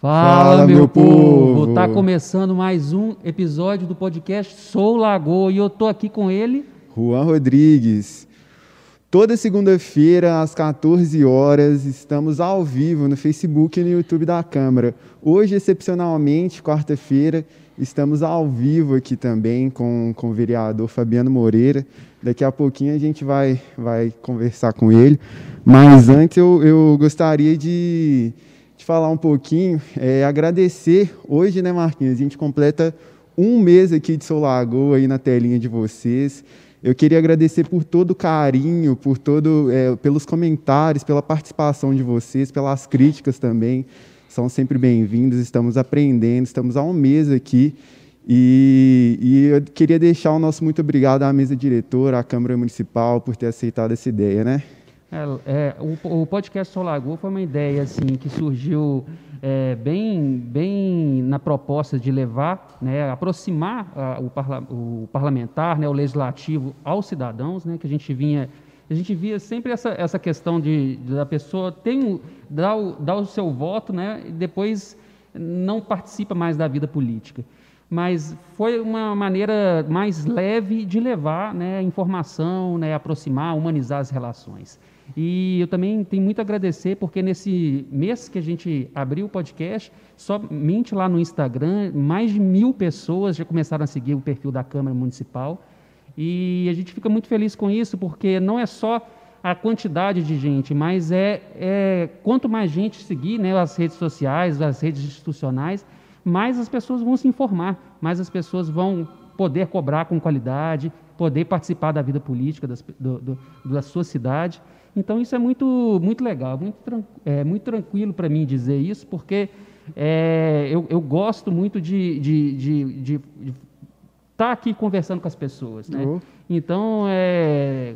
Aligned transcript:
Fala, 0.00 0.56
Fala 0.56 0.66
meu, 0.66 0.88
povo. 0.88 1.66
povo! 1.66 1.74
Tá 1.74 1.86
começando 1.86 2.54
mais 2.54 2.90
um 2.94 3.14
episódio 3.22 3.86
do 3.86 3.94
podcast 3.94 4.54
Sou 4.54 4.96
Lagoa 4.96 5.52
e 5.52 5.58
eu 5.58 5.68
tô 5.68 5.86
aqui 5.86 6.08
com 6.08 6.30
ele, 6.30 6.64
Juan 6.96 7.22
Rodrigues. 7.24 8.26
Toda 9.10 9.36
segunda-feira, 9.36 10.40
às 10.40 10.54
14 10.54 11.22
horas, 11.22 11.84
estamos 11.84 12.40
ao 12.40 12.64
vivo 12.64 13.08
no 13.08 13.16
Facebook 13.16 13.78
e 13.78 13.84
no 13.84 13.90
YouTube 13.90 14.24
da 14.24 14.42
Câmara. 14.42 14.94
Hoje, 15.20 15.54
excepcionalmente, 15.54 16.62
quarta-feira, 16.62 17.44
estamos 17.78 18.22
ao 18.22 18.48
vivo 18.48 18.94
aqui 18.94 19.16
também 19.16 19.68
com, 19.68 20.14
com 20.16 20.30
o 20.30 20.32
vereador 20.32 20.88
Fabiano 20.88 21.30
Moreira. 21.30 21.86
Daqui 22.22 22.42
a 22.42 22.50
pouquinho 22.50 22.94
a 22.94 22.98
gente 22.98 23.22
vai, 23.22 23.60
vai 23.76 24.14
conversar 24.22 24.72
com 24.72 24.90
ele. 24.90 25.20
Mas 25.62 26.08
antes 26.08 26.38
eu, 26.38 26.62
eu 26.64 26.96
gostaria 26.98 27.54
de 27.54 28.32
falar 28.90 29.08
um 29.08 29.16
pouquinho, 29.16 29.80
é, 29.96 30.24
agradecer. 30.24 31.14
Hoje, 31.28 31.62
né, 31.62 31.72
Marquinhos, 31.72 32.14
a 32.14 32.16
gente 32.16 32.36
completa 32.36 32.92
um 33.38 33.60
mês 33.60 33.92
aqui 33.92 34.16
de 34.16 34.24
Sou 34.24 34.40
Lagoa 34.40 34.96
aí 34.96 35.06
na 35.06 35.16
telinha 35.16 35.60
de 35.60 35.68
vocês. 35.68 36.42
Eu 36.82 36.92
queria 36.92 37.16
agradecer 37.16 37.68
por 37.68 37.84
todo 37.84 38.10
o 38.10 38.14
carinho, 38.16 38.96
por 38.96 39.16
todo, 39.16 39.68
é, 39.70 39.94
pelos 39.94 40.26
comentários, 40.26 41.04
pela 41.04 41.22
participação 41.22 41.94
de 41.94 42.02
vocês, 42.02 42.50
pelas 42.50 42.84
críticas 42.84 43.38
também. 43.38 43.86
São 44.28 44.48
sempre 44.48 44.76
bem-vindos, 44.76 45.38
estamos 45.38 45.76
aprendendo, 45.76 46.46
estamos 46.46 46.76
há 46.76 46.82
um 46.82 46.92
mês 46.92 47.30
aqui. 47.30 47.76
E, 48.28 49.18
e, 49.22 49.44
eu 49.54 49.62
queria 49.72 50.00
deixar 50.00 50.32
o 50.32 50.40
nosso 50.40 50.64
muito 50.64 50.80
obrigado 50.80 51.22
à 51.22 51.32
mesa 51.32 51.54
diretora, 51.54 52.18
à 52.18 52.24
Câmara 52.24 52.56
Municipal, 52.56 53.20
por 53.20 53.36
ter 53.36 53.46
aceitado 53.46 53.92
essa 53.92 54.08
ideia, 54.08 54.42
né? 54.42 54.64
É, 55.12 55.24
é, 55.44 55.76
o, 55.80 56.22
o, 56.22 56.26
podcast 56.26 56.72
Sol 56.72 56.84
Lagoa 56.84 57.16
foi 57.16 57.30
uma 57.30 57.40
ideia 57.40 57.82
assim 57.82 58.06
que 58.16 58.28
surgiu 58.28 59.04
é, 59.42 59.74
bem, 59.74 60.38
bem 60.38 61.20
na 61.24 61.36
proposta 61.36 61.98
de 61.98 62.12
levar, 62.12 62.78
né, 62.80 63.10
aproximar 63.10 63.92
a, 63.96 64.20
o, 64.20 64.30
parla, 64.30 64.60
o, 64.70 65.08
parlamentar, 65.12 65.80
né, 65.80 65.88
o 65.88 65.92
legislativo 65.92 66.76
aos 66.84 67.06
cidadãos, 67.06 67.64
né, 67.64 67.76
que 67.76 67.88
a 67.88 67.90
gente 67.90 68.14
vinha, 68.14 68.48
a 68.88 68.94
gente 68.94 69.12
via 69.12 69.40
sempre 69.40 69.72
essa, 69.72 69.88
essa 69.98 70.16
questão 70.16 70.60
de, 70.60 70.94
de 70.96 71.14
da 71.14 71.26
pessoa 71.26 71.72
tem 71.72 72.20
dar 72.48 72.76
o, 72.76 72.96
o 73.02 73.26
seu 73.26 73.50
voto, 73.50 73.92
né, 73.92 74.22
e 74.24 74.30
depois 74.30 74.96
não 75.34 75.80
participa 75.80 76.36
mais 76.36 76.56
da 76.56 76.68
vida 76.68 76.86
política 76.86 77.44
mas 77.92 78.36
foi 78.52 78.78
uma 78.78 79.16
maneira 79.16 79.84
mais 79.88 80.24
leve 80.24 80.84
de 80.84 81.00
levar 81.00 81.52
né, 81.52 81.82
informação, 81.82 82.78
né, 82.78 82.94
aproximar, 82.94 83.56
humanizar 83.56 83.98
as 83.98 84.10
relações. 84.10 84.78
E 85.16 85.58
eu 85.60 85.66
também 85.66 86.04
tenho 86.04 86.22
muito 86.22 86.38
a 86.38 86.42
agradecer, 86.42 86.96
porque 86.96 87.22
nesse 87.22 87.86
mês 87.90 88.28
que 88.28 88.38
a 88.38 88.42
gente 88.42 88.90
abriu 88.94 89.26
o 89.26 89.28
podcast, 89.28 89.92
somente 90.16 90.94
lá 90.94 91.08
no 91.08 91.18
Instagram, 91.18 91.92
mais 91.94 92.32
de 92.32 92.40
mil 92.40 92.72
pessoas 92.72 93.36
já 93.36 93.44
começaram 93.44 93.84
a 93.84 93.86
seguir 93.86 94.14
o 94.14 94.20
perfil 94.20 94.52
da 94.52 94.62
Câmara 94.62 94.94
Municipal. 94.94 95.62
E 96.16 96.66
a 96.70 96.72
gente 96.72 96.92
fica 96.92 97.08
muito 97.08 97.28
feliz 97.28 97.54
com 97.54 97.70
isso, 97.70 97.96
porque 97.96 98.38
não 98.38 98.58
é 98.58 98.66
só 98.66 99.04
a 99.42 99.54
quantidade 99.54 100.22
de 100.22 100.36
gente, 100.38 100.74
mas 100.74 101.10
é, 101.10 101.42
é 101.56 102.08
quanto 102.22 102.48
mais 102.48 102.70
gente 102.70 103.02
seguir 103.02 103.38
né, 103.38 103.56
as 103.56 103.76
redes 103.76 103.96
sociais, 103.96 104.60
as 104.60 104.80
redes 104.80 105.02
institucionais, 105.02 105.84
mais 106.22 106.58
as 106.58 106.68
pessoas 106.68 107.02
vão 107.02 107.16
se 107.16 107.26
informar, 107.26 107.96
mais 108.00 108.20
as 108.20 108.28
pessoas 108.28 108.68
vão 108.68 109.08
poder 109.36 109.68
cobrar 109.68 110.04
com 110.04 110.20
qualidade, 110.20 110.92
poder 111.16 111.46
participar 111.46 111.92
da 111.92 112.02
vida 112.02 112.20
política 112.20 112.66
das, 112.66 112.84
do, 112.98 113.18
do, 113.18 113.38
da 113.64 113.80
sua 113.80 114.04
cidade. 114.04 114.60
Então 114.94 115.20
isso 115.20 115.34
é 115.34 115.38
muito, 115.38 116.00
muito 116.02 116.22
legal, 116.22 116.58
muito, 116.58 117.04
é, 117.24 117.44
muito 117.44 117.62
tranquilo 117.62 118.12
para 118.12 118.28
mim 118.28 118.44
dizer 118.44 118.76
isso, 118.78 119.06
porque 119.06 119.48
é, 119.96 120.68
eu, 120.70 120.86
eu, 120.88 121.00
gosto 121.00 121.50
muito 121.50 121.80
de 121.80 122.18
estar 122.18 122.22
de, 122.22 122.54
de, 122.54 123.20
de, 123.44 123.54
tá 124.36 124.52
aqui 124.52 124.74
conversando 124.74 125.20
com 125.20 125.28
as 125.28 125.34
pessoas. 125.34 125.88
Né? 125.88 126.04
Uhum. 126.04 126.20
Então 126.48 127.04
é, 127.08 127.94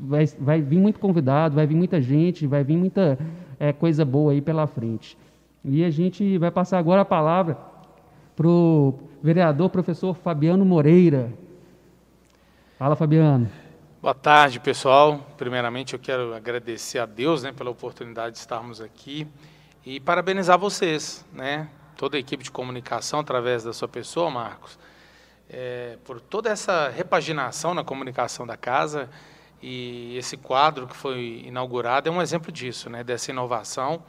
vai, 0.00 0.26
vai 0.38 0.60
vir 0.60 0.78
muito 0.78 0.98
convidado, 0.98 1.54
vai 1.54 1.66
vir 1.66 1.76
muita 1.76 2.00
gente, 2.00 2.46
vai 2.46 2.64
vir 2.64 2.76
muita 2.76 3.18
é, 3.58 3.72
coisa 3.72 4.04
boa 4.04 4.32
aí 4.32 4.40
pela 4.40 4.66
frente. 4.66 5.16
E 5.64 5.84
a 5.84 5.90
gente 5.90 6.38
vai 6.38 6.50
passar 6.50 6.78
agora 6.78 7.02
a 7.02 7.04
palavra 7.04 7.56
para 8.34 8.48
o 8.48 8.94
vereador 9.22 9.70
professor 9.70 10.14
Fabiano 10.14 10.64
Moreira. 10.64 11.32
Fala, 12.78 12.96
Fabiano. 12.96 13.48
Boa 14.02 14.14
tarde, 14.14 14.58
pessoal. 14.58 15.24
Primeiramente, 15.38 15.92
eu 15.92 15.98
quero 16.00 16.34
agradecer 16.34 16.98
a 16.98 17.06
Deus 17.06 17.44
né, 17.44 17.52
pela 17.52 17.70
oportunidade 17.70 18.32
de 18.32 18.40
estarmos 18.40 18.80
aqui 18.80 19.28
e 19.86 20.00
parabenizar 20.00 20.58
vocês, 20.58 21.24
né, 21.32 21.68
toda 21.96 22.16
a 22.16 22.18
equipe 22.18 22.42
de 22.42 22.50
comunicação, 22.50 23.20
através 23.20 23.62
da 23.62 23.72
sua 23.72 23.86
pessoa, 23.86 24.28
Marcos, 24.28 24.76
é, 25.48 25.98
por 26.04 26.20
toda 26.20 26.50
essa 26.50 26.88
repaginação 26.88 27.74
na 27.74 27.84
comunicação 27.84 28.44
da 28.44 28.56
casa 28.56 29.08
e 29.62 30.16
esse 30.18 30.36
quadro 30.36 30.88
que 30.88 30.96
foi 30.96 31.44
inaugurado 31.46 32.08
é 32.08 32.12
um 32.12 32.20
exemplo 32.20 32.50
disso, 32.50 32.90
né, 32.90 33.04
dessa 33.04 33.30
inovação. 33.30 34.02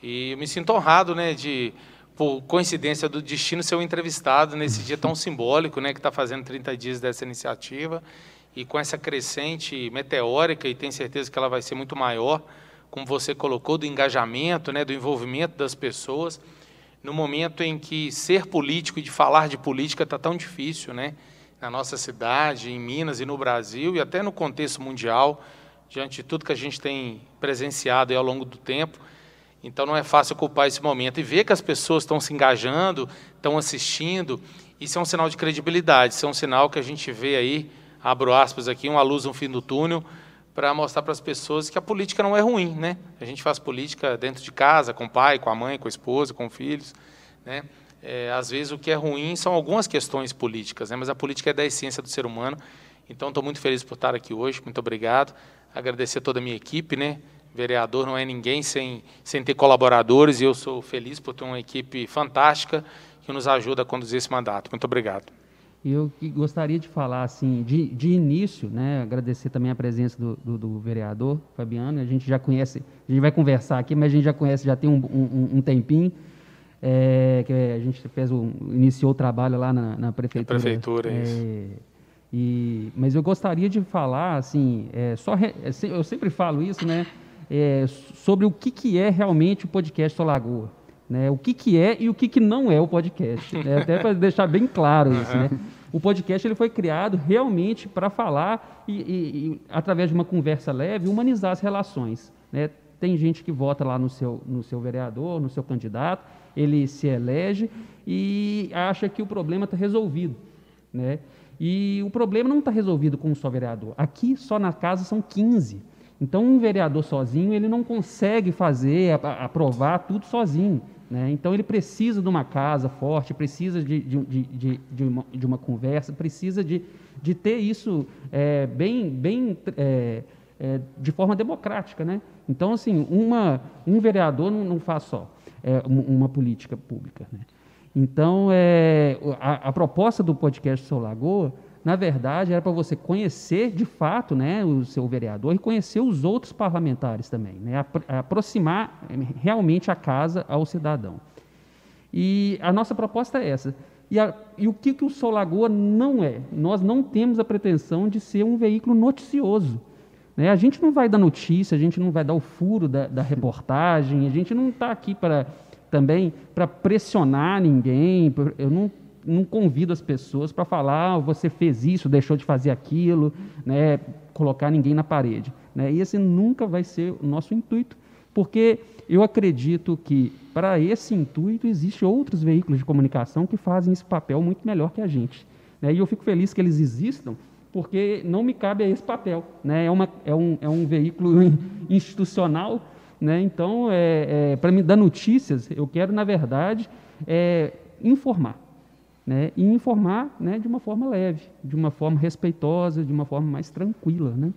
E 0.00 0.30
eu 0.30 0.38
me 0.38 0.46
sinto 0.46 0.72
honrado 0.72 1.12
né, 1.12 1.34
de, 1.34 1.74
por 2.14 2.40
coincidência 2.42 3.08
do 3.08 3.20
destino, 3.20 3.64
ser 3.64 3.74
o 3.74 3.82
entrevistado 3.82 4.54
nesse 4.54 4.84
dia 4.84 4.96
tão 4.96 5.12
simbólico, 5.12 5.80
né, 5.80 5.92
que 5.92 5.98
está 5.98 6.12
fazendo 6.12 6.44
30 6.44 6.76
dias 6.76 7.00
dessa 7.00 7.24
iniciativa 7.24 8.00
e 8.56 8.64
com 8.64 8.78
essa 8.78 8.96
crescente 8.96 9.90
meteórica, 9.90 10.68
e 10.68 10.74
tenho 10.74 10.92
certeza 10.92 11.30
que 11.30 11.38
ela 11.38 11.48
vai 11.48 11.60
ser 11.60 11.74
muito 11.74 11.96
maior, 11.96 12.42
como 12.90 13.04
você 13.04 13.34
colocou, 13.34 13.76
do 13.76 13.86
engajamento, 13.86 14.72
né, 14.72 14.84
do 14.84 14.92
envolvimento 14.92 15.56
das 15.56 15.74
pessoas, 15.74 16.40
no 17.02 17.12
momento 17.12 17.62
em 17.62 17.78
que 17.78 18.12
ser 18.12 18.46
político 18.46 18.98
e 18.98 19.02
de 19.02 19.10
falar 19.10 19.48
de 19.48 19.58
política 19.58 20.04
está 20.04 20.18
tão 20.18 20.36
difícil, 20.36 20.94
né, 20.94 21.14
na 21.60 21.70
nossa 21.70 21.96
cidade, 21.96 22.70
em 22.70 22.78
Minas 22.78 23.20
e 23.20 23.26
no 23.26 23.36
Brasil, 23.36 23.96
e 23.96 24.00
até 24.00 24.22
no 24.22 24.30
contexto 24.30 24.80
mundial, 24.80 25.42
diante 25.88 26.16
de 26.16 26.22
tudo 26.22 26.44
que 26.44 26.52
a 26.52 26.56
gente 26.56 26.80
tem 26.80 27.20
presenciado 27.40 28.16
ao 28.16 28.22
longo 28.22 28.44
do 28.44 28.58
tempo. 28.58 28.98
Então 29.62 29.86
não 29.86 29.96
é 29.96 30.02
fácil 30.02 30.34
ocupar 30.34 30.68
esse 30.68 30.82
momento 30.82 31.18
e 31.18 31.22
ver 31.22 31.44
que 31.44 31.52
as 31.52 31.60
pessoas 31.60 32.02
estão 32.02 32.20
se 32.20 32.34
engajando, 32.34 33.08
estão 33.36 33.56
assistindo. 33.56 34.40
Isso 34.78 34.98
é 34.98 35.02
um 35.02 35.04
sinal 35.04 35.28
de 35.28 35.36
credibilidade, 35.36 36.14
isso 36.14 36.26
é 36.26 36.28
um 36.28 36.34
sinal 36.34 36.68
que 36.68 36.78
a 36.78 36.82
gente 36.82 37.10
vê 37.10 37.36
aí 37.36 37.70
abro 38.04 38.34
aspas 38.34 38.68
aqui, 38.68 38.86
uma 38.86 39.00
luz 39.00 39.24
no 39.24 39.32
fim 39.32 39.48
do 39.48 39.62
túnel, 39.62 40.04
para 40.54 40.72
mostrar 40.74 41.02
para 41.02 41.12
as 41.12 41.20
pessoas 41.20 41.70
que 41.70 41.78
a 41.78 41.82
política 41.82 42.22
não 42.22 42.36
é 42.36 42.40
ruim, 42.40 42.74
né? 42.74 42.98
A 43.18 43.24
gente 43.24 43.42
faz 43.42 43.58
política 43.58 44.16
dentro 44.18 44.44
de 44.44 44.52
casa, 44.52 44.92
com 44.92 45.06
o 45.06 45.08
pai, 45.08 45.38
com 45.38 45.48
a 45.48 45.54
mãe, 45.54 45.78
com 45.78 45.88
a 45.88 45.90
esposa, 45.90 46.34
com 46.34 46.50
filhos, 46.50 46.94
né? 47.44 47.64
É, 48.02 48.30
às 48.32 48.50
vezes 48.50 48.70
o 48.70 48.78
que 48.78 48.90
é 48.90 48.94
ruim 48.94 49.34
são 49.34 49.54
algumas 49.54 49.86
questões 49.86 50.34
políticas, 50.34 50.90
né? 50.90 50.96
Mas 50.96 51.08
a 51.08 51.14
política 51.14 51.48
é 51.48 51.52
da 51.54 51.64
essência 51.64 52.02
do 52.02 52.08
ser 52.08 52.26
humano. 52.26 52.58
Então 53.08 53.28
estou 53.28 53.42
muito 53.42 53.58
feliz 53.58 53.82
por 53.82 53.94
estar 53.94 54.14
aqui 54.14 54.34
hoje. 54.34 54.60
Muito 54.62 54.78
obrigado. 54.78 55.34
Agradecer 55.74 56.18
a 56.18 56.20
toda 56.20 56.38
a 56.38 56.42
minha 56.42 56.54
equipe, 56.54 56.96
né? 56.96 57.18
Vereador 57.54 58.04
não 58.06 58.18
é 58.18 58.24
ninguém 58.24 58.62
sem 58.62 59.02
sem 59.24 59.42
ter 59.42 59.54
colaboradores 59.54 60.40
e 60.40 60.44
eu 60.44 60.52
sou 60.52 60.82
feliz 60.82 61.18
por 61.18 61.32
ter 61.32 61.44
uma 61.44 61.58
equipe 61.58 62.06
fantástica 62.06 62.84
que 63.22 63.32
nos 63.32 63.48
ajuda 63.48 63.82
a 63.82 63.84
conduzir 63.84 64.18
esse 64.18 64.30
mandato. 64.30 64.70
Muito 64.70 64.84
obrigado. 64.84 65.32
Eu 65.84 66.10
gostaria 66.34 66.78
de 66.78 66.88
falar, 66.88 67.24
assim, 67.24 67.62
de, 67.62 67.88
de 67.88 68.08
início, 68.08 68.70
né, 68.70 69.02
agradecer 69.02 69.50
também 69.50 69.70
a 69.70 69.74
presença 69.74 70.18
do, 70.18 70.38
do, 70.42 70.56
do, 70.56 70.78
vereador 70.78 71.38
Fabiano. 71.54 72.00
A 72.00 72.06
gente 72.06 72.26
já 72.26 72.38
conhece, 72.38 72.82
a 73.06 73.12
gente 73.12 73.20
vai 73.20 73.30
conversar 73.30 73.78
aqui, 73.78 73.94
mas 73.94 74.06
a 74.06 74.16
gente 74.16 74.24
já 74.24 74.32
conhece, 74.32 74.64
já 74.64 74.74
tem 74.74 74.88
um, 74.88 74.96
um, 74.96 75.58
um 75.58 75.60
tempinho. 75.60 76.10
É, 76.82 77.42
que 77.46 77.52
a 77.52 77.78
gente 77.78 78.06
fez 78.08 78.30
o, 78.32 78.50
iniciou 78.70 79.12
o 79.12 79.14
trabalho 79.14 79.58
lá 79.58 79.72
na, 79.74 79.96
na 79.96 80.12
prefeitura. 80.12 80.58
Na 80.58 80.62
prefeitura, 80.62 81.10
é, 81.10 81.22
isso. 81.22 81.72
E, 82.32 82.92
mas 82.96 83.14
eu 83.14 83.22
gostaria 83.22 83.68
de 83.68 83.82
falar, 83.82 84.36
assim, 84.36 84.88
é, 84.92 85.16
só 85.16 85.34
re, 85.34 85.54
é, 85.62 85.70
eu 85.82 86.02
sempre 86.02 86.30
falo 86.30 86.62
isso, 86.62 86.86
né, 86.86 87.06
é, 87.50 87.86
sobre 87.86 88.46
o 88.46 88.50
que, 88.50 88.70
que 88.70 88.98
é 88.98 89.10
realmente 89.10 89.66
o 89.66 89.68
podcast 89.68 90.16
Solagoa 90.16 90.70
né? 91.08 91.30
O 91.30 91.36
que, 91.36 91.52
que 91.52 91.78
é 91.78 91.96
e 92.00 92.08
o 92.08 92.14
que, 92.14 92.28
que 92.28 92.40
não 92.40 92.70
é 92.70 92.80
o 92.80 92.88
podcast. 92.88 93.56
Né? 93.56 93.78
Até 93.78 93.98
para 93.98 94.12
deixar 94.12 94.46
bem 94.46 94.66
claro 94.66 95.12
isso. 95.12 95.36
Né? 95.36 95.50
O 95.94 96.00
podcast 96.00 96.44
ele 96.44 96.56
foi 96.56 96.68
criado 96.68 97.16
realmente 97.16 97.88
para 97.88 98.10
falar 98.10 98.82
e, 98.88 98.92
e, 98.92 99.04
e, 99.04 99.60
através 99.70 100.10
de 100.10 100.14
uma 100.16 100.24
conversa 100.24 100.72
leve, 100.72 101.08
humanizar 101.08 101.52
as 101.52 101.60
relações. 101.60 102.32
Né? 102.50 102.68
Tem 102.98 103.16
gente 103.16 103.44
que 103.44 103.52
vota 103.52 103.84
lá 103.84 103.96
no 103.96 104.10
seu, 104.10 104.42
no 104.44 104.60
seu 104.64 104.80
vereador, 104.80 105.40
no 105.40 105.48
seu 105.48 105.62
candidato, 105.62 106.24
ele 106.56 106.88
se 106.88 107.06
elege 107.06 107.70
e 108.04 108.70
acha 108.74 109.08
que 109.08 109.22
o 109.22 109.26
problema 109.26 109.66
está 109.66 109.76
resolvido. 109.76 110.34
Né? 110.92 111.20
E 111.60 112.02
o 112.04 112.10
problema 112.10 112.48
não 112.48 112.58
está 112.58 112.72
resolvido 112.72 113.16
com 113.16 113.30
um 113.30 113.34
só 113.36 113.48
vereador. 113.48 113.94
Aqui, 113.96 114.36
só 114.36 114.58
na 114.58 114.72
casa, 114.72 115.04
são 115.04 115.22
15. 115.22 115.80
Então, 116.20 116.44
um 116.44 116.58
vereador 116.58 117.04
sozinho, 117.04 117.54
ele 117.54 117.68
não 117.68 117.84
consegue 117.84 118.50
fazer, 118.50 119.12
aprovar 119.22 120.00
tudo 120.00 120.26
sozinho. 120.26 120.82
Né? 121.10 121.30
Então 121.30 121.52
ele 121.52 121.62
precisa 121.62 122.22
de 122.22 122.28
uma 122.28 122.44
casa 122.44 122.88
forte, 122.88 123.34
precisa 123.34 123.82
de, 123.82 124.00
de, 124.00 124.42
de, 124.42 124.80
de, 124.90 125.04
uma, 125.04 125.24
de 125.32 125.46
uma 125.46 125.58
conversa, 125.58 126.12
precisa 126.12 126.64
de, 126.64 126.82
de 127.22 127.34
ter 127.34 127.56
isso 127.56 128.06
é, 128.32 128.66
bem, 128.66 129.10
bem 129.10 129.56
é, 129.76 130.22
é, 130.58 130.80
de 130.98 131.12
forma 131.12 131.36
democrática. 131.36 132.04
Né? 132.04 132.20
Então, 132.48 132.72
assim, 132.72 133.06
uma, 133.10 133.60
um 133.86 134.00
vereador 134.00 134.50
não, 134.50 134.64
não 134.64 134.80
faz 134.80 135.04
só. 135.04 135.30
é, 135.64 135.82
uma 135.86 136.28
política 136.28 136.76
pública. 136.76 137.26
Né? 137.32 137.40
Então, 137.96 138.48
é, 138.52 139.18
a, 139.40 139.68
a, 139.68 139.72
proposta 139.72 140.22
do 140.22 140.34
podcast 140.34 140.84
Sou 140.86 141.00
Lagoa, 141.00 141.52
na 141.84 141.96
verdade, 141.96 142.52
era 142.52 142.62
para 142.62 142.72
você 142.72 142.96
conhecer 142.96 143.70
de 143.70 143.84
fato 143.84 144.34
né, 144.34 144.64
o 144.64 144.84
seu 144.84 145.06
vereador 145.06 145.54
e 145.54 145.58
conhecer 145.58 146.00
os 146.00 146.24
outros 146.24 146.52
parlamentares 146.52 147.28
também, 147.28 147.54
né, 147.54 147.84
aproximar 148.08 149.04
é, 149.10 149.14
realmente 149.40 149.90
a 149.90 149.94
casa 149.94 150.46
ao 150.48 150.64
cidadão. 150.64 151.20
E 152.12 152.58
a 152.62 152.72
nossa 152.72 152.94
proposta 152.94 153.38
é 153.38 153.48
essa. 153.50 153.74
E, 154.10 154.18
a, 154.18 154.32
e 154.56 154.66
o 154.66 154.72
que, 154.72 154.94
que 154.94 155.04
o 155.04 155.10
Sou 155.10 155.30
Lagoa 155.30 155.68
não 155.68 156.22
é? 156.22 156.40
Nós 156.52 156.80
não 156.80 157.02
temos 157.02 157.38
a 157.38 157.44
pretensão 157.44 158.08
de 158.08 158.20
ser 158.20 158.44
um 158.44 158.56
veículo 158.56 158.94
noticioso. 158.94 159.80
Né? 160.36 160.50
A 160.50 160.56
gente 160.56 160.80
não 160.80 160.92
vai 160.92 161.08
dar 161.08 161.18
notícia, 161.18 161.76
a 161.76 161.78
gente 161.78 162.00
não 162.00 162.10
vai 162.10 162.24
dar 162.24 162.34
o 162.34 162.40
furo 162.40 162.88
da, 162.88 163.06
da 163.06 163.22
reportagem, 163.22 164.26
a 164.26 164.30
gente 164.30 164.54
não 164.54 164.68
está 164.70 164.90
aqui 164.90 165.14
para 165.14 165.46
também 165.90 166.32
para 166.54 166.66
pressionar 166.66 167.60
ninguém. 167.60 168.34
Eu 168.58 168.70
não, 168.70 168.90
não 169.26 169.44
convido 169.44 169.92
as 169.92 170.00
pessoas 170.00 170.52
para 170.52 170.64
falar, 170.64 171.14
ah, 171.14 171.18
você 171.18 171.48
fez 171.48 171.84
isso, 171.84 172.08
deixou 172.08 172.36
de 172.36 172.44
fazer 172.44 172.70
aquilo, 172.70 173.32
né? 173.64 173.98
colocar 174.32 174.70
ninguém 174.70 174.94
na 174.94 175.04
parede. 175.04 175.52
Né? 175.74 175.92
E 175.92 176.00
esse 176.00 176.18
nunca 176.18 176.66
vai 176.66 176.84
ser 176.84 177.14
o 177.22 177.26
nosso 177.26 177.54
intuito, 177.54 177.96
porque 178.32 178.78
eu 179.08 179.22
acredito 179.22 179.98
que 180.02 180.32
para 180.52 180.78
esse 180.78 181.14
intuito 181.14 181.66
existem 181.66 182.06
outros 182.06 182.42
veículos 182.42 182.78
de 182.78 182.84
comunicação 182.84 183.46
que 183.46 183.56
fazem 183.56 183.92
esse 183.92 184.04
papel 184.04 184.40
muito 184.42 184.60
melhor 184.64 184.92
que 184.92 185.00
a 185.00 185.06
gente. 185.06 185.46
Né? 185.80 185.92
E 185.92 185.98
eu 185.98 186.06
fico 186.06 186.24
feliz 186.24 186.52
que 186.52 186.60
eles 186.60 186.80
existam, 186.80 187.34
porque 187.72 188.22
não 188.24 188.42
me 188.42 188.54
cabe 188.54 188.84
a 188.84 188.88
esse 188.88 189.02
papel. 189.02 189.44
Né? 189.62 189.86
É, 189.86 189.90
uma, 189.90 190.08
é, 190.24 190.34
um, 190.34 190.58
é 190.60 190.68
um 190.68 190.86
veículo 190.86 191.52
institucional 191.90 192.80
né? 193.24 193.40
Então, 193.40 193.88
é, 193.90 194.52
é 194.52 194.56
para 194.56 194.70
me 194.70 194.82
dar 194.82 194.96
notícias, 194.96 195.70
eu 195.70 195.86
quero, 195.86 196.12
na 196.12 196.24
verdade, 196.24 196.88
é, 197.26 197.72
informar. 198.02 198.58
Né? 199.26 199.52
E 199.56 199.64
informar 199.64 200.36
né, 200.38 200.58
de 200.58 200.68
uma 200.68 200.78
forma 200.78 201.08
leve, 201.08 201.42
de 201.62 201.74
uma 201.74 201.90
forma 201.90 202.18
respeitosa, 202.18 203.02
de 203.02 203.12
uma 203.12 203.24
forma 203.24 203.50
mais 203.50 203.70
tranquila. 203.70 204.34
Né? 204.36 204.52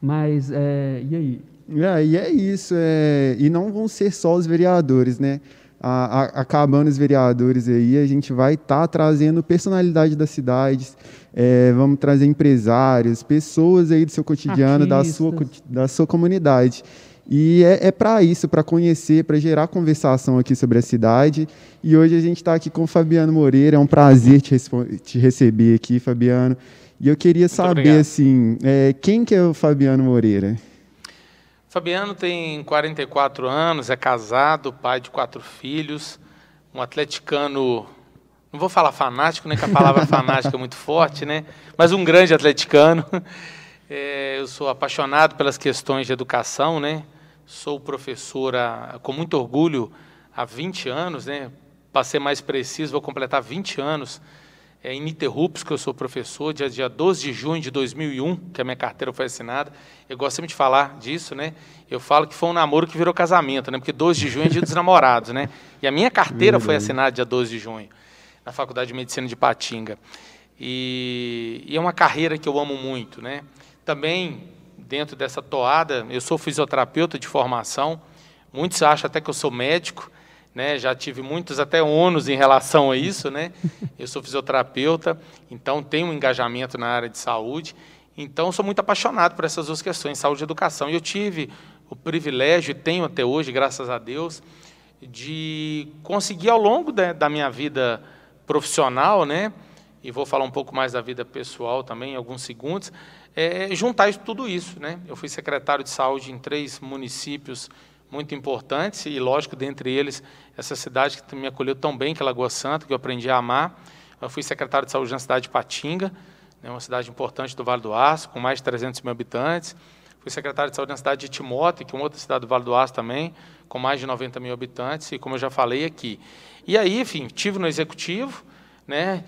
Mas, 0.00 0.50
é, 0.52 1.02
e 1.08 1.16
aí? 1.16 1.40
É, 1.68 2.04
e 2.04 2.16
é 2.16 2.30
isso. 2.30 2.74
É, 2.76 3.36
e 3.38 3.48
não 3.48 3.72
vão 3.72 3.88
ser 3.88 4.12
só 4.12 4.34
os 4.34 4.46
vereadores, 4.46 5.18
né? 5.18 5.40
A, 5.80 6.22
a, 6.22 6.24
acabando 6.40 6.88
os 6.88 6.96
vereadores 6.96 7.68
aí, 7.68 7.98
a 7.98 8.06
gente 8.06 8.32
vai 8.32 8.54
estar 8.54 8.80
tá 8.80 8.88
trazendo 8.88 9.42
personalidade 9.42 10.16
das 10.16 10.30
cidades, 10.30 10.96
é, 11.34 11.70
vamos 11.72 11.98
trazer 11.98 12.24
empresários, 12.24 13.22
pessoas 13.22 13.90
aí 13.90 14.04
do 14.06 14.10
seu 14.10 14.24
cotidiano, 14.24 14.86
da 14.86 15.04
sua, 15.04 15.34
da 15.68 15.86
sua 15.86 16.06
comunidade. 16.06 16.82
E 17.28 17.64
é, 17.64 17.88
é 17.88 17.90
para 17.90 18.22
isso, 18.22 18.48
para 18.48 18.62
conhecer, 18.62 19.24
para 19.24 19.38
gerar 19.38 19.66
conversação 19.66 20.38
aqui 20.38 20.54
sobre 20.54 20.78
a 20.78 20.82
cidade. 20.82 21.48
E 21.82 21.96
hoje 21.96 22.16
a 22.16 22.20
gente 22.20 22.36
está 22.36 22.54
aqui 22.54 22.70
com 22.70 22.84
o 22.84 22.86
Fabiano 22.86 23.32
Moreira. 23.32 23.76
É 23.76 23.78
um 23.78 23.86
prazer 23.86 24.40
te, 24.40 24.56
te 25.02 25.18
receber 25.18 25.74
aqui, 25.74 25.98
Fabiano. 25.98 26.56
E 27.00 27.08
eu 27.08 27.16
queria 27.16 27.42
Muito 27.42 27.54
saber, 27.54 27.70
obrigado. 27.70 27.98
assim, 27.98 28.58
é, 28.62 28.94
quem 29.00 29.24
que 29.24 29.34
é 29.34 29.42
o 29.42 29.52
Fabiano 29.52 30.04
Moreira? 30.04 30.56
Fabiano 31.68 32.14
tem 32.14 32.62
44 32.62 33.46
anos, 33.46 33.90
é 33.90 33.96
casado, 33.96 34.72
pai 34.72 34.98
de 34.98 35.10
quatro 35.10 35.42
filhos, 35.42 36.18
um 36.72 36.80
atleticano, 36.80 37.84
não 38.50 38.58
vou 38.58 38.70
falar 38.70 38.92
fanático, 38.92 39.46
nem 39.46 39.58
que 39.58 39.64
a 39.64 39.68
palavra 39.68 40.06
fanática 40.08 40.56
é 40.56 40.58
muito 40.58 40.76
forte, 40.76 41.26
né? 41.26 41.44
Mas 41.76 41.92
um 41.92 42.02
grande 42.02 42.32
atleticano. 42.32 43.04
É, 43.88 44.40
eu 44.40 44.46
sou 44.48 44.68
apaixonado 44.68 45.36
pelas 45.36 45.56
questões 45.56 46.06
de 46.06 46.12
educação, 46.12 46.80
né? 46.80 47.04
Sou 47.46 47.78
professora 47.78 48.98
com 49.04 49.12
muito 49.12 49.34
orgulho 49.34 49.92
há 50.36 50.44
20 50.44 50.88
anos, 50.88 51.26
né? 51.26 51.52
Para 51.92 52.02
ser 52.02 52.18
mais 52.18 52.40
preciso, 52.40 52.90
vou 52.90 53.00
completar 53.00 53.40
20 53.40 53.80
anos 53.80 54.20
é, 54.82 54.92
ininterruptos 54.92 55.62
que 55.62 55.72
eu 55.72 55.78
sou 55.78 55.94
professor, 55.94 56.52
dia, 56.52 56.68
dia 56.68 56.88
12 56.88 57.22
de 57.22 57.32
junho 57.32 57.62
de 57.62 57.70
2001, 57.70 58.36
que 58.52 58.60
a 58.60 58.64
minha 58.64 58.74
carteira 58.74 59.12
foi 59.12 59.26
assinada. 59.26 59.72
Eu 60.08 60.16
gosto 60.16 60.34
sempre 60.34 60.48
de 60.48 60.56
falar 60.56 60.98
disso, 60.98 61.36
né? 61.36 61.54
Eu 61.88 62.00
falo 62.00 62.26
que 62.26 62.34
foi 62.34 62.48
um 62.48 62.52
namoro 62.52 62.84
que 62.84 62.98
virou 62.98 63.14
casamento, 63.14 63.70
né? 63.70 63.78
Porque 63.78 63.92
12 63.92 64.18
de 64.18 64.28
junho 64.28 64.46
é 64.46 64.48
dia 64.48 64.60
dos 64.60 64.74
namorados, 64.74 65.30
né? 65.32 65.48
E 65.80 65.86
a 65.86 65.92
minha 65.92 66.10
carteira 66.10 66.58
foi 66.58 66.74
assinada 66.74 67.12
dia 67.12 67.24
12 67.24 67.48
de 67.48 67.60
junho, 67.60 67.88
na 68.44 68.50
Faculdade 68.50 68.88
de 68.88 68.94
Medicina 68.94 69.28
de 69.28 69.36
Patinga. 69.36 69.96
E, 70.58 71.62
e 71.64 71.76
é 71.76 71.80
uma 71.80 71.92
carreira 71.92 72.36
que 72.36 72.48
eu 72.48 72.58
amo 72.58 72.76
muito, 72.76 73.22
né? 73.22 73.42
Também 73.84 74.55
dentro 74.86 75.16
dessa 75.16 75.42
toada. 75.42 76.06
Eu 76.08 76.20
sou 76.20 76.38
fisioterapeuta 76.38 77.18
de 77.18 77.26
formação. 77.26 78.00
Muitos 78.52 78.82
acham 78.82 79.08
até 79.08 79.20
que 79.20 79.28
eu 79.28 79.34
sou 79.34 79.50
médico, 79.50 80.10
né? 80.54 80.78
Já 80.78 80.94
tive 80.94 81.20
muitos 81.20 81.58
até 81.58 81.82
ônus 81.82 82.28
em 82.28 82.36
relação 82.36 82.90
a 82.90 82.96
isso, 82.96 83.30
né? 83.30 83.52
Eu 83.98 84.06
sou 84.06 84.22
fisioterapeuta, 84.22 85.20
então 85.50 85.82
tenho 85.82 86.06
um 86.06 86.12
engajamento 86.12 86.78
na 86.78 86.86
área 86.86 87.08
de 87.08 87.18
saúde. 87.18 87.74
Então 88.16 88.50
sou 88.50 88.64
muito 88.64 88.78
apaixonado 88.78 89.34
por 89.34 89.44
essas 89.44 89.66
duas 89.66 89.82
questões, 89.82 90.18
saúde 90.18 90.42
e 90.42 90.44
educação. 90.44 90.88
E 90.88 90.94
eu 90.94 91.00
tive 91.00 91.50
o 91.90 91.96
privilégio 91.96 92.70
e 92.70 92.74
tenho 92.74 93.04
até 93.04 93.24
hoje, 93.24 93.52
graças 93.52 93.90
a 93.90 93.98
Deus, 93.98 94.42
de 95.02 95.88
conseguir 96.02 96.48
ao 96.48 96.58
longo 96.58 96.92
da 96.92 97.28
minha 97.28 97.50
vida 97.50 98.02
profissional, 98.46 99.26
né? 99.26 99.52
E 100.02 100.10
vou 100.10 100.24
falar 100.24 100.44
um 100.44 100.50
pouco 100.50 100.74
mais 100.74 100.92
da 100.92 101.00
vida 101.00 101.24
pessoal 101.24 101.82
também, 101.82 102.12
em 102.12 102.16
alguns 102.16 102.42
segundos, 102.42 102.92
é, 103.36 103.74
juntar 103.74 104.12
tudo 104.16 104.48
isso. 104.48 104.80
Né? 104.80 104.98
Eu 105.06 105.14
fui 105.14 105.28
secretário 105.28 105.84
de 105.84 105.90
saúde 105.90 106.32
em 106.32 106.38
três 106.38 106.80
municípios 106.80 107.68
muito 108.10 108.34
importantes, 108.34 109.04
e 109.06 109.18
lógico, 109.18 109.54
dentre 109.54 109.92
eles, 109.92 110.22
essa 110.56 110.74
cidade 110.76 111.22
que 111.22 111.36
me 111.36 111.46
acolheu 111.46 111.74
tão 111.74 111.96
bem, 111.96 112.14
que 112.14 112.22
é 112.22 112.24
Lagoa 112.24 112.48
Santa, 112.48 112.86
que 112.86 112.92
eu 112.92 112.96
aprendi 112.96 113.28
a 113.28 113.36
amar. 113.36 113.78
Eu 114.20 114.30
fui 114.30 114.42
secretário 114.42 114.86
de 114.86 114.92
saúde 114.92 115.10
na 115.10 115.18
cidade 115.18 115.42
de 115.44 115.48
Patinga, 115.50 116.12
né, 116.62 116.70
uma 116.70 116.80
cidade 116.80 117.10
importante 117.10 117.54
do 117.54 117.64
Vale 117.64 117.82
do 117.82 117.92
Aço, 117.92 118.28
com 118.30 118.40
mais 118.40 118.60
de 118.60 118.62
300 118.62 119.02
mil 119.02 119.10
habitantes. 119.10 119.76
Fui 120.20 120.30
secretário 120.30 120.70
de 120.70 120.76
saúde 120.76 120.90
na 120.90 120.96
cidade 120.96 121.20
de 121.22 121.28
Timóteo, 121.28 121.84
que 121.84 121.94
é 121.94 121.98
uma 121.98 122.04
outra 122.04 122.18
cidade 122.18 122.40
do 122.42 122.46
Vale 122.46 122.64
do 122.64 122.74
Aço 122.74 122.94
também, 122.94 123.34
com 123.68 123.78
mais 123.78 124.00
de 124.00 124.06
90 124.06 124.40
mil 124.40 124.54
habitantes, 124.54 125.10
e 125.12 125.18
como 125.18 125.34
eu 125.34 125.38
já 125.38 125.50
falei 125.50 125.84
aqui. 125.84 126.18
E 126.66 126.78
aí, 126.78 127.00
enfim, 127.00 127.26
tive 127.26 127.58
no 127.58 127.66
executivo, 127.66 128.44
né, 128.86 129.24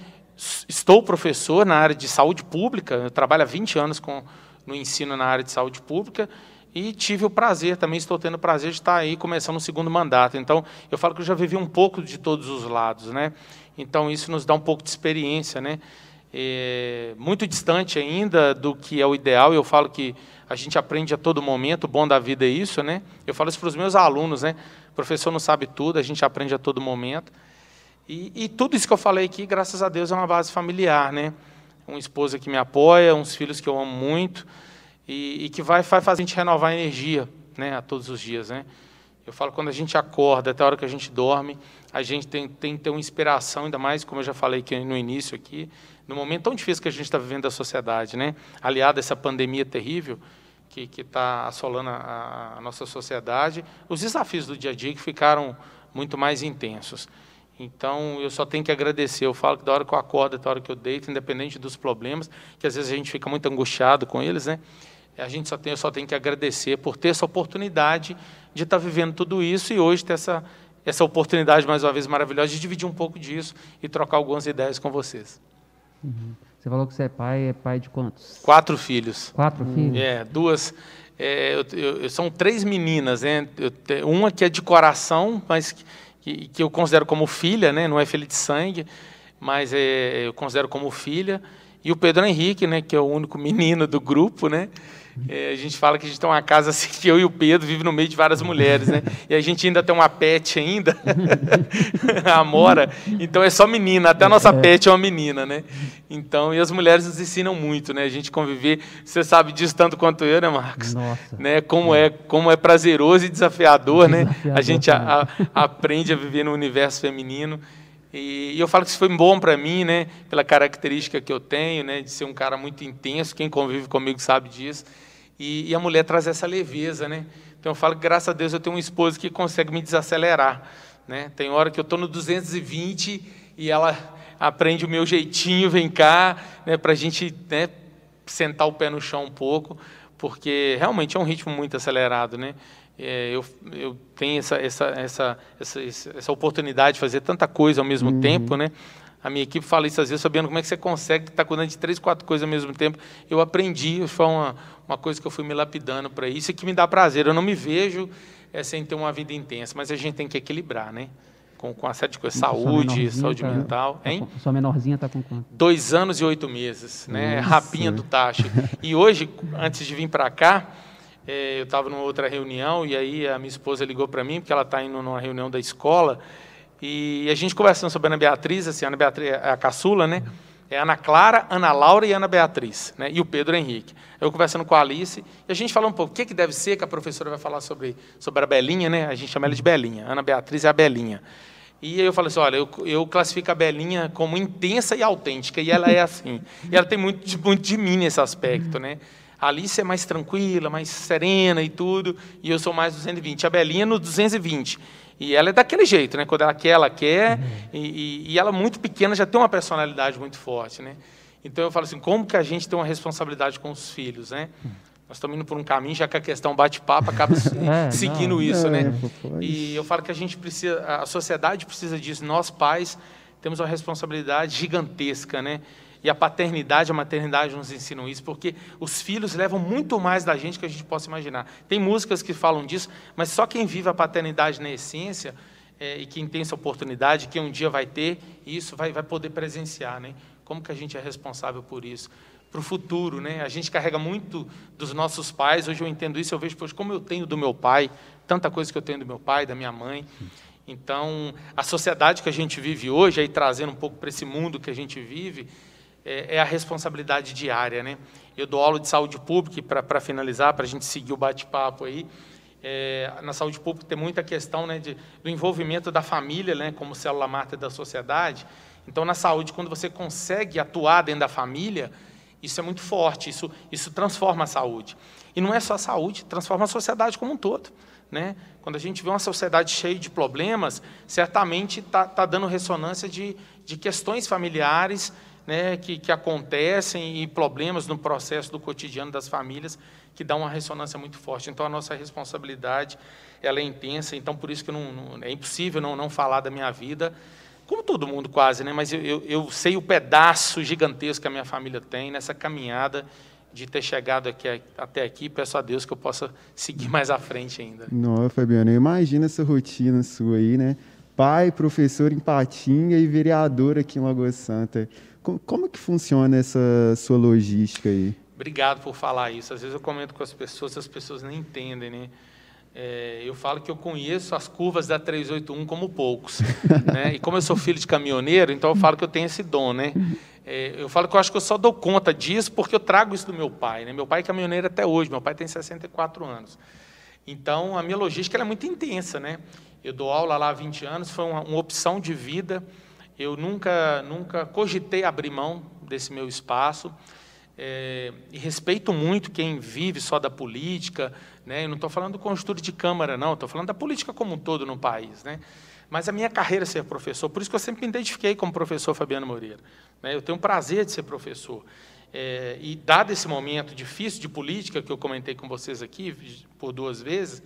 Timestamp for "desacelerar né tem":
129.83-131.51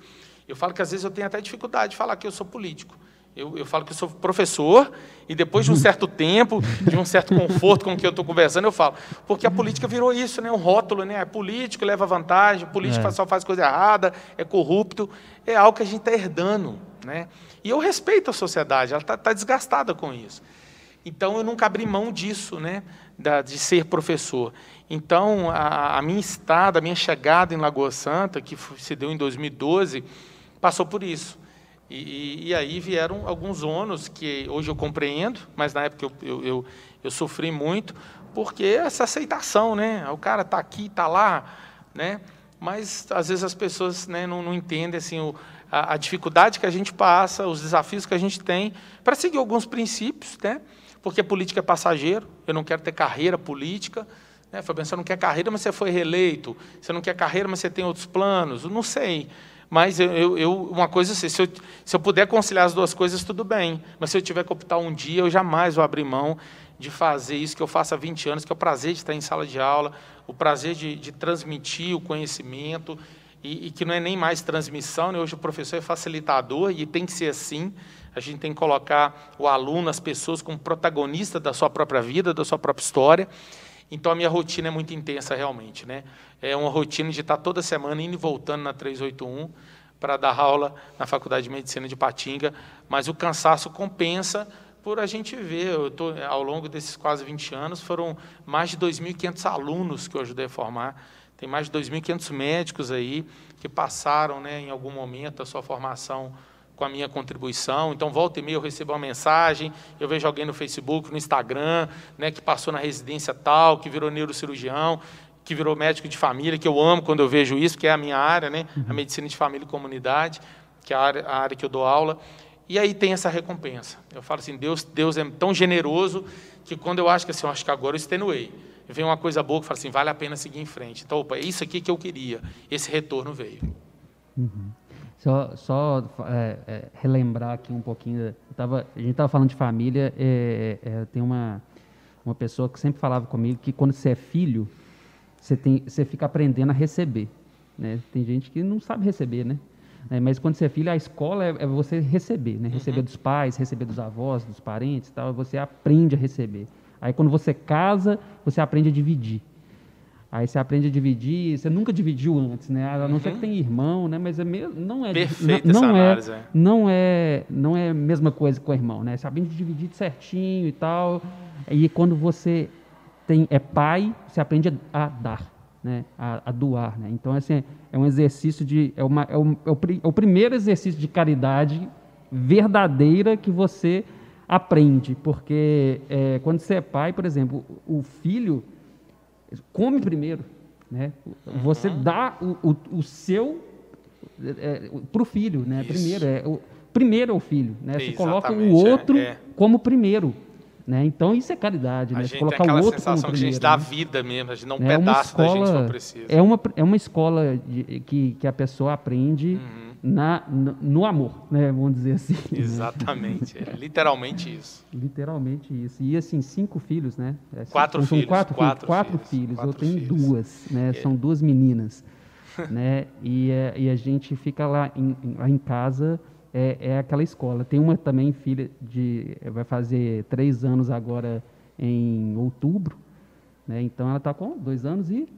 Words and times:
eu 0.47 0.55
falo 0.55 0.75
que 0.75 0.83
às 0.83 0.91
vezes 0.91 1.03
eu 1.03 1.11
tenho 1.11 1.27
até 1.27 1.41
dificuldade 1.41 1.93
de 1.93 1.97
falar 1.97 2.15
que 2.17 2.27
eu 2.27 2.31
sou 2.31 2.47
político. 2.47 2.97
Eu, 3.35 3.57
eu 3.57 3.65
falo 3.65 3.85
que 3.85 3.93
eu 3.93 3.97
sou 3.97 4.11
professor 4.11 4.93
e 5.27 5.35
depois 5.35 5.65
de 5.65 5.73
um 5.73 5.77
certo 5.77 6.07
tempo, 6.09 6.61
de 6.81 6.97
um 6.97 7.05
certo 7.05 7.35
conforto 7.35 7.85
com 7.85 7.95
o 7.95 7.97
que 7.97 8.07
eu 8.07 8.11
estou 8.11 8.25
conversando, 8.25 8.67
eu 8.67 8.73
falo. 8.73 8.95
Porque 9.27 9.47
a 9.47 9.51
política 9.51 9.89
virou 9.89 10.13
isso, 10.13 10.43
né? 10.43 10.51
um 10.53 10.57
rótulo, 10.57 11.05
né? 11.05 11.15
É 11.15 11.25
político, 11.25 11.85
leva 11.85 12.07
vantagem, 12.07 12.67
político 12.69 13.07
é. 13.07 13.11
só 13.11 13.27
faz 13.27 13.43
coisa 13.43 13.63
errada, 13.63 14.13
é 14.37 14.45
corrupto. 14.45 15.09
É 15.47 15.57
algo 15.57 15.77
que 15.77 15.83
a 15.83 15.87
gente 15.87 16.01
está 16.01 16.13
herdando. 16.13 16.79
Né? 17.05 17.27
E 17.65 17.71
eu 17.71 17.79
respeito 17.79 18.31
a 18.31 18.33
sociedade, 18.33 18.93
ela 18.93 19.03
está 19.03 19.17
tá 19.17 19.33
desgastada 19.33 19.95
com 19.95 20.13
isso. 20.13 20.43
Então, 21.05 21.37
eu 21.37 21.43
nunca 21.43 21.67
abri 21.67 21.85
mão 21.85 22.13
disso, 22.13 22.61
né, 22.61 22.83
da, 23.19 23.43
de 23.43 23.59
ser 23.59 23.87
professor. 23.87 24.53
Então, 24.89 25.51
a, 25.51 25.99
a 25.99 26.03
minha 26.03 26.21
estada, 26.21 26.79
a 26.79 26.83
minha 26.83 26.95
chegada 26.95 27.53
em 27.53 27.57
Lagoa 27.57 27.91
Santa, 27.91 28.41
que 28.41 28.57
se 28.79 28.95
deu 28.95 29.11
em 29.11 29.17
2012, 29.17 30.05
passou 30.61 30.87
por 30.87 31.03
isso. 31.03 31.42
E, 31.95 32.49
e, 32.49 32.55
aí 32.55 32.81
vieram 32.81 33.29
alguns 33.29 33.63
ônus 33.63 34.09
que 34.09 34.47
hoje 34.49 34.71
eu 34.71 34.75
compreendo, 34.75 35.41
mas 35.55 35.75
na 35.75 35.83
época 35.83 36.07
eu, 36.07 36.13
eu, 36.23 36.45
eu, 36.45 36.65
eu 37.05 37.11
sofri 37.11 37.53
muito, 37.53 37.95
porque 38.35 38.65
essa 38.65 39.05
aceitação, 39.05 39.77
né? 39.77 40.09
O 40.11 40.17
cara 40.17 40.41
está 40.41 40.57
aqui, 40.57 40.87
está 40.87 41.07
lá, 41.07 41.45
né? 41.95 42.23
Mas 42.59 43.07
às 43.11 43.29
vezes 43.29 43.45
as 43.45 43.53
pessoas 43.53 44.07
né, 44.07 44.27
não, 44.27 44.43
não 44.43 44.55
entendem 44.55 44.97
assim, 44.97 45.21
o, 45.21 45.35
a, 45.71 45.93
a, 45.93 45.97
dificuldade 45.99 46.59
que 46.59 46.65
a 46.65 46.71
gente 46.71 46.95
passa, 46.95 47.47
os 47.47 47.61
desafios 47.61 48.07
que 48.07 48.15
a 48.15 48.19
gente 48.19 48.41
tem 48.41 48.73
para 49.05 49.15
seguir 49.15 49.37
alguns 49.37 49.67
princípios, 49.67 50.39
né? 50.43 50.63
Porque 51.03 51.23
política 51.23 51.61
é 51.61 51.63
passageiro, 51.63 52.27
eu 52.47 52.55
não 52.55 52.65
quero 52.65 52.81
ter 52.81 52.93
carreira 52.93 53.37
política. 53.37 54.09
Né? 54.51 54.63
Foi 54.63 54.75
você 54.75 54.97
não 54.97 55.05
quer 55.05 55.19
carreira, 55.19 55.51
mas 55.51 55.61
você 55.61 55.73
foi 55.73 55.91
reeleito. 55.91 56.57
Você 56.81 56.91
não 56.91 57.03
quer 57.03 57.15
carreira, 57.15 57.49
mas 57.49 57.61
você 57.61 57.69
tem 57.69 57.85
outros 57.85 58.07
planos. 58.07 58.65
Não 58.65 58.83
sei. 58.83 59.29
Mas 59.73 59.99
eu, 59.99 60.37
eu, 60.37 60.65
uma 60.65 60.87
coisa 60.87 61.15
assim, 61.15 61.31
se 61.31 61.41
eu, 61.41 61.49
se 61.83 61.97
eu 61.97 61.99
puder 61.99 62.27
conciliar 62.27 62.67
as 62.67 62.75
duas 62.75 62.93
coisas, 62.93 63.25
tudo 63.25 63.43
bem. 63.43 63.83
Mas 63.99 64.11
se 64.11 64.19
eu 64.19 64.21
tiver 64.21 64.45
que 64.45 64.53
optar 64.53 64.77
um 64.77 64.93
dia, 64.93 65.23
eu 65.23 65.31
jamais 65.31 65.77
vou 65.77 65.83
abrir 65.83 66.05
mão 66.05 66.37
de 66.79 66.91
fazer 66.91 67.37
isso 67.37 67.57
que 67.57 67.63
eu 67.63 67.67
faço 67.67 67.95
há 67.95 67.97
20 67.97 68.29
anos, 68.29 68.45
que 68.45 68.53
é 68.53 68.55
o 68.55 68.57
prazer 68.57 68.93
de 68.93 68.99
estar 68.99 69.15
em 69.15 69.21
sala 69.23 69.47
de 69.47 69.59
aula, 69.59 69.93
o 70.27 70.35
prazer 70.35 70.75
de, 70.75 70.95
de 70.95 71.11
transmitir 71.11 71.97
o 71.97 72.03
conhecimento, 72.03 72.99
e, 73.43 73.69
e, 73.69 73.71
que 73.71 73.83
não 73.87 73.95
é 73.95 73.99
nem 73.99 74.15
mais 74.15 74.43
transmissão, 74.43 75.11
né? 75.11 75.19
hoje 75.19 75.33
o 75.33 75.39
professor 75.39 75.77
é 75.77 75.81
facilitador, 75.81 76.71
e 76.71 76.85
tem 76.85 77.07
que 77.07 77.13
ser 77.13 77.31
assim, 77.31 77.73
a 78.15 78.21
gente 78.21 78.41
tem 78.41 78.53
que 78.53 78.59
colocar 78.59 79.33
o 79.39 79.49
aluno, 79.49 79.89
as 79.89 79.99
pessoas, 79.99 80.43
como 80.43 80.59
protagonista 80.59 81.41
da 81.41 81.55
sua 81.55 81.71
própria 81.71 82.03
vida, 82.03 82.35
da 82.35 82.45
sua 82.45 82.59
própria 82.59 82.85
história, 82.85 83.27
então 83.93 84.11
a 84.11 84.15
minha 84.15 84.29
rotina 84.31 84.69
é 84.69 84.71
muito 84.71 84.95
intensa 84.95 85.35
realmente, 85.35 85.85
né? 85.85 86.03
É 86.41 86.57
uma 86.57 86.71
rotina 86.71 87.11
de 87.11 87.21
estar 87.21 87.37
toda 87.37 87.61
semana 87.61 88.01
indo 88.01 88.15
e 88.15 88.17
voltando 88.17 88.63
na 88.63 88.73
381 88.73 89.51
para 90.01 90.17
dar 90.17 90.35
aula 90.37 90.75
na 90.99 91.07
Faculdade 91.07 91.45
de 91.45 91.51
Medicina 91.51 91.87
de 91.87 91.95
Patinga, 91.95 92.55
mas 92.89 93.07
o 93.07 93.15
cansaço 93.15 93.69
compensa 93.69 94.49
por 94.83 94.99
a 94.99 95.05
gente 95.05 95.37
ver, 95.37 95.67
eu 95.67 95.91
tô, 95.91 96.15
ao 96.27 96.43
longo 96.43 96.71
desses 96.71 96.97
quase 96.97 97.23
20 97.23 97.55
anos, 97.55 97.81
foram 97.83 98.17
mais 98.47 98.71
de 98.71 98.79
2.500 98.79 99.45
alunos 99.45 100.09
que 100.09 100.17
eu 100.17 100.23
ajudei 100.23 100.47
a 100.47 100.49
formar, 100.49 101.07
tem 101.37 101.47
mais 101.47 101.69
de 101.71 101.79
2.500 101.79 102.33
médicos 102.33 102.91
aí 102.91 103.27
que 103.61 103.69
passaram 103.69 104.41
né, 104.41 104.59
em 104.59 104.71
algum 104.71 104.91
momento 104.91 105.43
a 105.43 105.47
sua 105.47 105.63
formação 105.63 106.33
com 106.77 106.85
a 106.85 106.89
minha 106.89 107.09
contribuição. 107.09 107.93
Então, 107.93 108.11
volta 108.11 108.41
e 108.41 108.43
meia 108.43 108.57
eu 108.57 108.61
recebo 108.61 108.93
uma 108.93 108.99
mensagem, 108.99 109.73
eu 110.01 110.09
vejo 110.09 110.27
alguém 110.27 110.45
no 110.45 110.53
Facebook, 110.53 111.11
no 111.11 111.17
Instagram, 111.17 111.89
né, 112.19 112.31
que 112.31 112.41
passou 112.41 112.73
na 112.73 112.79
residência 112.79 113.33
tal, 113.33 113.79
que 113.79 113.89
virou 113.89 114.11
neurocirurgião, 114.11 115.01
que 115.45 115.55
virou 115.55 115.77
médico 115.77 116.09
de 116.09 116.17
família, 116.17 116.59
que 116.59 116.67
eu 116.69 116.81
amo 116.81 117.03
quando 117.03 117.21
eu 117.21 117.29
vejo 117.29 117.57
isso, 117.57 117.77
que 117.77 117.87
é 117.87 117.93
a 117.93 117.97
minha 117.97 118.17
área, 118.17 118.49
né, 118.49 118.67
a 118.77 118.91
uhum. 118.91 118.97
medicina 118.97 119.29
de 119.29 119.37
família 119.37 119.65
e 119.65 119.69
comunidade, 119.69 120.41
que 120.85 120.93
é 120.93 120.97
a 120.97 121.01
área, 121.01 121.27
a 121.27 121.37
área 121.39 121.57
que 121.57 121.65
eu 121.65 121.69
dou 121.69 121.85
aula. 121.85 122.19
E 122.69 122.79
aí 122.79 122.95
tem 122.95 123.13
essa 123.13 123.29
recompensa. 123.29 123.99
Eu 124.15 124.23
falo 124.23 124.41
assim, 124.41 124.57
Deus, 124.57 124.83
Deus 124.83 125.17
é 125.17 125.25
tão 125.25 125.53
generoso 125.53 126.25
que 126.65 126.77
quando 126.77 127.01
eu 127.01 127.09
acho 127.09 127.25
que 127.25 127.31
assim, 127.31 127.47
eu 127.47 127.51
acho 127.51 127.65
que 127.65 127.71
agora 127.71 127.95
eu 127.95 127.99
extenuei, 127.99 128.53
vem 128.89 129.05
uma 129.05 129.17
coisa 129.17 129.43
boa 129.43 129.61
que 129.61 129.67
fala 129.67 129.79
assim, 129.79 129.91
vale 129.91 130.11
a 130.11 130.15
pena 130.15 130.37
seguir 130.37 130.61
em 130.61 130.67
frente. 130.67 131.05
Então, 131.05 131.19
opa, 131.19 131.37
é 131.37 131.41
isso 131.41 131.63
aqui 131.63 131.81
que 131.81 131.91
eu 131.91 131.99
queria. 131.99 132.41
Esse 132.71 132.91
retorno 132.91 133.33
veio. 133.33 133.61
Uhum. 134.37 134.71
Só, 135.23 135.55
só 135.55 136.05
é, 136.27 136.59
é, 136.67 136.89
relembrar 136.95 137.51
aqui 137.51 137.73
um 137.73 137.81
pouquinho. 137.81 138.35
Tava, 138.57 138.85
a 138.97 138.99
gente 138.99 139.13
estava 139.13 139.29
falando 139.29 139.51
de 139.51 139.55
família. 139.55 140.13
É, 140.19 140.79
é, 140.83 140.89
é, 140.89 141.05
tem 141.05 141.23
uma, 141.23 141.63
uma 142.27 142.35
pessoa 142.35 142.69
que 142.69 142.81
sempre 142.81 143.01
falava 143.01 143.25
comigo 143.27 143.61
que 143.63 143.71
quando 143.71 143.93
você 143.93 144.11
é 144.11 144.15
filho, 144.17 144.67
você, 145.41 145.57
tem, 145.57 145.81
você 145.87 146.05
fica 146.05 146.27
aprendendo 146.27 146.71
a 146.71 146.73
receber. 146.73 147.29
Né? 147.79 148.01
Tem 148.13 148.25
gente 148.25 148.51
que 148.51 148.65
não 148.65 148.81
sabe 148.81 149.05
receber, 149.05 149.45
né? 149.45 149.61
É, 150.11 150.19
mas 150.19 150.41
quando 150.41 150.57
você 150.57 150.65
é 150.65 150.69
filho, 150.69 150.91
a 150.91 150.97
escola 150.97 151.45
é, 151.45 151.51
é 151.51 151.67
você 151.69 152.01
receber, 152.01 152.59
né? 152.59 152.69
Receber 152.69 152.99
uhum. 152.99 153.05
dos 153.05 153.17
pais, 153.17 153.57
receber 153.57 153.85
dos 153.85 154.01
avós, 154.01 154.43
dos 154.43 154.59
parentes, 154.59 155.09
tal. 155.13 155.33
Você 155.33 155.57
aprende 155.57 156.17
a 156.17 156.19
receber. 156.19 156.67
Aí 157.01 157.13
quando 157.13 157.31
você 157.31 157.55
casa, 157.55 158.19
você 158.45 158.61
aprende 158.61 158.89
a 158.89 158.93
dividir. 158.93 159.41
Aí 160.33 160.47
você 160.47 160.59
aprende 160.59 160.87
a 160.87 160.91
dividir, 160.91 161.59
você 161.59 161.69
nunca 161.69 161.93
dividiu 161.93 162.39
antes, 162.39 162.71
né? 162.71 162.89
A 162.89 163.07
não 163.07 163.17
uhum. 163.17 163.21
ser 163.21 163.33
que 163.33 163.39
tem 163.39 163.55
irmão, 163.59 164.09
né? 164.09 164.17
Mas 164.17 164.39
é 164.39 164.45
mesmo, 164.45 164.81
não 164.81 165.05
é 165.05 165.13
Perfeito 165.13 165.69
não, 165.69 165.83
não 165.83 165.95
é, 165.95 166.01
análise, 166.01 166.33
é, 166.33 166.43
não 166.55 166.89
é 166.89 167.45
não 167.51 167.77
é 167.77 167.91
a 167.91 167.95
mesma 167.95 168.33
coisa 168.33 168.59
com 168.59 168.73
o 168.73 168.75
irmão, 168.75 169.05
né? 169.05 169.15
Você 169.15 169.27
aprende 169.27 169.51
a 169.53 169.59
dividir 169.59 169.91
certinho 169.93 170.67
e 170.67 170.73
tal. 170.73 171.21
E 171.71 171.87
quando 171.91 172.17
você 172.17 172.71
tem 173.27 173.47
é 173.51 173.59
pai, 173.59 174.15
você 174.27 174.41
aprende 174.41 174.71
a, 174.71 175.05
a 175.05 175.09
dar, 175.11 175.53
né? 175.85 176.03
A, 176.19 176.41
a, 176.47 176.51
doar, 176.51 176.99
né? 176.99 177.11
Então 177.11 177.35
assim, 177.35 177.63
é 177.93 177.99
um 177.99 178.07
exercício 178.07 178.65
de 178.65 178.95
é, 178.97 179.05
uma, 179.05 179.25
é, 179.29 179.37
o, 179.37 179.53
é, 179.67 179.71
o, 179.71 179.79
é 180.03 180.09
o 180.09 180.13
primeiro 180.15 180.55
exercício 180.55 180.99
de 180.99 181.09
caridade 181.09 181.87
verdadeira 182.31 183.37
que 183.37 183.51
você 183.51 184.03
aprende, 184.49 185.15
porque 185.15 186.01
é, 186.09 186.41
quando 186.43 186.59
você 186.59 186.77
é 186.77 186.81
pai, 186.81 187.13
por 187.13 187.27
exemplo, 187.27 187.63
o 187.87 188.03
filho 188.03 188.65
come 189.73 190.01
primeiro. 190.01 190.45
Né? 190.91 191.13
Você 191.63 191.89
uhum. 191.89 192.03
dá 192.03 192.37
o, 192.41 192.71
o, 192.71 192.77
o 192.99 193.03
seu 193.03 193.65
é, 194.59 194.91
para 195.11 195.23
o 195.23 195.25
filho, 195.25 195.65
né? 195.67 195.85
Primeiro 195.85 196.27
é 196.27 196.43
o 196.45 196.61
primeiro 196.93 197.33
é 197.33 197.35
o 197.35 197.41
filho, 197.41 197.77
né? 197.83 197.95
Você 197.95 198.13
coloca 198.13 198.53
o 198.53 198.73
outro 198.73 199.17
é, 199.17 199.23
é. 199.23 199.39
como 199.57 199.79
primeiro, 199.79 200.35
né? 200.87 201.05
Então 201.05 201.35
isso 201.35 201.51
é 201.51 201.57
caridade, 201.57 202.15
a 202.15 202.19
né? 202.19 202.27
Você 202.27 202.39
colocar 202.39 202.65
o 202.65 202.85
outro 202.85 203.03
como 203.03 203.17
primeiro. 203.17 203.39
que 203.39 203.45
a 203.45 203.51
gente 203.51 203.61
dá 203.61 203.77
né? 203.77 203.85
vida 203.89 204.23
mesmo, 204.23 204.53
a 204.53 204.55
gente 204.55 204.69
não 204.69 204.77
é 204.77 204.99
pedaço 204.99 205.31
escola, 205.31 205.49
da 205.49 205.55
gente 205.55 205.67
se 205.67 205.73
for 205.73 205.89
preciso. 205.89 206.27
É 206.29 206.43
uma 206.43 206.61
é 206.77 206.85
uma 206.85 206.97
escola 206.97 207.59
de, 207.67 208.01
que 208.01 208.37
que 208.39 208.47
a 208.47 208.53
pessoa 208.53 208.93
aprende. 208.93 209.55
Uhum 209.55 209.82
na, 210.03 210.43
no, 210.49 210.77
no, 210.81 211.07
amor, 211.07 211.47
né? 211.49 211.71
Vamos 211.71 211.95
dizer 211.95 212.13
assim. 212.13 212.35
Exatamente, 212.53 213.57
é 213.57 213.73
literalmente 213.77 214.53
isso. 214.53 214.85
Literalmente 214.93 215.73
isso. 215.73 216.03
E 216.03 216.17
assim, 216.17 216.43
cinco 216.43 216.81
filhos, 216.81 217.17
né? 217.17 217.37
É, 217.57 217.65
quatro 217.67 218.01
são, 218.01 218.09
filhos. 218.09 218.27
quatro, 218.27 218.55
quatro, 218.55 218.87
quatro 218.87 219.19
filhos. 219.19 219.29
filhos. 219.29 219.57
Quatro 219.57 219.71
eu 219.71 219.75
tenho 219.75 220.01
filhos. 220.01 220.27
duas, 220.27 220.67
né? 220.71 220.89
É. 220.89 220.93
São 220.95 221.15
duas 221.15 221.41
meninas, 221.41 222.05
né? 222.69 223.07
E, 223.23 223.51
é, 223.53 223.75
e, 223.77 223.89
a 223.89 223.95
gente 223.95 224.35
fica 224.35 224.67
lá 224.67 224.91
em, 224.97 225.17
lá 225.39 225.49
em 225.49 225.59
casa, 225.59 226.19
é, 226.53 226.77
é, 226.81 226.99
aquela 226.99 227.23
escola. 227.23 227.65
Tem 227.65 227.79
uma 227.79 227.97
também 227.97 228.33
filha 228.33 228.69
de, 228.81 229.37
vai 229.53 229.63
fazer 229.63 230.25
três 230.25 230.65
anos 230.65 230.91
agora 230.91 231.45
em 231.79 232.37
outubro, 232.37 232.99
né? 233.69 233.81
Então 233.81 234.09
ela 234.09 234.19
está 234.19 234.35
com 234.35 234.59
dois 234.59 234.85
anos 234.85 235.13
e 235.13 235.29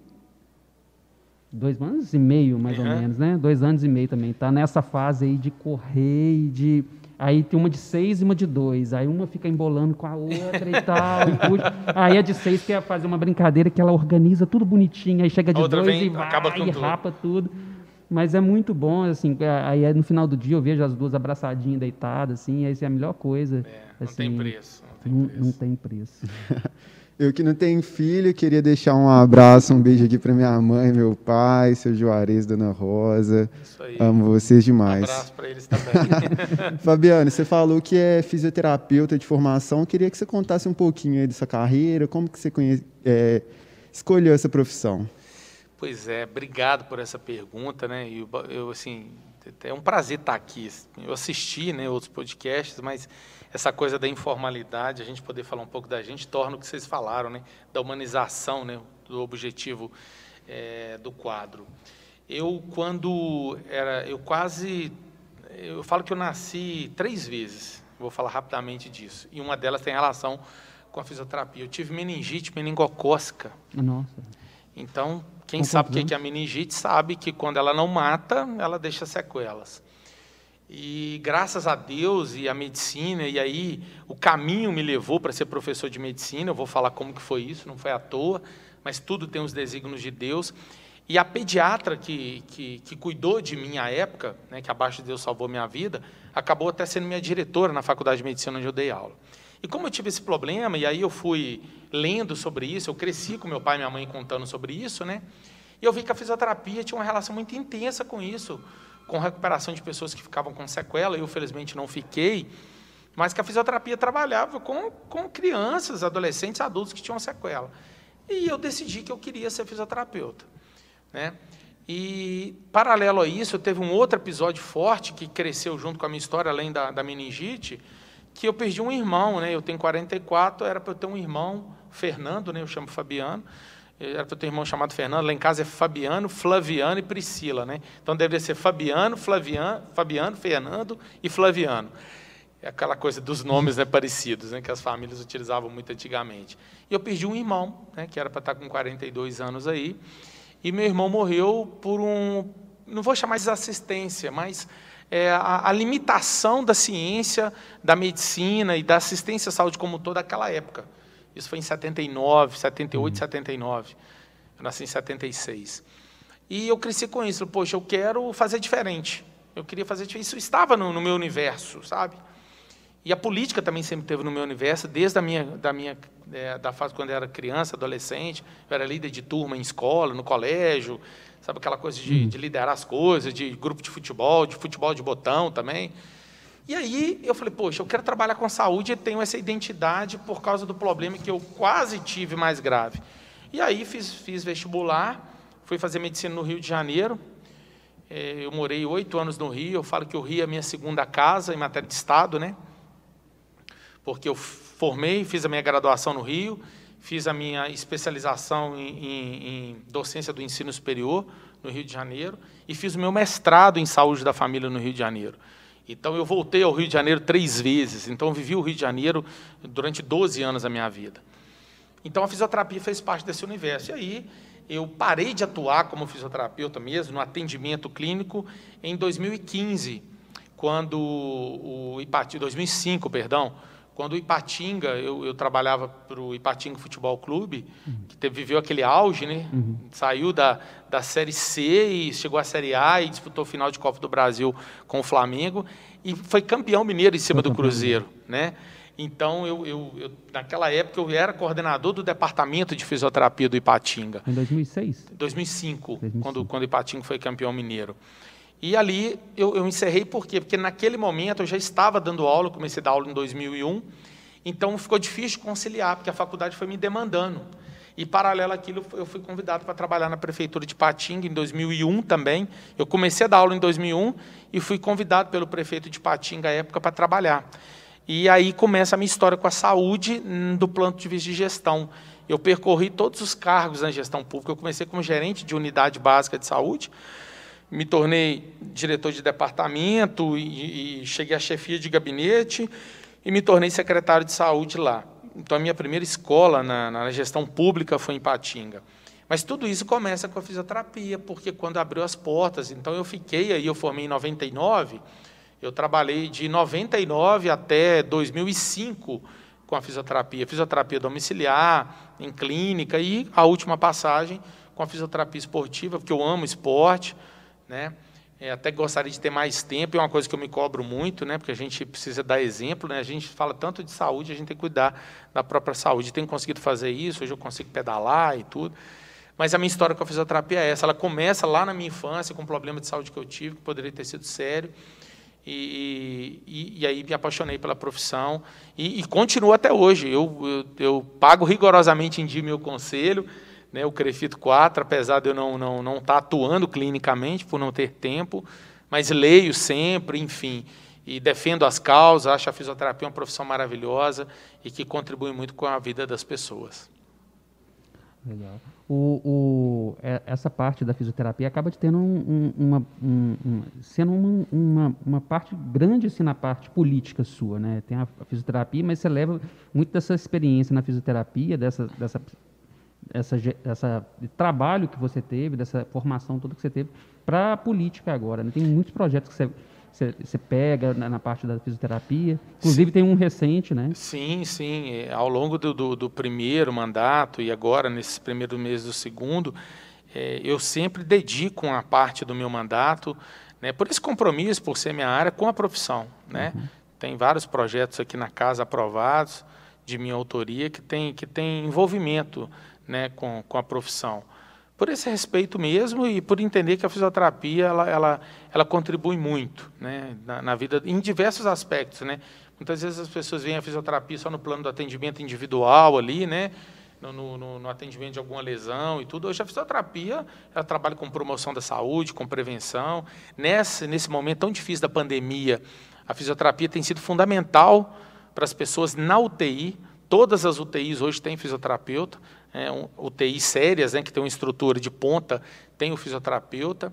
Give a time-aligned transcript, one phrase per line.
[1.55, 2.91] dois anos e meio, mais uhum.
[2.91, 3.39] ou menos, né?
[3.39, 4.31] Dois anos e meio também.
[4.31, 6.85] Está nessa fase aí de correr e de.
[7.17, 8.93] Aí tem uma de seis e uma de dois.
[8.93, 11.29] Aí uma fica embolando com a outra e tal.
[11.29, 11.63] e tudo.
[11.95, 15.23] Aí a de seis quer fazer uma brincadeira que ela organiza tudo bonitinho.
[15.23, 16.29] Aí chega de dois vem, e vai
[16.67, 17.51] e rapa tudo.
[18.11, 19.37] Mas é muito bom, assim.
[19.41, 22.67] É, aí no final do dia eu vejo as duas abraçadinhas, deitadas, assim.
[22.67, 23.65] Aí é a melhor coisa.
[23.65, 24.83] É, não assim, tem preço.
[25.07, 25.39] Não tem preço.
[25.39, 26.27] Não, não tem preço.
[27.17, 30.93] Eu que não tenho filho, queria deixar um abraço, um beijo aqui para minha mãe,
[30.93, 33.49] meu pai, seu Juarez, dona Rosa.
[33.63, 33.97] Isso aí.
[34.01, 35.03] Amo vocês demais.
[35.03, 35.95] Um abraço para eles também.
[36.83, 39.87] Fabiano, você falou que é fisioterapeuta de formação.
[39.87, 43.43] Queria que você contasse um pouquinho aí dessa carreira, como que você conhece, é,
[43.93, 45.09] escolheu essa profissão.
[45.79, 48.09] Pois é, obrigado por essa pergunta, né?
[48.11, 49.07] Eu, eu assim,
[49.63, 50.71] é um prazer estar aqui.
[50.99, 53.09] Eu assisti, né, outros podcasts, mas
[53.53, 56.67] essa coisa da informalidade, a gente poder falar um pouco da gente, torna o que
[56.67, 59.91] vocês falaram, né, da humanização, né, do objetivo
[60.49, 61.67] é, do quadro.
[62.29, 64.93] Eu, quando era, eu quase,
[65.51, 69.93] eu falo que eu nasci três vezes, vou falar rapidamente disso, e uma delas tem
[69.93, 70.41] relação
[70.91, 71.65] com a fisioterapia.
[71.65, 73.53] Eu tive meningite meningocócica.
[73.75, 74.23] Nossa.
[74.77, 78.49] Então, quem com sabe o que é a meningite sabe que quando ela não mata,
[78.59, 79.83] ela deixa sequelas.
[80.69, 85.45] E graças a Deus e a medicina, e aí o caminho me levou para ser
[85.47, 86.51] professor de medicina.
[86.51, 88.43] Eu vou falar como que foi isso, não foi à toa,
[88.83, 90.55] mas tudo tem os desígnios de Deus.
[91.07, 95.09] E a pediatra que, que, que cuidou de mim à época, né, que abaixo de
[95.09, 96.03] Deus salvou minha vida,
[96.35, 99.15] acabou até sendo minha diretora na faculdade de medicina onde eu dei aula.
[99.65, 103.39] E como eu tive esse problema, e aí eu fui lendo sobre isso, eu cresci
[103.39, 105.23] com meu pai e minha mãe contando sobre isso, né?
[105.81, 108.63] E eu vi que a fisioterapia tinha uma relação muito intensa com isso,
[109.07, 111.17] com recuperação de pessoas que ficavam com sequela.
[111.17, 112.47] Eu, felizmente, não fiquei,
[113.17, 117.73] mas que a fisioterapia trabalhava com, com crianças, adolescentes, adultos que tinham sequela.
[118.29, 120.45] E eu decidi que eu queria ser fisioterapeuta.
[121.11, 121.33] Né?
[121.89, 126.19] E, paralelo a isso, teve um outro episódio forte que cresceu junto com a minha
[126.19, 127.81] história, além da, da meningite,
[128.35, 129.41] que eu perdi um irmão.
[129.41, 129.55] Né?
[129.55, 132.61] Eu tenho 44, era para eu ter um irmão, Fernando, né?
[132.61, 133.45] eu chamo Fabiano,
[133.99, 137.65] era para ter um irmão chamado Fernando, lá em casa é Fabiano, Flaviano e Priscila,
[137.65, 137.81] né?
[138.03, 141.91] Então deveria ser Fabiano, Flaviano, Fabiano, Fernando e Flaviano.
[142.61, 146.59] É aquela coisa dos nomes né, parecidos, né, que as famílias utilizavam muito antigamente.
[146.91, 150.01] E eu perdi um irmão, né, que era para estar com 42 anos aí,
[150.63, 152.51] e meu irmão morreu por um,
[152.87, 154.67] não vou chamar de assistência, mas
[155.17, 157.53] é, a, a, limitação da ciência,
[157.85, 160.85] da medicina e da assistência à saúde como toda aquela época.
[161.37, 163.19] Isso foi em 79, 78, uhum.
[163.21, 163.95] 79.
[164.59, 165.85] Eu nasci em 76.
[166.51, 167.47] E eu cresci com isso.
[167.47, 169.25] Poxa, eu quero fazer diferente.
[169.55, 170.27] Eu queria fazer diferente.
[170.27, 172.17] Isso estava no, no meu universo, sabe?
[173.05, 175.97] E a política também sempre teve no meu universo, desde a minha, da minha
[176.33, 178.43] é, da fase quando eu era criança, adolescente.
[178.71, 180.99] Eu era líder de turma em escola, no colégio,
[181.43, 182.29] sabe aquela coisa de, uhum.
[182.29, 185.93] de liderar as coisas, de grupo de futebol, de futebol de botão também.
[186.67, 190.41] E aí eu falei, poxa, eu quero trabalhar com saúde e tenho essa identidade por
[190.41, 193.03] causa do problema que eu quase tive mais grave.
[193.53, 197.21] E aí fiz, fiz vestibular, fui fazer medicina no Rio de Janeiro.
[198.09, 200.63] É, eu morei oito anos no Rio, eu falo que o Rio é a minha
[200.63, 202.57] segunda casa em matéria de Estado, né?
[204.05, 206.61] Porque eu formei, fiz a minha graduação no Rio,
[207.01, 211.25] fiz a minha especialização em, em, em docência do ensino superior
[211.63, 212.39] no Rio de Janeiro
[212.69, 215.37] e fiz o meu mestrado em saúde da família no Rio de Janeiro.
[215.89, 218.09] Então, eu voltei ao Rio de Janeiro três vezes.
[218.09, 219.25] Então, vivi o Rio de Janeiro
[219.63, 221.23] durante 12 anos da minha vida.
[222.03, 223.91] Então, a fisioterapia fez parte desse universo.
[223.91, 224.31] E aí,
[224.69, 228.47] eu parei de atuar como fisioterapeuta mesmo, no atendimento clínico,
[228.83, 230.03] em 2015,
[230.57, 233.53] quando o Ipatinga, 2005, perdão,
[233.95, 237.95] quando o Ipatinga, eu, eu trabalhava para o Ipatinga Futebol Clube, uhum.
[238.09, 239.49] que teve, viveu aquele auge, né?
[239.53, 239.77] Uhum.
[239.93, 240.59] Saiu da,
[240.91, 244.09] da Série C e chegou à Série A e disputou o final de Copa do
[244.09, 244.55] Brasil
[244.87, 245.65] com o Flamengo
[246.05, 248.55] e foi campeão mineiro em cima do Cruzeiro, né?
[248.97, 254.23] Então, eu, eu, eu, naquela época, eu era coordenador do departamento de fisioterapia do Ipatinga.
[254.27, 255.07] Em 2006?
[255.13, 256.23] 2005, 2005.
[256.23, 257.97] Quando, quando o Ipatinga foi campeão mineiro.
[258.63, 260.41] E ali eu, eu encerrei por quê?
[260.41, 263.83] Porque naquele momento eu já estava dando aula, comecei a dar aula em 2001,
[264.45, 267.43] então ficou difícil conciliar, porque a faculdade foi me demandando.
[267.97, 272.49] E, paralelo àquilo, eu fui convidado para trabalhar na Prefeitura de Patinga em 2001 também.
[272.77, 274.15] Eu comecei a dar aula em 2001
[274.53, 277.49] e fui convidado pelo prefeito de Patinga à época para trabalhar.
[278.07, 281.35] E aí começa a minha história com a saúde hum, do plano de vista de
[281.35, 281.89] gestão.
[282.29, 284.51] Eu percorri todos os cargos na gestão pública.
[284.51, 286.91] Eu comecei como gerente de unidade básica de saúde,
[287.75, 292.71] me tornei diretor de departamento e, e cheguei à chefia de gabinete
[293.25, 295.05] e me tornei secretário de saúde lá.
[295.35, 298.81] Então, a minha primeira escola na, na gestão pública foi em Patinga.
[299.29, 303.53] Mas tudo isso começa com a fisioterapia, porque quando abriu as portas, então eu fiquei
[303.53, 305.01] aí, eu formei em 99,
[305.61, 309.21] eu trabalhei de 99 até 2005
[309.67, 314.41] com a fisioterapia, fisioterapia domiciliar, em clínica e a última passagem
[314.77, 317.17] com a fisioterapia esportiva, porque eu amo esporte,
[317.69, 317.93] né?
[318.41, 321.25] É, até gostaria de ter mais tempo, é uma coisa que eu me cobro muito,
[321.25, 321.39] né?
[321.39, 322.99] porque a gente precisa dar exemplo, né?
[322.99, 325.01] a gente fala tanto de saúde, a gente tem que cuidar
[325.33, 326.13] da própria saúde.
[326.13, 328.75] Tenho conseguido fazer isso, hoje eu consigo pedalar e tudo.
[329.39, 332.35] Mas a minha história com a fisioterapia é essa, ela começa lá na minha infância,
[332.35, 334.71] com um problema de saúde que eu tive, que poderia ter sido sério,
[335.47, 338.43] e, e, e aí me apaixonei pela profissão,
[338.79, 340.09] e, e continuo até hoje.
[340.09, 343.29] Eu, eu, eu pago rigorosamente em dia meu conselho,
[343.75, 347.59] né, o Crefito 4, apesar de eu não não não estar tá atuando clinicamente por
[347.59, 348.45] não ter tempo,
[348.89, 350.65] mas leio sempre, enfim,
[351.05, 354.29] e defendo as causas, acho a fisioterapia uma profissão maravilhosa
[354.65, 356.89] e que contribui muito com a vida das pessoas.
[358.25, 358.61] Legal.
[358.89, 364.13] O, o, é, essa parte da fisioterapia acaba de tendo um, um, uma, um, sendo
[364.13, 367.83] uma, uma, uma, parte grande assim, na parte política sua, né?
[367.87, 369.41] Tem a, fisioterapia, mas você leva
[369.75, 372.21] muito dessa experiência na fisioterapia, dessa, dessa
[373.13, 376.91] essa, essa trabalho que você teve, dessa formação toda que você teve
[377.25, 378.43] para a política agora.
[378.43, 378.51] Né?
[378.53, 379.35] Tem muitos projetos que
[379.93, 382.39] você, você pega na, na, parte da fisioterapia?
[382.59, 382.93] Inclusive sim.
[382.93, 383.91] tem um recente, né?
[383.95, 384.91] Sim, sim.
[384.93, 389.55] É, ao longo do, do, do, primeiro mandato e agora, nesses primeiros meses do segundo,
[390.15, 393.17] é, eu sempre dedico uma parte do meu mandato,
[393.61, 396.07] né, por esse compromisso, por ser minha área, com a profissão.
[396.29, 396.53] Né?
[396.55, 396.63] Uhum.
[396.99, 399.45] Tem vários projetos aqui na casa aprovados,
[399.87, 402.49] de minha autoria, que tem, que tem envolvimento
[402.87, 404.23] né, com, com a profissão
[404.77, 408.21] por esse respeito mesmo e por entender que a fisioterapia ela, ela,
[408.53, 412.01] ela contribui muito né, na, na, vida, em diversos aspectos.
[412.01, 412.21] Né?
[412.59, 416.51] Muitas vezes as pessoas veem a fisioterapia só no plano do atendimento individual ali, né?
[417.01, 419.29] No, no, no, atendimento de alguma lesão e tudo.
[419.29, 423.05] Hoje a fisioterapia ela trabalha com promoção da saúde, com prevenção.
[423.37, 425.61] Nesse, nesse momento tão difícil da pandemia,
[426.09, 427.95] a fisioterapia tem sido fundamental
[428.35, 429.79] para as pessoas na UTI.
[430.09, 432.19] Todas as UTIs hoje têm fisioterapeuta
[432.55, 435.43] é, um, UTI sérias, né, que tem uma estrutura de ponta,
[435.77, 436.93] tem o fisioterapeuta,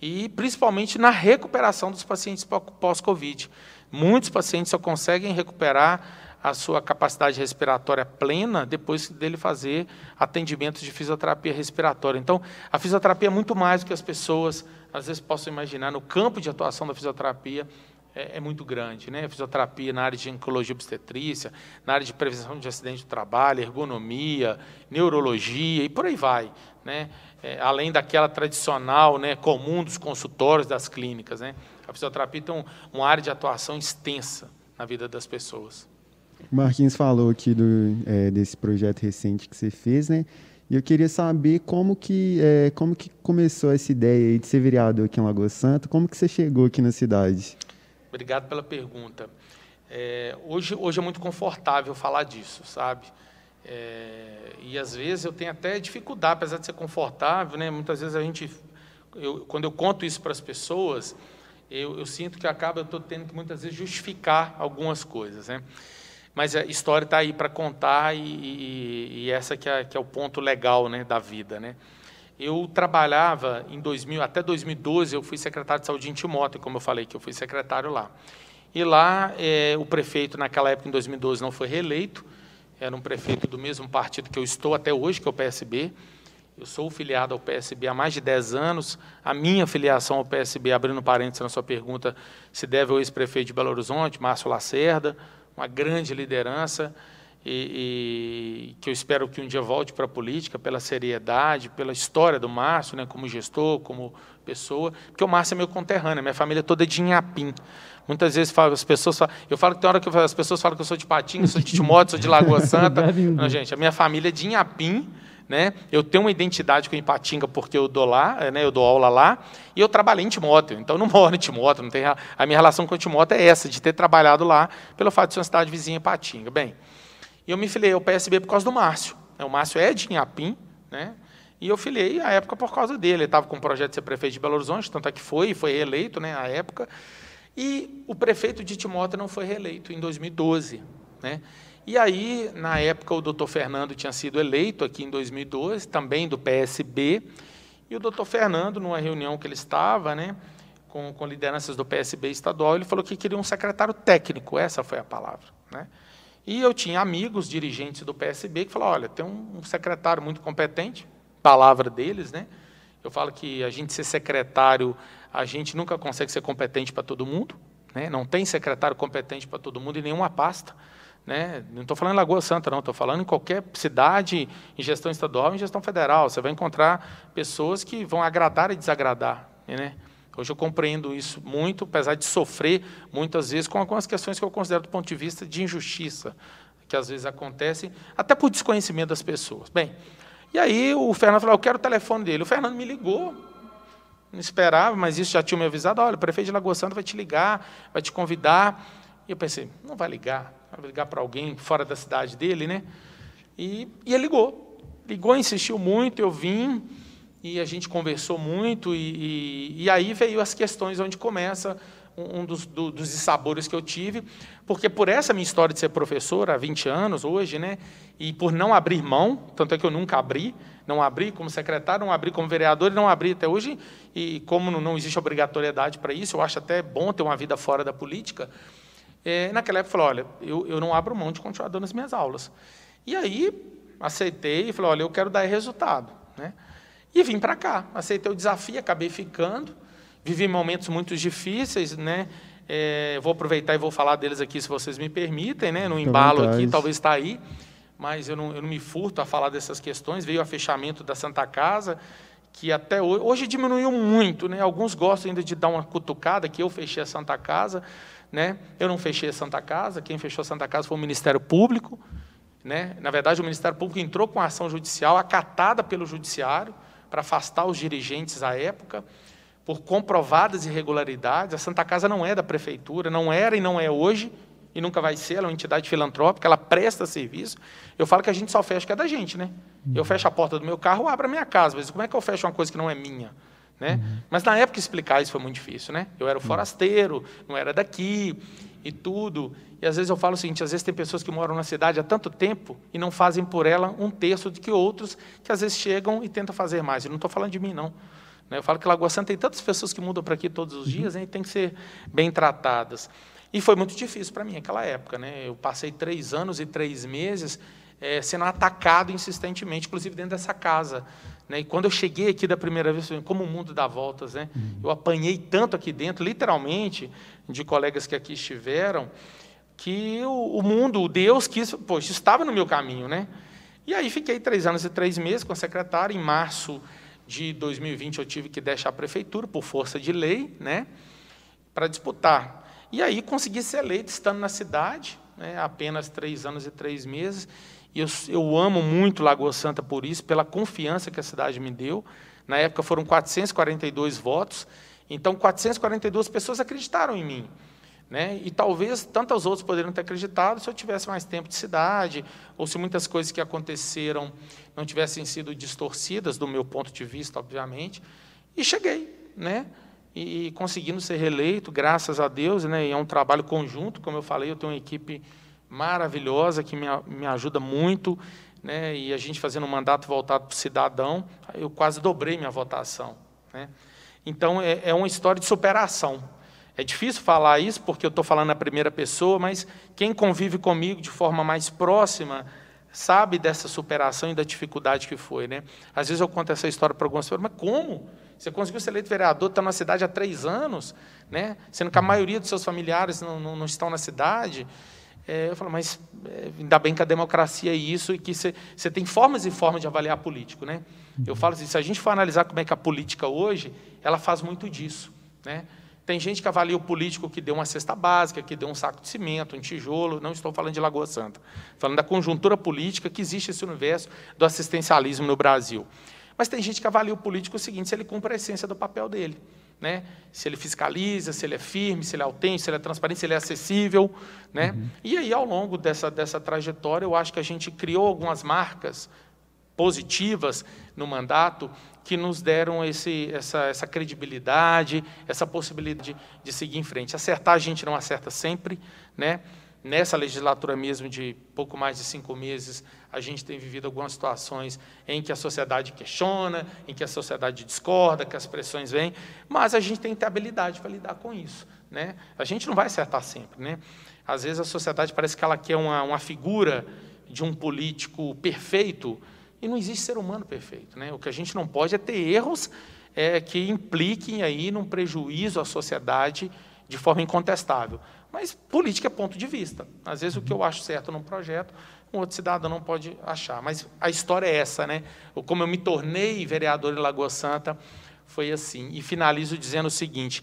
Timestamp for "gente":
58.20-58.50, 113.48-113.72, 163.70-163.92, 165.44-165.76, 207.64-207.88, 278.32-278.50, 279.06-279.36, 369.16-369.40, 401.82-402.00, 406.18-406.42, 416.60-416.80, 427.42-427.70, 437.58-437.84, 443.18-443.44, 449.80-449.98, 452.44-452.68, 461.32-461.54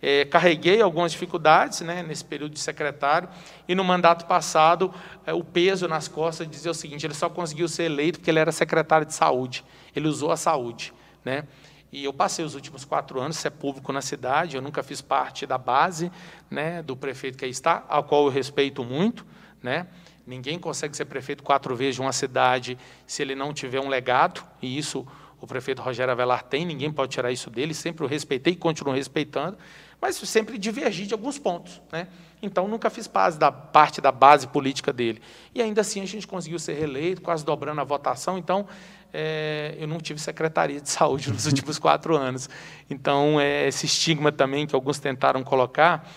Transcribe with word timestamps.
é, 0.00 0.24
carreguei 0.24 0.80
algumas 0.80 1.12
dificuldades 1.12 1.80
né, 1.80 2.02
nesse 2.02 2.24
período 2.24 2.52
de 2.52 2.60
secretário, 2.60 3.28
e 3.66 3.74
no 3.74 3.82
mandato 3.82 4.26
passado, 4.26 4.92
é, 5.26 5.32
o 5.32 5.42
peso 5.42 5.88
nas 5.88 6.06
costas 6.06 6.48
dizia 6.48 6.70
o 6.70 6.74
seguinte: 6.74 7.06
ele 7.06 7.14
só 7.14 7.28
conseguiu 7.28 7.68
ser 7.68 7.84
eleito 7.84 8.18
porque 8.18 8.30
ele 8.30 8.38
era 8.38 8.52
secretário 8.52 9.06
de 9.06 9.14
saúde, 9.14 9.64
ele 9.94 10.08
usou 10.08 10.30
a 10.30 10.36
saúde. 10.36 10.92
Né? 11.24 11.44
E 11.90 12.04
eu 12.04 12.12
passei 12.12 12.44
os 12.44 12.54
últimos 12.54 12.84
quatro 12.84 13.20
anos, 13.20 13.36
ser 13.38 13.50
público 13.50 13.92
na 13.92 14.02
cidade, 14.02 14.56
eu 14.56 14.62
nunca 14.62 14.82
fiz 14.82 15.00
parte 15.00 15.46
da 15.46 15.58
base 15.58 16.12
né, 16.50 16.82
do 16.82 16.94
prefeito 16.96 17.36
que 17.36 17.44
aí 17.44 17.50
está, 17.50 17.84
ao 17.88 18.04
qual 18.04 18.26
eu 18.26 18.30
respeito 18.30 18.84
muito. 18.84 19.26
Né? 19.62 19.86
Ninguém 20.26 20.58
consegue 20.58 20.94
ser 20.96 21.06
prefeito 21.06 21.42
quatro 21.42 21.74
vezes 21.74 21.96
de 21.96 22.02
uma 22.02 22.12
cidade 22.12 22.78
se 23.06 23.22
ele 23.22 23.34
não 23.34 23.52
tiver 23.54 23.80
um 23.80 23.88
legado, 23.88 24.44
e 24.60 24.76
isso 24.76 25.06
o 25.40 25.46
prefeito 25.46 25.80
Rogério 25.80 26.12
Avelar 26.12 26.42
tem, 26.42 26.66
ninguém 26.66 26.92
pode 26.92 27.12
tirar 27.12 27.30
isso 27.30 27.48
dele, 27.48 27.72
sempre 27.72 28.04
o 28.04 28.08
respeitei 28.08 28.52
e 28.52 28.56
continuo 28.56 28.92
respeitando 28.92 29.56
mas 30.00 30.16
sempre 30.16 30.58
divergi 30.58 31.06
de 31.06 31.14
alguns 31.14 31.38
pontos. 31.38 31.80
Né? 31.90 32.08
Então, 32.40 32.68
nunca 32.68 32.88
fiz 32.88 33.08
parte 33.08 33.36
da, 33.38 33.50
parte 33.50 34.00
da 34.00 34.12
base 34.12 34.46
política 34.46 34.92
dele. 34.92 35.20
E 35.54 35.60
ainda 35.60 35.80
assim 35.80 36.00
a 36.00 36.06
gente 36.06 36.26
conseguiu 36.26 36.58
ser 36.58 36.74
reeleito, 36.74 37.20
quase 37.20 37.44
dobrando 37.44 37.80
a 37.80 37.84
votação. 37.84 38.38
Então, 38.38 38.66
é, 39.12 39.74
eu 39.78 39.88
não 39.88 39.98
tive 39.98 40.20
secretaria 40.20 40.80
de 40.80 40.88
saúde 40.90 41.30
nos 41.32 41.46
últimos 41.46 41.78
quatro 41.80 42.16
anos. 42.16 42.48
Então, 42.88 43.40
é, 43.40 43.66
esse 43.66 43.86
estigma 43.86 44.30
também 44.30 44.66
que 44.66 44.74
alguns 44.74 45.00
tentaram 45.00 45.42
colocar, 45.42 46.08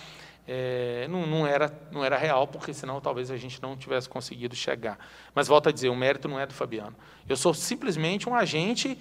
é, 0.48 1.08
não, 1.10 1.26
não, 1.26 1.48
era, 1.48 1.74
não 1.92 2.06
era 2.06 2.18
real, 2.18 2.48
porque 2.48 2.74
senão 2.74 3.02
talvez 3.02 3.32
a 3.32 3.38
gente 3.38 3.62
não 3.62 3.76
tivesse 3.76 4.08
conseguido 4.08 4.56
chegar. 4.56 5.00
Mas 5.34 5.48
volto 5.48 5.70
a 5.70 5.72
dizer, 5.72 5.90
o 5.90 5.96
mérito 5.96 6.28
não 6.28 6.40
é 6.40 6.46
do 6.46 6.54
Fabiano. 6.54 6.96
Eu 7.28 7.36
sou 7.36 7.54
simplesmente 7.54 8.30
um 8.30 8.36
agente 8.36 8.98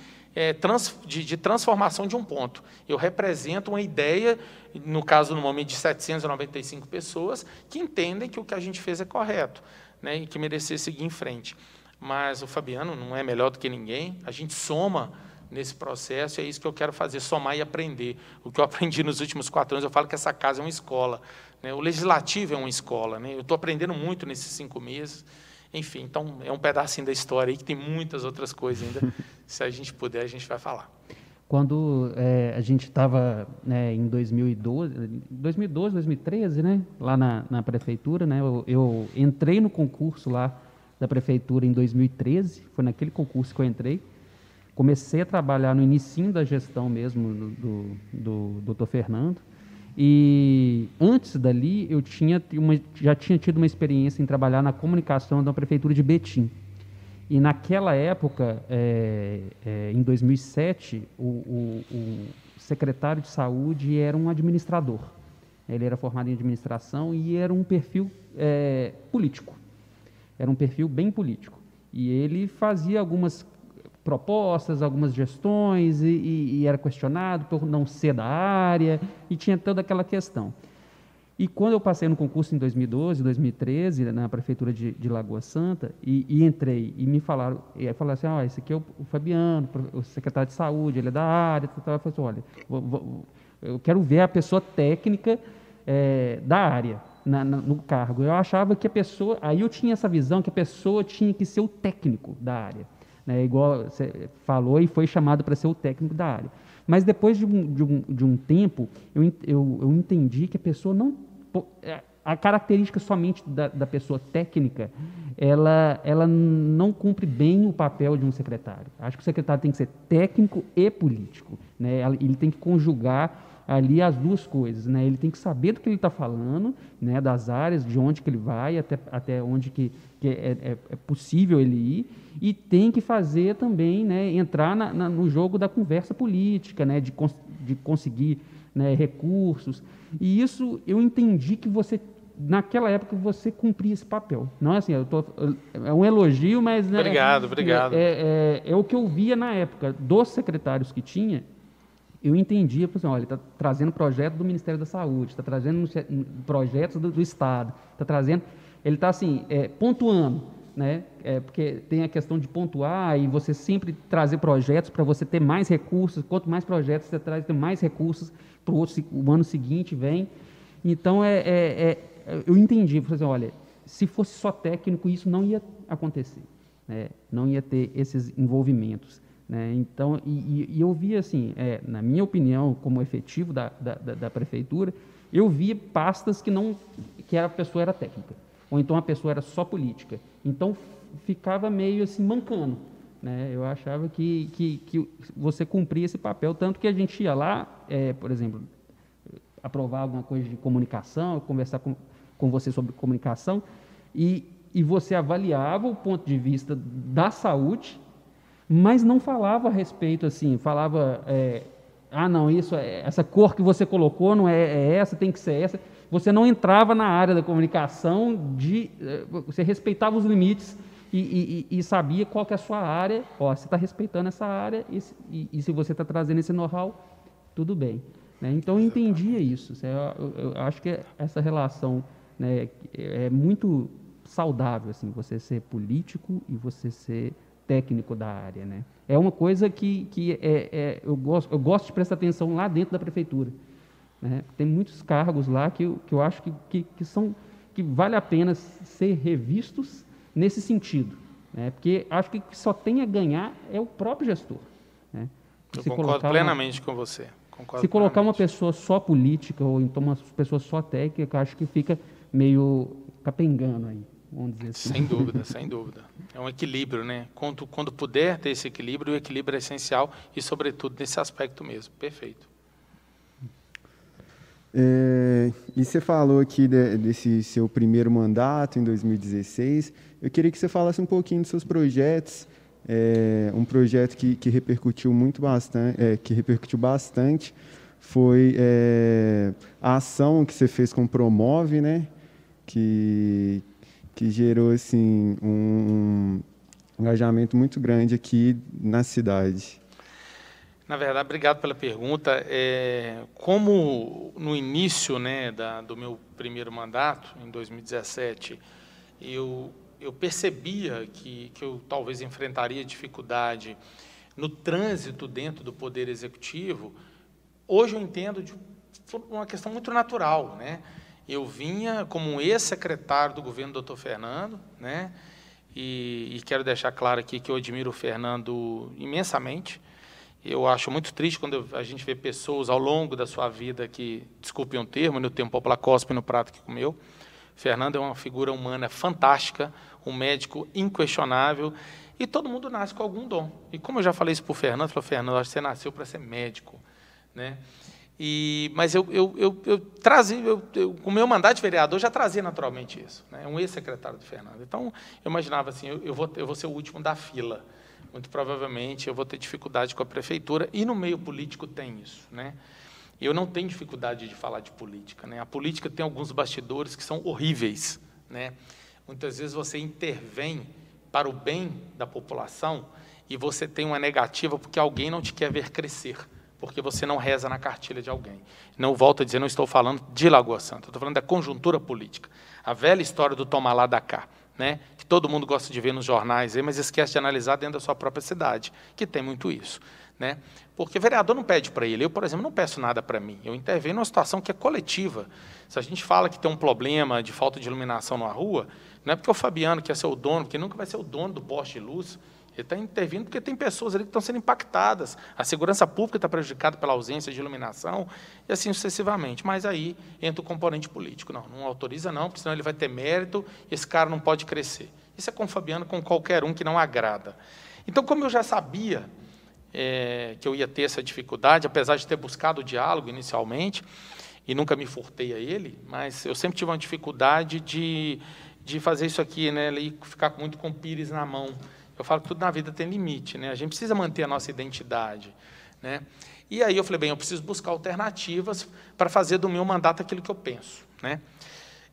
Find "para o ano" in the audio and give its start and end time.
168.64-169.44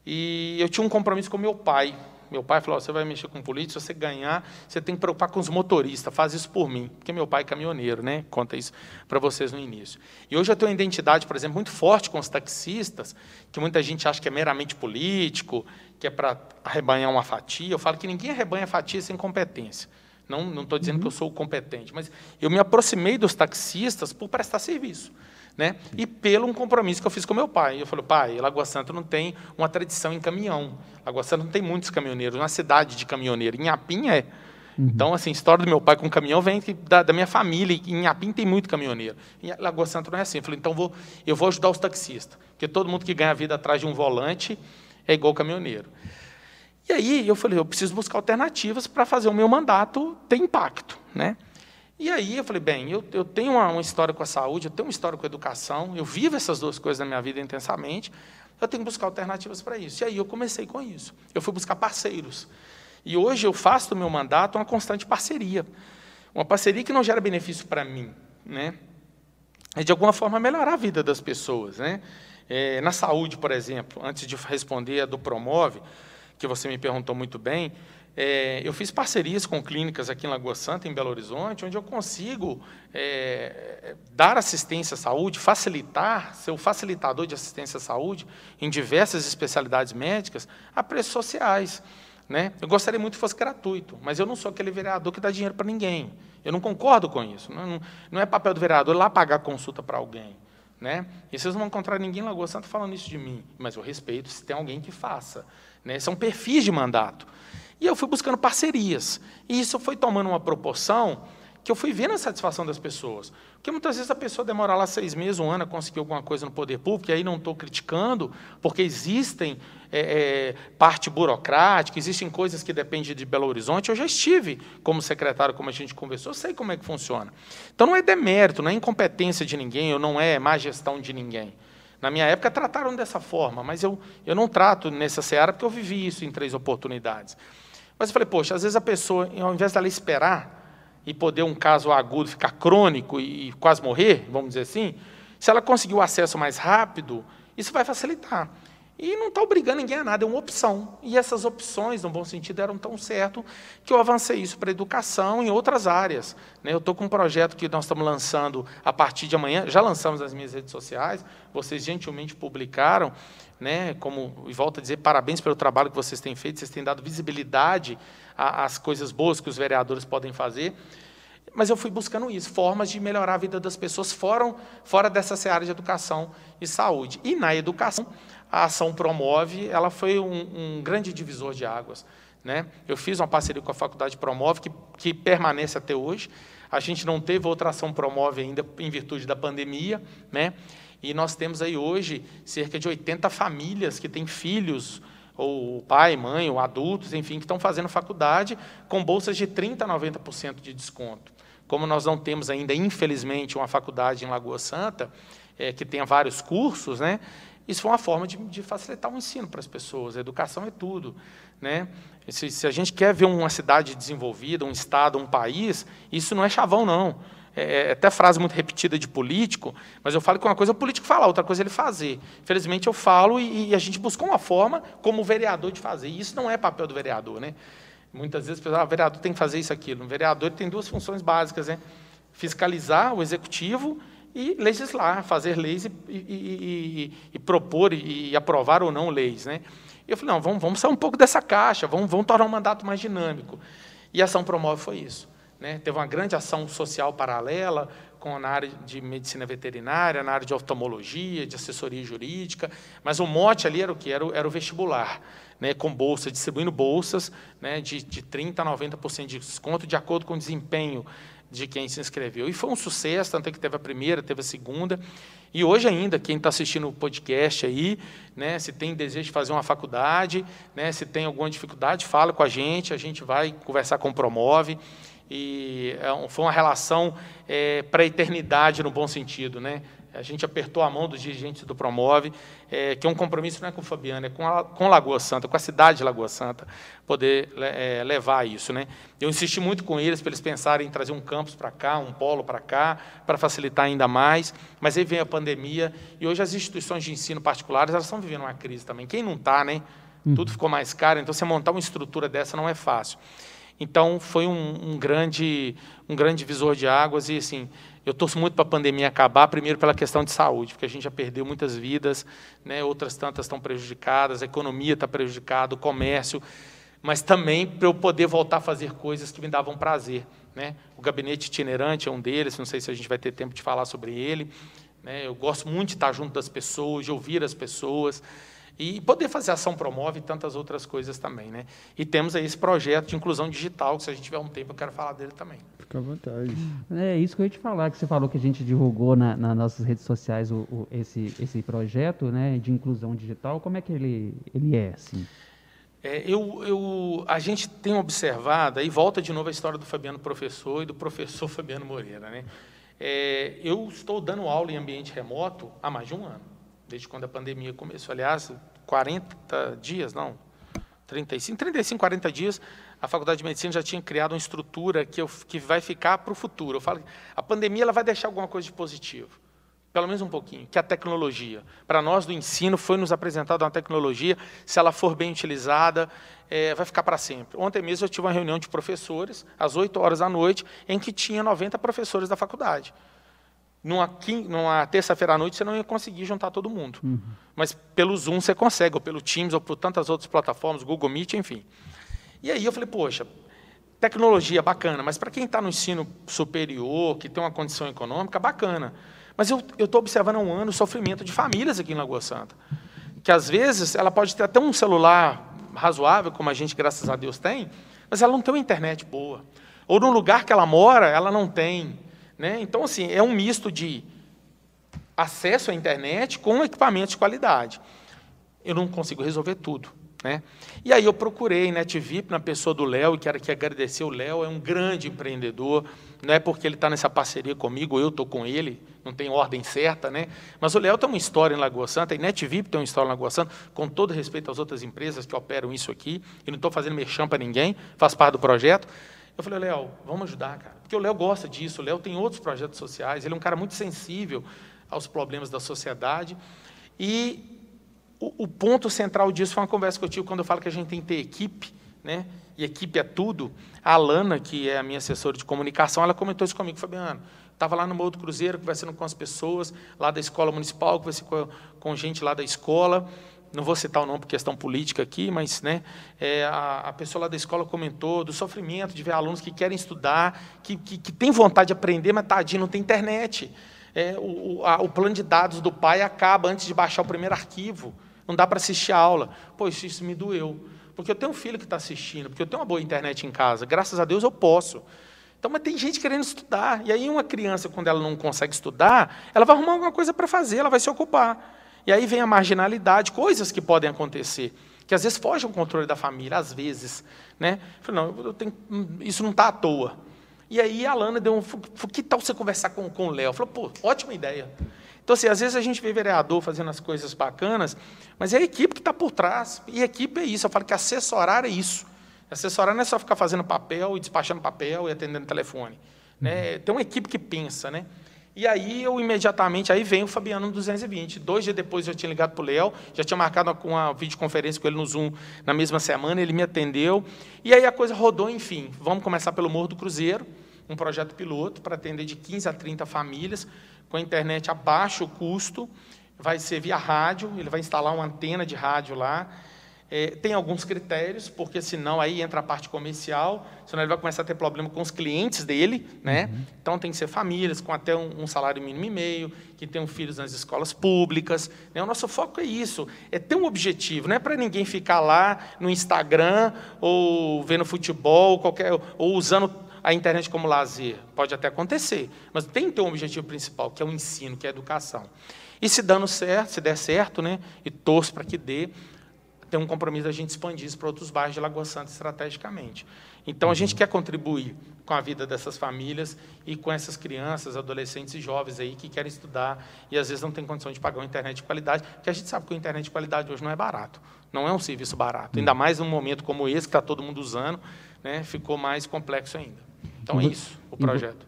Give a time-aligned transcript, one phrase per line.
[0.06, 1.94] E eu tinha um compromisso com meu pai.
[2.30, 5.30] Meu pai falou: você vai mexer com política, se você ganhar, você tem que preocupar
[5.30, 6.90] com os motoristas, faz isso por mim.
[6.98, 8.26] Porque meu pai é caminhoneiro, né?
[8.30, 8.72] Conta isso
[9.08, 10.00] para vocês no início.
[10.30, 13.16] E hoje eu tenho uma identidade, por exemplo, muito forte com os taxistas,
[13.52, 15.66] que muita gente acha que é meramente político,
[16.00, 17.72] que é para arrebanhar uma fatia.
[17.72, 19.90] Eu falo que ninguém arrebanha fatia sem competência.
[20.28, 21.02] Não estou dizendo uhum.
[21.02, 22.12] que eu sou competente, mas
[22.42, 25.12] eu me aproximei dos taxistas por prestar serviço.
[25.58, 25.76] Né?
[25.98, 27.82] E pelo um compromisso que eu fiz com meu pai.
[27.82, 30.78] Eu falei, pai, Lagoa Santa não tem uma tradição em caminhão.
[31.04, 33.60] Lagoa Santa não tem muitos caminhoneiros, uma cidade de caminhoneiro.
[33.60, 34.26] Em Apim é.
[34.78, 34.92] Uhum.
[34.94, 37.80] Então, assim, a história do meu pai com caminhão vem da, da minha família.
[37.88, 39.18] Em Apim tem muito caminhoneiro.
[39.42, 40.38] Em Lagoa Santa não é assim.
[40.38, 40.94] Eu falei, então vou,
[41.26, 42.38] eu vou ajudar os taxistas.
[42.52, 44.60] Porque todo mundo que ganha vida atrás de um volante
[45.08, 45.90] é igual caminhoneiro.
[46.88, 51.00] E aí eu falei, eu preciso buscar alternativas para fazer o meu mandato ter impacto.
[51.16, 51.36] Né?
[52.00, 54.72] E aí eu falei, bem, eu, eu tenho uma, uma, história com a saúde, eu
[54.72, 58.12] tenho uma história com a educação, eu vivo essas duas coisas na minha vida intensamente,
[58.62, 60.04] eu tenho que buscar alternativas para isso.
[60.04, 61.14] E aí eu comecei com isso.
[61.34, 62.48] Eu fui buscar parceiros.
[63.04, 65.66] E hoje eu faço do meu mandato uma constante parceria.
[66.34, 68.14] Uma parceria que não gera benefício para mim,
[68.46, 68.76] né?
[69.76, 72.02] É de alguma forma melhorar a vida das pessoas, né?
[72.50, 75.82] É, na saúde, por exemplo, antes de responder a do Promove,
[76.38, 77.72] que você me perguntou muito bem,
[78.20, 81.84] é, eu fiz parcerias com clínicas aqui em Lagoa Santa, em Belo Horizonte, onde eu
[81.84, 82.60] consigo
[82.92, 88.26] é, dar assistência à saúde, facilitar, ser o facilitador de assistência à saúde
[88.60, 91.84] em diversas especialidades médicas a preços sociais.
[92.28, 92.54] Né?
[92.60, 95.54] Eu gostaria muito que fosse gratuito, mas eu não sou aquele vereador que dá dinheiro
[95.54, 96.12] para ninguém.
[96.44, 97.54] Eu não concordo com isso.
[97.54, 100.36] Não, não é papel do vereador lá pagar consulta para alguém.
[100.82, 101.06] Né?
[101.32, 103.84] E vocês não vão encontrar ninguém em Lagoa Santa falando isso de mim, mas eu
[103.84, 105.46] respeito se tem alguém que faça.
[105.86, 106.00] Né?
[106.00, 107.28] São perfis de mandato.
[107.80, 109.20] E eu fui buscando parcerias.
[109.48, 111.24] E isso foi tomando uma proporção
[111.68, 113.30] que eu fui vendo a satisfação das pessoas.
[113.56, 116.46] Porque muitas vezes a pessoa demora lá seis meses, um ano a conseguir alguma coisa
[116.46, 119.58] no poder público, e aí não estou criticando, porque existem
[119.92, 123.90] é, é, parte burocrática, existem coisas que dependem de Belo Horizonte.
[123.90, 127.34] Eu já estive como secretário, como a gente conversou, sei como é que funciona.
[127.76, 131.12] Então não é demérito, não é incompetência de ninguém, ou não é má gestão de
[131.12, 131.54] ninguém.
[132.02, 135.70] Na minha época trataram dessa forma, mas eu, eu não trato nessa seara porque eu
[135.70, 137.36] vivi isso em três oportunidades.
[137.98, 141.56] Mas eu falei, poxa, às vezes a pessoa, ao invés dela esperar e poder um
[141.56, 144.96] caso agudo ficar crônico e quase morrer, vamos dizer assim,
[145.40, 147.24] Se ela conseguir o acesso mais rápido,
[147.56, 148.50] isso vai facilitar.
[149.00, 150.98] E não está obrigando ninguém a nada, é uma opção.
[151.04, 153.46] E essas opções, no bom sentido, eram tão certo
[153.86, 156.36] que eu avancei isso para a educação em outras áreas.
[156.64, 156.74] Né?
[156.74, 160.20] Eu estou com um projeto que nós estamos lançando a partir de amanhã, já lançamos
[160.20, 161.24] nas minhas redes sociais,
[161.54, 163.12] vocês gentilmente publicaram,
[163.60, 163.94] né?
[163.96, 167.02] como, e volto a dizer, parabéns pelo trabalho que vocês têm feito, vocês têm dado
[167.02, 167.98] visibilidade
[168.38, 170.74] às coisas boas que os vereadores podem fazer.
[171.54, 174.54] Mas eu fui buscando isso, formas de melhorar a vida das pessoas fora,
[174.84, 176.32] fora dessa seara de educação
[176.62, 177.20] e saúde.
[177.24, 178.06] E na educação,
[178.52, 182.06] a ação Promove, ela foi um, um grande divisor de águas.
[182.44, 182.68] Né?
[182.88, 186.30] Eu fiz uma parceria com a Faculdade Promove, que, que permanece até hoje.
[186.72, 190.02] A gente não teve outra ação Promove ainda em virtude da pandemia,
[190.32, 190.54] né?
[191.08, 195.02] E nós temos aí hoje cerca de 80 famílias que têm filhos,
[195.38, 198.58] ou pai, mãe, ou adultos, enfim, que estão fazendo faculdade
[198.90, 201.32] com bolsas de 30% a 90% de desconto.
[201.66, 205.10] Como nós não temos ainda, infelizmente, uma faculdade em Lagoa Santa,
[205.58, 207.22] é, que tenha vários cursos, né?
[207.66, 210.18] Isso foi uma forma de, de facilitar o ensino para as pessoas.
[210.18, 211.16] A educação é tudo.
[211.62, 211.88] Né?
[212.28, 216.44] Se, se, a gente quer ver uma cidade desenvolvida, um estado, um país, isso não
[216.44, 217.16] é chavão, não.
[217.58, 220.74] É, é até frase muito repetida de político, mas eu falo que uma coisa é
[220.74, 222.20] o político falar, outra coisa é ele fazer.
[222.46, 226.08] Felizmente eu falo e, e a gente buscou uma forma como vereador de fazer.
[226.08, 227.42] E isso não é papel do vereador.
[227.42, 227.56] Né?
[228.14, 230.06] Muitas vezes pessoal, ah, o vereador tem que fazer isso, aquilo.
[230.06, 231.80] O vereador tem duas funções básicas, né?
[232.32, 234.00] fiscalizar o executivo
[234.36, 239.48] e legislar, fazer leis e, e, e, propor e, aprovar ou não leis.
[239.48, 239.62] Né?
[240.08, 242.52] Eu falei, não, vamos, vamos sair um pouco dessa caixa, vamos, vamos tornar o um
[242.52, 243.60] mandato mais dinâmico.
[244.14, 245.28] E a Ação Promove foi isso.
[245.60, 245.80] Né?
[245.80, 247.90] Teve uma grande ação social paralela,
[248.20, 252.70] com, na área de medicina veterinária, na área de oftalmologia, de assessoria jurídica,
[253.04, 254.12] mas o mote ali era o que?
[254.12, 255.22] Era o, era o vestibular,
[255.60, 255.74] né?
[255.74, 257.32] com bolsa, distribuindo bolsas
[257.62, 257.80] né?
[257.80, 261.06] de, de 30% a 90% de desconto, de acordo com o desempenho
[261.50, 262.50] de quem se inscreveu.
[262.50, 265.00] E foi um sucesso, tanto é que teve a primeira, teve a segunda.
[265.54, 267.98] E hoje ainda, quem está assistindo o podcast aí,
[268.36, 270.46] né, se tem desejo de fazer uma faculdade,
[270.76, 274.14] né, se tem alguma dificuldade, fala com a gente, a gente vai conversar com o
[274.14, 274.78] Promove.
[275.30, 277.16] E é, foi uma relação
[277.48, 279.60] é, para a eternidade, no bom sentido.
[279.60, 279.82] Né?
[280.14, 282.34] A gente apertou a mão dos dirigentes do Promove,
[282.72, 285.20] é, que é um compromisso não é com o Fabiano, é com, a, com Lagoa
[285.20, 286.68] Santa, com a cidade de Lagoa Santa,
[287.06, 288.74] poder é, levar isso.
[288.74, 288.88] Né?
[289.22, 292.12] Eu insisti muito com eles para eles pensarem em trazer um campus para cá, um
[292.12, 292.98] polo para cá,
[293.28, 297.40] para facilitar ainda mais, mas aí vem a pandemia e hoje as instituições de ensino
[297.40, 299.06] particulares elas estão vivendo uma crise também.
[299.06, 299.84] Quem não está, né?
[300.26, 300.34] Hum.
[300.34, 303.20] Tudo ficou mais caro, então você montar uma estrutura dessa não é fácil.
[303.80, 305.76] Então foi um, um grande
[306.10, 307.70] um grande visor de águas e assim
[308.06, 311.04] eu torço muito para a pandemia acabar, primeiro pela questão de saúde, porque a gente
[311.04, 312.26] já perdeu muitas vidas,
[312.64, 316.42] né, outras tantas estão prejudicadas, a economia está prejudicada, o comércio,
[317.02, 320.26] mas também para eu poder voltar a fazer coisas que me davam prazer.
[320.56, 320.76] Né?
[320.98, 323.62] O gabinete itinerante é um deles, não sei se a gente vai ter tempo de
[323.62, 324.50] falar sobre ele.
[325.04, 325.28] Né?
[325.28, 328.24] Eu gosto muito de estar junto das pessoas, de ouvir as pessoas.
[328.80, 331.50] E poder fazer ação promove e tantas outras coisas também.
[331.50, 331.66] Né?
[331.98, 334.72] E temos aí esse projeto de inclusão digital, que se a gente tiver um tempo
[334.72, 335.58] eu quero falar dele também.
[335.80, 336.56] Fica à vontade.
[336.92, 339.36] É isso que eu ia te falar, que você falou que a gente divulgou na,
[339.36, 343.60] nas nossas redes sociais o, o, esse, esse projeto né, de inclusão digital.
[343.60, 344.90] Como é que ele, ele é?
[344.94, 345.26] Assim?
[346.04, 350.20] É, eu, eu, a gente tem observado, aí volta de novo a história do Fabiano
[350.20, 352.30] professor e do professor Fabiano Moreira.
[352.30, 352.46] Né?
[353.00, 356.57] É, eu estou dando aula em ambiente remoto há mais de um ano
[356.88, 358.14] desde quando a pandemia começou.
[358.14, 358.52] Aliás,
[358.86, 360.38] 40 dias, não,
[361.08, 362.62] 35, 35, 40 dias,
[363.02, 366.32] a Faculdade de Medicina já tinha criado uma estrutura que, eu, que vai ficar para
[366.32, 366.78] o futuro.
[366.78, 367.02] Eu falo
[367.36, 369.40] a pandemia ela vai deixar alguma coisa de positivo,
[369.94, 371.64] pelo menos um pouquinho, que é a tecnologia.
[371.88, 376.10] Para nós do ensino, foi nos apresentada uma tecnologia, se ela for bem utilizada,
[376.50, 377.58] é, vai ficar para sempre.
[377.58, 381.14] Ontem mesmo eu tive uma reunião de professores, às 8 horas da noite, em que
[381.14, 382.94] tinha 90 professores da faculdade
[383.84, 384.10] numa,
[384.48, 387.00] numa terça-feira à noite você não ia conseguir juntar todo mundo.
[387.04, 387.20] Uhum.
[387.56, 391.34] Mas pelo Zoom você consegue, ou pelo Teams, ou por tantas outras plataformas, Google Meet,
[391.34, 391.66] enfim.
[392.44, 393.26] E aí eu falei, poxa,
[394.00, 398.94] tecnologia bacana, mas para quem está no ensino superior, que tem uma condição econômica, bacana.
[399.36, 402.56] Mas eu estou observando há um ano o sofrimento de famílias aqui em Lagoa Santa.
[403.24, 407.16] Que às vezes ela pode ter até um celular razoável, como a gente, graças a
[407.16, 407.70] Deus, tem,
[408.10, 409.44] mas ela não tem uma internet boa.
[409.88, 412.00] Ou no lugar que ela mora, ela não tem
[412.38, 412.60] né?
[412.62, 414.04] Então, assim, é um misto de
[415.16, 417.82] acesso à internet com equipamentos de qualidade.
[418.64, 419.90] Eu não consigo resolver tudo.
[420.24, 420.42] Né?
[420.84, 424.44] E aí eu procurei NetVip na pessoa do Léo, e quero aqui agradecer o Léo,
[424.44, 425.86] é um grande empreendedor,
[426.26, 429.64] não é porque ele está nessa parceria comigo, eu estou com ele, não tem ordem
[429.64, 430.28] certa, né?
[430.60, 433.12] mas o Léo tem uma história em Lagoa Santa, e NetVip tem uma história em
[433.12, 436.72] Lagoa Santa, com todo respeito às outras empresas que operam isso aqui, e não estou
[436.72, 438.88] fazendo merchan para ninguém, faz parte do projeto,
[439.38, 440.76] eu falei, Léo, vamos ajudar, cara.
[440.82, 443.56] Porque o Léo gosta disso, o Léo tem outros projetos sociais, ele é um cara
[443.56, 444.44] muito sensível
[444.90, 446.36] aos problemas da sociedade.
[447.00, 447.60] E
[448.20, 450.68] o, o, ponto central disso foi uma conversa que eu tive quando eu falo que
[450.68, 451.72] a gente tem que ter equipe,
[452.04, 452.26] né?
[452.58, 453.52] e equipe é tudo.
[453.84, 457.22] A Alana, que é a minha assessora de comunicação, ela comentou isso comigo, Fabiano.
[457.54, 461.28] Estava lá no Morro do Cruzeiro, conversando com as pessoas lá da escola municipal, conversei
[461.28, 461.48] com,
[461.80, 463.08] com gente lá da escola
[463.54, 465.84] não vou citar o nome por questão política aqui, mas né,
[466.20, 469.76] é, a, a, pessoa lá da escola comentou do sofrimento de ver alunos que querem
[469.76, 473.52] estudar, que, que, que têm vontade de aprender, mas tadinho, não tem internet.
[473.96, 477.34] É, o, a, o, plano de dados do pai acaba antes de baixar o primeiro
[477.34, 477.96] arquivo.
[478.28, 479.30] Não dá para assistir a aula.
[479.58, 480.68] Poxa, isso me doeu.
[480.96, 483.32] Porque eu tenho um filho que está assistindo, porque eu tenho uma boa internet em
[483.32, 483.66] casa.
[483.66, 484.84] Graças a Deus eu posso.
[485.40, 486.86] Então, mas tem gente querendo estudar.
[486.86, 490.28] E aí, uma criança, quando ela não consegue estudar, ela vai arrumar alguma coisa para
[490.28, 491.57] fazer, ela vai se ocupar.
[491.88, 494.54] E aí vem a marginalidade, coisas que podem acontecer,
[494.86, 497.02] que às vezes fogem ao controle da família, às vezes.
[497.40, 497.60] Né?
[497.82, 498.54] falei, não, eu tenho,
[499.00, 499.96] isso não está à toa.
[500.50, 501.42] E aí a Lana deu um.
[501.88, 503.32] Que tal você conversar com, com o Léo?
[503.32, 504.50] Falou, pô, ótima ideia.
[505.02, 507.78] Então, assim, às vezes a gente vê vereador fazendo as coisas bacanas,
[508.20, 509.62] mas é a equipe que está por trás.
[509.66, 510.46] E a equipe é isso.
[510.46, 511.86] Eu falo que assessorar é isso.
[512.30, 515.80] Assessorar não é só ficar fazendo papel e despachando papel e atendendo telefone.
[516.20, 516.56] Né?
[516.56, 516.60] Uhum.
[516.60, 517.86] Tem uma equipe que pensa, né?
[518.38, 521.18] E aí eu imediatamente, aí vem o Fabiano no 220.
[521.18, 524.62] Dois dias depois eu tinha ligado para o Léo, já tinha marcado uma, uma videoconferência
[524.62, 525.12] com ele no Zoom
[525.44, 527.04] na mesma semana, ele me atendeu.
[527.44, 528.70] E aí a coisa rodou, enfim.
[528.80, 530.24] Vamos começar pelo Morro do Cruzeiro,
[530.70, 533.48] um projeto piloto para atender de 15 a 30 famílias,
[533.90, 535.68] com a internet a baixo custo.
[536.20, 539.28] Vai ser via rádio, ele vai instalar uma antena de rádio lá.
[539.90, 544.22] É, tem alguns critérios, porque senão aí entra a parte comercial, senão ele vai começar
[544.22, 546.26] a ter problema com os clientes dele, né?
[546.26, 546.42] Uhum.
[546.62, 549.88] Então tem que ser famílias com até um, um, salário mínimo e meio, que tenham
[549.88, 551.50] filhos nas escolas públicas.
[551.74, 551.82] Né?
[551.82, 555.40] O nosso foco é isso, é ter um objetivo, não é para ninguém ficar lá
[555.58, 559.50] no Instagram ou vendo futebol, qualquer, ou usando
[559.82, 560.98] a internet como lazer.
[561.16, 564.46] Pode até acontecer, mas tem que ter um objetivo principal, que é o ensino, que
[564.46, 565.06] é a educação.
[565.62, 567.40] E se dando certo, se der certo, né?
[567.64, 568.70] E torço para que dê
[569.50, 572.86] tem um compromisso da gente expandir isso para outros bairros de Lagoa Santa estrategicamente.
[573.26, 578.14] Então, a gente quer contribuir com a vida dessas famílias e com essas crianças, adolescentes
[578.14, 581.06] e jovens aí que querem estudar e às vezes não têm condição de pagar uma
[581.06, 583.56] internet de qualidade, porque a gente sabe que a internet de qualidade hoje não é
[583.56, 584.00] barato,
[584.32, 585.38] não é um serviço barato.
[585.38, 587.60] Ainda mais num momento como esse, que está todo mundo usando,
[588.02, 589.68] né, ficou mais complexo ainda.
[590.02, 591.28] Então, é isso, o projeto.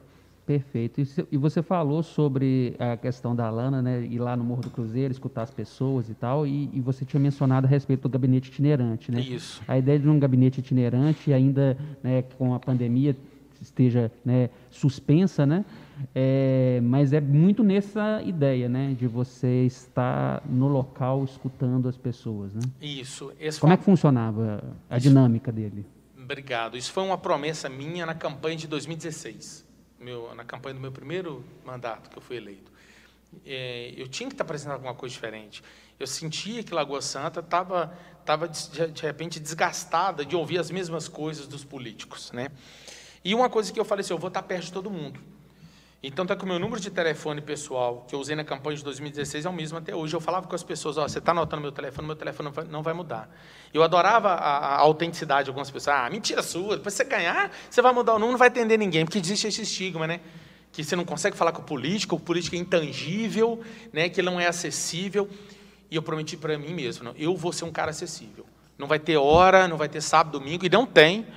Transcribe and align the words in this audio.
Perfeito. 0.49 0.99
E 1.31 1.37
você 1.37 1.61
falou 1.61 2.01
sobre 2.01 2.75
a 2.79 2.97
questão 2.97 3.35
da 3.35 3.47
Lana, 3.51 3.83
né, 3.83 4.01
ir 4.01 4.17
lá 4.17 4.35
no 4.35 4.43
Morro 4.43 4.63
do 4.63 4.71
Cruzeiro, 4.71 5.11
escutar 5.11 5.43
as 5.43 5.51
pessoas 5.51 6.09
e 6.09 6.15
tal, 6.15 6.47
e, 6.47 6.71
e, 6.73 6.81
você 6.81 7.05
tinha 7.05 7.19
mencionado 7.19 7.67
a 7.67 7.69
respeito 7.69 8.01
do 8.01 8.09
gabinete 8.09 8.49
itinerante, 8.49 9.11
né? 9.11 9.21
Isso. 9.21 9.61
A 9.67 9.77
ideia 9.77 9.99
de 9.99 10.09
um 10.09 10.17
gabinete 10.17 10.59
itinerante, 10.59 11.31
ainda 11.31 11.77
né, 12.01 12.23
com 12.35 12.55
a 12.55 12.59
pandemia 12.59 13.15
esteja 13.61 14.11
né, 14.25 14.49
suspensa, 14.71 15.45
né? 15.45 15.63
É, 16.15 16.79
mas 16.81 17.13
é 17.13 17.21
muito 17.21 17.63
nessa 17.63 18.19
ideia, 18.23 18.67
né, 18.67 18.95
de 18.97 19.05
você 19.05 19.65
estar 19.67 20.41
no 20.49 20.67
local 20.67 21.23
escutando 21.25 21.87
as 21.87 21.95
pessoas, 21.95 22.55
né? 22.55 22.61
Isso. 22.81 23.31
Como 23.59 23.71
é 23.71 23.77
que 23.77 23.83
funcionava 23.83 24.63
a 24.89 24.97
Isso. 24.97 25.07
dinâmica 25.07 25.51
dele? 25.51 25.85
Obrigado. 26.19 26.75
Isso 26.75 26.91
foi 26.91 27.03
uma 27.03 27.19
promessa 27.19 27.69
minha 27.69 28.03
na 28.03 28.15
campanha 28.15 28.57
de 28.57 28.67
2016 28.67 29.68
meu, 29.99 30.33
na 30.35 30.43
campanha 30.43 30.75
do 30.75 30.79
meu 30.79 30.91
primeiro 30.91 31.43
mandato, 31.65 32.09
que 32.09 32.17
eu 32.17 32.21
fui 32.21 32.37
eleito. 32.37 32.71
É, 33.45 33.93
eu 33.95 34.07
tinha 34.07 34.27
que 34.27 34.33
estar 34.33 34.43
apresentando 34.43 34.73
alguma 34.73 34.95
coisa 34.95 35.13
diferente. 35.13 35.63
Eu 35.99 36.07
sentia 36.07 36.63
que 36.63 36.73
Lagoa 36.73 37.01
Santa 37.01 37.41
estava, 37.41 37.95
estava 38.19 38.47
de, 38.47 38.87
de 38.87 39.01
repente, 39.01 39.39
desgastada 39.39 40.25
de 40.25 40.35
ouvir 40.35 40.57
as 40.57 40.71
mesmas 40.71 41.07
coisas 41.07 41.47
dos 41.47 41.63
políticos. 41.63 42.31
Né? 42.31 42.49
E 43.23 43.35
uma 43.35 43.49
coisa 43.49 43.71
que 43.71 43.79
eu 43.79 43.85
falei 43.85 44.01
assim, 44.01 44.13
eu 44.13 44.17
vou 44.17 44.29
estar 44.29 44.43
perto 44.43 44.65
de 44.65 44.73
todo 44.73 44.89
mundo. 44.89 45.19
Então, 46.01 46.25
tá 46.25 46.33
que 46.33 46.45
o 46.45 46.47
meu 46.47 46.57
número 46.57 46.79
de 46.79 46.89
telefone 46.89 47.41
pessoal, 47.41 48.05
que 48.07 48.15
eu 48.15 48.19
usei 48.19 48.33
na 48.33 48.45
campanha 48.45 48.77
de 48.77 48.83
2016, 48.85 49.45
é 49.45 49.49
o 49.49 49.53
mesmo 49.53 49.77
até 49.77 49.93
hoje. 49.93 50.15
Eu 50.15 50.21
falava 50.21 50.47
com 50.47 50.55
as 50.55 50.63
pessoas, 50.63 50.97
oh, 50.97 51.01
você 51.01 51.19
está 51.19 51.31
anotando 51.31 51.61
meu 51.61 51.73
telefone, 51.73 52.07
meu 52.07 52.15
telefone 52.15 52.51
não 52.69 52.81
vai, 52.81 52.93
mudar. 52.93 53.29
Eu 53.73 53.83
adorava 53.83 54.29
a, 54.29 54.57
a, 54.75 54.77
autenticidade 54.77 55.45
de 55.45 55.49
algumas 55.49 55.69
pessoas. 55.69 55.97
Ah, 55.97 56.09
mentira 56.09 56.41
sua, 56.41 56.77
depois 56.77 56.93
você 56.93 57.03
ganhar, 57.03 57.51
você 57.69 57.81
vai 57.81 57.91
mudar 57.91 58.13
o 58.13 58.15
número, 58.15 58.31
não 58.31 58.39
vai 58.39 58.47
atender 58.47 58.77
ninguém, 58.77 59.03
porque 59.03 59.19
existe 59.19 59.47
esse 59.47 59.63
estigma, 59.63 60.07
né? 60.07 60.21
Que 60.71 60.85
você 60.85 60.95
não 60.95 61.03
consegue 61.03 61.35
falar 61.35 61.51
com 61.51 61.61
o 61.61 61.65
político, 61.65 62.15
o 62.15 62.19
político 62.19 62.55
é 62.55 62.59
intangível, 62.59 63.61
né? 63.91 64.07
que 64.07 64.21
não 64.21 64.39
é 64.39 64.47
acessível. 64.47 65.29
E 65.91 65.97
eu 65.97 66.01
prometi 66.01 66.37
para 66.37 66.57
mim 66.57 66.73
mesmo, 66.73 67.03
não, 67.03 67.13
eu 67.17 67.35
vou 67.35 67.51
ser 67.51 67.65
um 67.65 67.71
cara 67.71 67.89
acessível. 67.89 68.45
Não 68.77 68.87
vai 68.87 68.99
ter 68.99 69.17
hora, 69.17 69.67
não 69.67 69.75
vai 69.75 69.89
ter 69.89 69.99
sábado, 69.99 70.39
domingo, 70.39 70.65
e 70.65 70.69
não 70.69 70.85
tem. 70.85 71.27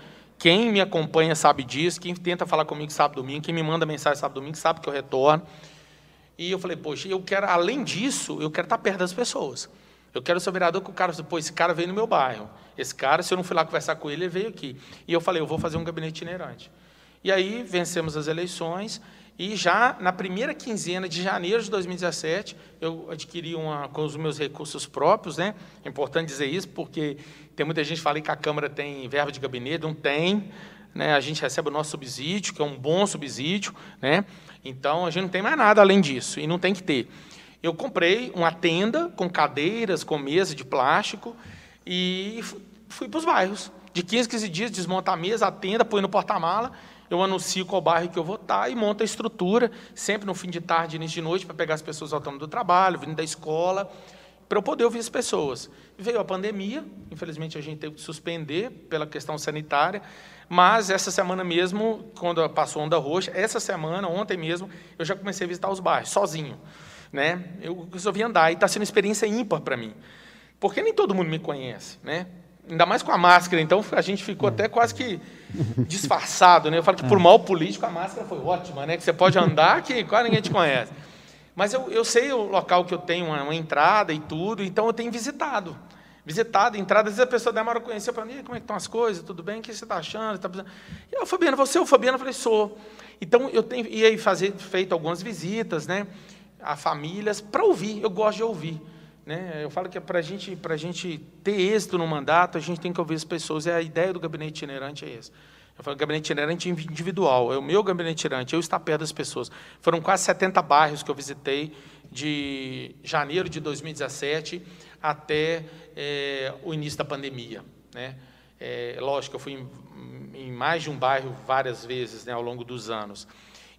Quem 0.42 0.72
me 0.72 0.80
acompanha 0.80 1.36
sabe 1.36 1.62
disso, 1.62 2.00
quem 2.00 2.16
tenta 2.16 2.44
falar 2.44 2.64
comigo 2.64 2.90
sabe 2.90 3.14
domingo, 3.14 3.44
quem 3.44 3.54
me 3.54 3.62
manda 3.62 3.86
mensagem 3.86 4.18
sabe 4.18 4.34
domingo, 4.34 4.56
sabe 4.56 4.80
que 4.80 4.88
eu 4.88 4.92
retorno. 4.92 5.46
E 6.36 6.50
eu 6.50 6.58
falei, 6.58 6.76
poxa, 6.76 7.06
eu 7.06 7.22
quero, 7.22 7.46
além 7.46 7.84
disso, 7.84 8.42
eu 8.42 8.50
quero 8.50 8.66
estar 8.66 8.76
perto 8.78 8.98
das 8.98 9.12
pessoas. 9.12 9.70
Eu 10.12 10.20
quero 10.20 10.40
ser 10.40 10.50
vereador 10.50 10.82
com 10.82 10.90
o 10.90 10.94
cara, 10.94 11.12
pô, 11.22 11.38
esse 11.38 11.52
cara 11.52 11.72
veio 11.72 11.86
no 11.86 11.94
meu 11.94 12.08
bairro. 12.08 12.50
Esse 12.76 12.92
cara, 12.92 13.22
se 13.22 13.32
eu 13.32 13.36
não 13.36 13.44
fui 13.44 13.54
lá 13.54 13.64
conversar 13.64 13.94
com 13.94 14.10
ele, 14.10 14.24
ele 14.24 14.28
veio 14.28 14.48
aqui. 14.48 14.76
E 15.06 15.12
eu 15.12 15.20
falei, 15.20 15.40
eu 15.40 15.46
vou 15.46 15.60
fazer 15.60 15.76
um 15.76 15.84
gabinete 15.84 16.16
itinerante. 16.16 16.72
E 17.22 17.30
aí 17.30 17.62
vencemos 17.62 18.16
as 18.16 18.26
eleições 18.26 19.00
e 19.38 19.56
já 19.56 19.96
na 20.00 20.12
primeira 20.12 20.54
quinzena 20.54 21.08
de 21.08 21.22
janeiro 21.22 21.62
de 21.62 21.70
2017, 21.70 22.56
eu 22.80 23.08
adquiri 23.10 23.54
uma 23.54 23.88
com 23.88 24.04
os 24.04 24.16
meus 24.16 24.38
recursos 24.38 24.86
próprios, 24.86 25.38
né? 25.38 25.54
É 25.84 25.88
importante 25.88 26.28
dizer 26.28 26.46
isso 26.46 26.68
porque 26.68 27.16
tem 27.56 27.64
muita 27.64 27.82
gente 27.82 27.98
que 27.98 28.02
fala 28.02 28.20
que 28.20 28.30
a 28.30 28.36
Câmara 28.36 28.68
tem 28.68 29.08
verba 29.08 29.32
de 29.32 29.40
gabinete, 29.40 29.82
não 29.82 29.94
tem. 29.94 30.50
Né? 30.94 31.14
A 31.14 31.20
gente 31.20 31.40
recebe 31.40 31.68
o 31.68 31.72
nosso 31.72 31.90
subsídio, 31.90 32.54
que 32.54 32.60
é 32.60 32.64
um 32.64 32.76
bom 32.76 33.06
subsídio. 33.06 33.74
Né? 34.00 34.24
Então, 34.64 35.06
a 35.06 35.10
gente 35.10 35.22
não 35.22 35.30
tem 35.30 35.42
mais 35.42 35.56
nada 35.56 35.80
além 35.80 36.00
disso, 36.00 36.38
e 36.38 36.46
não 36.46 36.58
tem 36.58 36.74
que 36.74 36.82
ter. 36.82 37.08
Eu 37.62 37.72
comprei 37.74 38.32
uma 38.34 38.52
tenda 38.52 39.08
com 39.16 39.28
cadeiras, 39.30 40.04
com 40.04 40.18
mesa 40.18 40.54
de 40.54 40.64
plástico, 40.64 41.36
e 41.86 42.40
fui 42.88 43.08
para 43.08 43.18
os 43.18 43.24
bairros. 43.24 43.72
De 43.92 44.02
15, 44.02 44.28
15 44.28 44.48
dias, 44.48 44.70
desmonta 44.70 45.12
a 45.12 45.16
mesa, 45.16 45.46
a 45.46 45.52
tenda, 45.52 45.84
põe 45.84 46.00
no 46.02 46.08
porta-mala, 46.08 46.72
eu 47.12 47.22
anuncio 47.22 47.66
qual 47.66 47.82
bairro 47.82 48.08
que 48.08 48.18
eu 48.18 48.24
vou 48.24 48.36
estar 48.36 48.70
e 48.70 48.74
monto 48.74 49.02
a 49.02 49.04
estrutura, 49.04 49.70
sempre 49.94 50.26
no 50.26 50.34
fim 50.34 50.48
de 50.48 50.60
tarde, 50.60 50.96
início 50.96 51.16
de 51.16 51.22
noite, 51.22 51.44
para 51.44 51.54
pegar 51.54 51.74
as 51.74 51.82
pessoas 51.82 52.10
voltando 52.10 52.38
do 52.38 52.48
trabalho, 52.48 52.98
vindo 52.98 53.14
da 53.14 53.22
escola, 53.22 53.92
para 54.48 54.58
eu 54.58 54.62
poder 54.62 54.84
ouvir 54.84 54.98
as 54.98 55.08
pessoas. 55.08 55.70
Veio 55.98 56.18
a 56.18 56.24
pandemia, 56.24 56.84
infelizmente 57.10 57.58
a 57.58 57.60
gente 57.60 57.78
teve 57.78 57.96
que 57.96 58.00
suspender 58.00 58.70
pela 58.88 59.06
questão 59.06 59.36
sanitária, 59.36 60.02
mas 60.48 60.90
essa 60.90 61.10
semana 61.10 61.44
mesmo, 61.44 62.10
quando 62.18 62.48
passou 62.50 62.82
onda 62.82 62.96
roxa, 62.98 63.30
essa 63.34 63.60
semana, 63.60 64.08
ontem 64.08 64.36
mesmo, 64.36 64.68
eu 64.98 65.04
já 65.04 65.14
comecei 65.14 65.44
a 65.44 65.48
visitar 65.48 65.70
os 65.70 65.80
bairros, 65.80 66.10
sozinho. 66.10 66.58
Né? 67.12 67.44
Eu 67.60 67.88
resolvi 67.92 68.22
andar 68.22 68.50
e 68.50 68.54
está 68.54 68.66
sendo 68.66 68.80
uma 68.80 68.84
experiência 68.84 69.26
ímpar 69.26 69.60
para 69.60 69.76
mim, 69.76 69.94
porque 70.58 70.82
nem 70.82 70.94
todo 70.94 71.14
mundo 71.14 71.28
me 71.28 71.38
conhece, 71.38 71.98
né? 72.02 72.26
Ainda 72.68 72.86
mais 72.86 73.02
com 73.02 73.10
a 73.10 73.18
máscara, 73.18 73.60
então 73.60 73.84
a 73.90 74.00
gente 74.00 74.22
ficou 74.22 74.48
até 74.48 74.68
quase 74.68 74.94
que 74.94 75.20
disfarçado, 75.78 76.70
né? 76.70 76.78
Eu 76.78 76.82
falo 76.82 76.96
que 76.96 77.06
por 77.06 77.18
mal 77.18 77.40
político 77.40 77.84
a 77.84 77.90
máscara 77.90 78.26
foi 78.26 78.38
ótima, 78.38 78.86
né? 78.86 78.96
Que 78.96 79.02
você 79.02 79.12
pode 79.12 79.36
andar 79.36 79.82
que 79.82 80.04
quase 80.04 80.24
ninguém 80.24 80.40
te 80.40 80.50
conhece. 80.50 80.92
Mas 81.54 81.74
eu, 81.74 81.90
eu 81.90 82.04
sei 82.04 82.32
o 82.32 82.42
local 82.42 82.84
que 82.84 82.94
eu 82.94 82.98
tenho 82.98 83.26
uma, 83.26 83.42
uma 83.42 83.54
entrada 83.54 84.12
e 84.12 84.20
tudo, 84.20 84.62
então 84.62 84.86
eu 84.86 84.92
tenho 84.92 85.10
visitado. 85.10 85.76
Visitado, 86.24 86.76
entrada, 86.76 87.08
às 87.08 87.16
vezes 87.16 87.28
a 87.28 87.30
pessoa 87.30 87.52
demora 87.52 87.78
a 87.78 87.82
conhecer 87.82 88.12
para 88.12 88.24
mim, 88.24 88.42
como 88.44 88.54
é 88.54 88.60
que 88.60 88.64
estão 88.64 88.76
as 88.76 88.86
coisas, 88.86 89.24
tudo 89.24 89.42
bem, 89.42 89.58
o 89.58 89.62
que 89.62 89.74
você 89.74 89.84
está 89.84 89.96
achando? 89.96 90.38
Tá 90.38 90.48
e 91.10 91.16
eu, 91.16 91.26
Fabiana, 91.26 91.56
você 91.56 91.78
é 91.78 91.80
o 91.80 91.86
Fabiano? 91.86 92.14
Eu 92.14 92.20
falei, 92.20 92.32
sou. 92.32 92.78
Então 93.20 93.48
eu 93.50 93.62
tenho 93.62 93.86
e 93.88 94.04
aí 94.04 94.16
fazer, 94.16 94.52
feito 94.52 94.92
algumas 94.92 95.20
visitas, 95.20 95.86
né, 95.86 96.06
a 96.60 96.76
famílias, 96.76 97.40
para 97.40 97.64
ouvir, 97.64 98.00
eu 98.00 98.08
gosto 98.08 98.36
de 98.36 98.44
ouvir. 98.44 98.80
Né? 99.24 99.60
Eu 99.62 99.70
falo 99.70 99.88
que 99.88 100.00
para 100.00 100.20
gente, 100.20 100.58
a 100.68 100.76
gente 100.76 101.18
ter 101.44 101.60
êxito 101.60 101.96
no 101.96 102.06
mandato, 102.06 102.58
a 102.58 102.60
gente 102.60 102.80
tem 102.80 102.92
que 102.92 103.00
ouvir 103.00 103.14
as 103.14 103.24
pessoas, 103.24 103.66
e 103.66 103.70
a 103.70 103.80
ideia 103.80 104.12
do 104.12 104.20
gabinete 104.20 104.58
itinerante 104.58 105.04
é 105.04 105.16
essa. 105.16 105.32
Eu 105.78 105.82
falo 105.82 105.96
gabinete 105.96 106.26
itinerante 106.26 106.68
individual, 106.68 107.52
é 107.52 107.56
o 107.56 107.62
meu 107.62 107.82
gabinete 107.82 108.20
itinerante, 108.20 108.54
eu 108.54 108.60
estar 108.60 108.78
perto 108.80 109.00
das 109.00 109.12
pessoas. 109.12 109.50
Foram 109.80 110.00
quase 110.00 110.24
70 110.24 110.60
bairros 110.60 111.02
que 111.02 111.10
eu 111.10 111.14
visitei 111.14 111.74
de 112.10 112.94
janeiro 113.02 113.48
de 113.48 113.58
2017 113.58 114.62
até 115.02 115.64
é, 115.96 116.52
o 116.62 116.74
início 116.74 116.98
da 116.98 117.04
pandemia. 117.04 117.64
Né? 117.94 118.16
É, 118.60 118.96
lógico, 119.00 119.36
eu 119.36 119.40
fui 119.40 119.54
em, 119.54 119.68
em, 120.34 120.52
mais 120.52 120.82
de 120.82 120.90
um 120.90 120.96
bairro 120.96 121.34
várias 121.46 121.84
vezes 121.84 122.24
né, 122.24 122.32
ao 122.32 122.42
longo 122.42 122.64
dos 122.64 122.90
anos. 122.90 123.26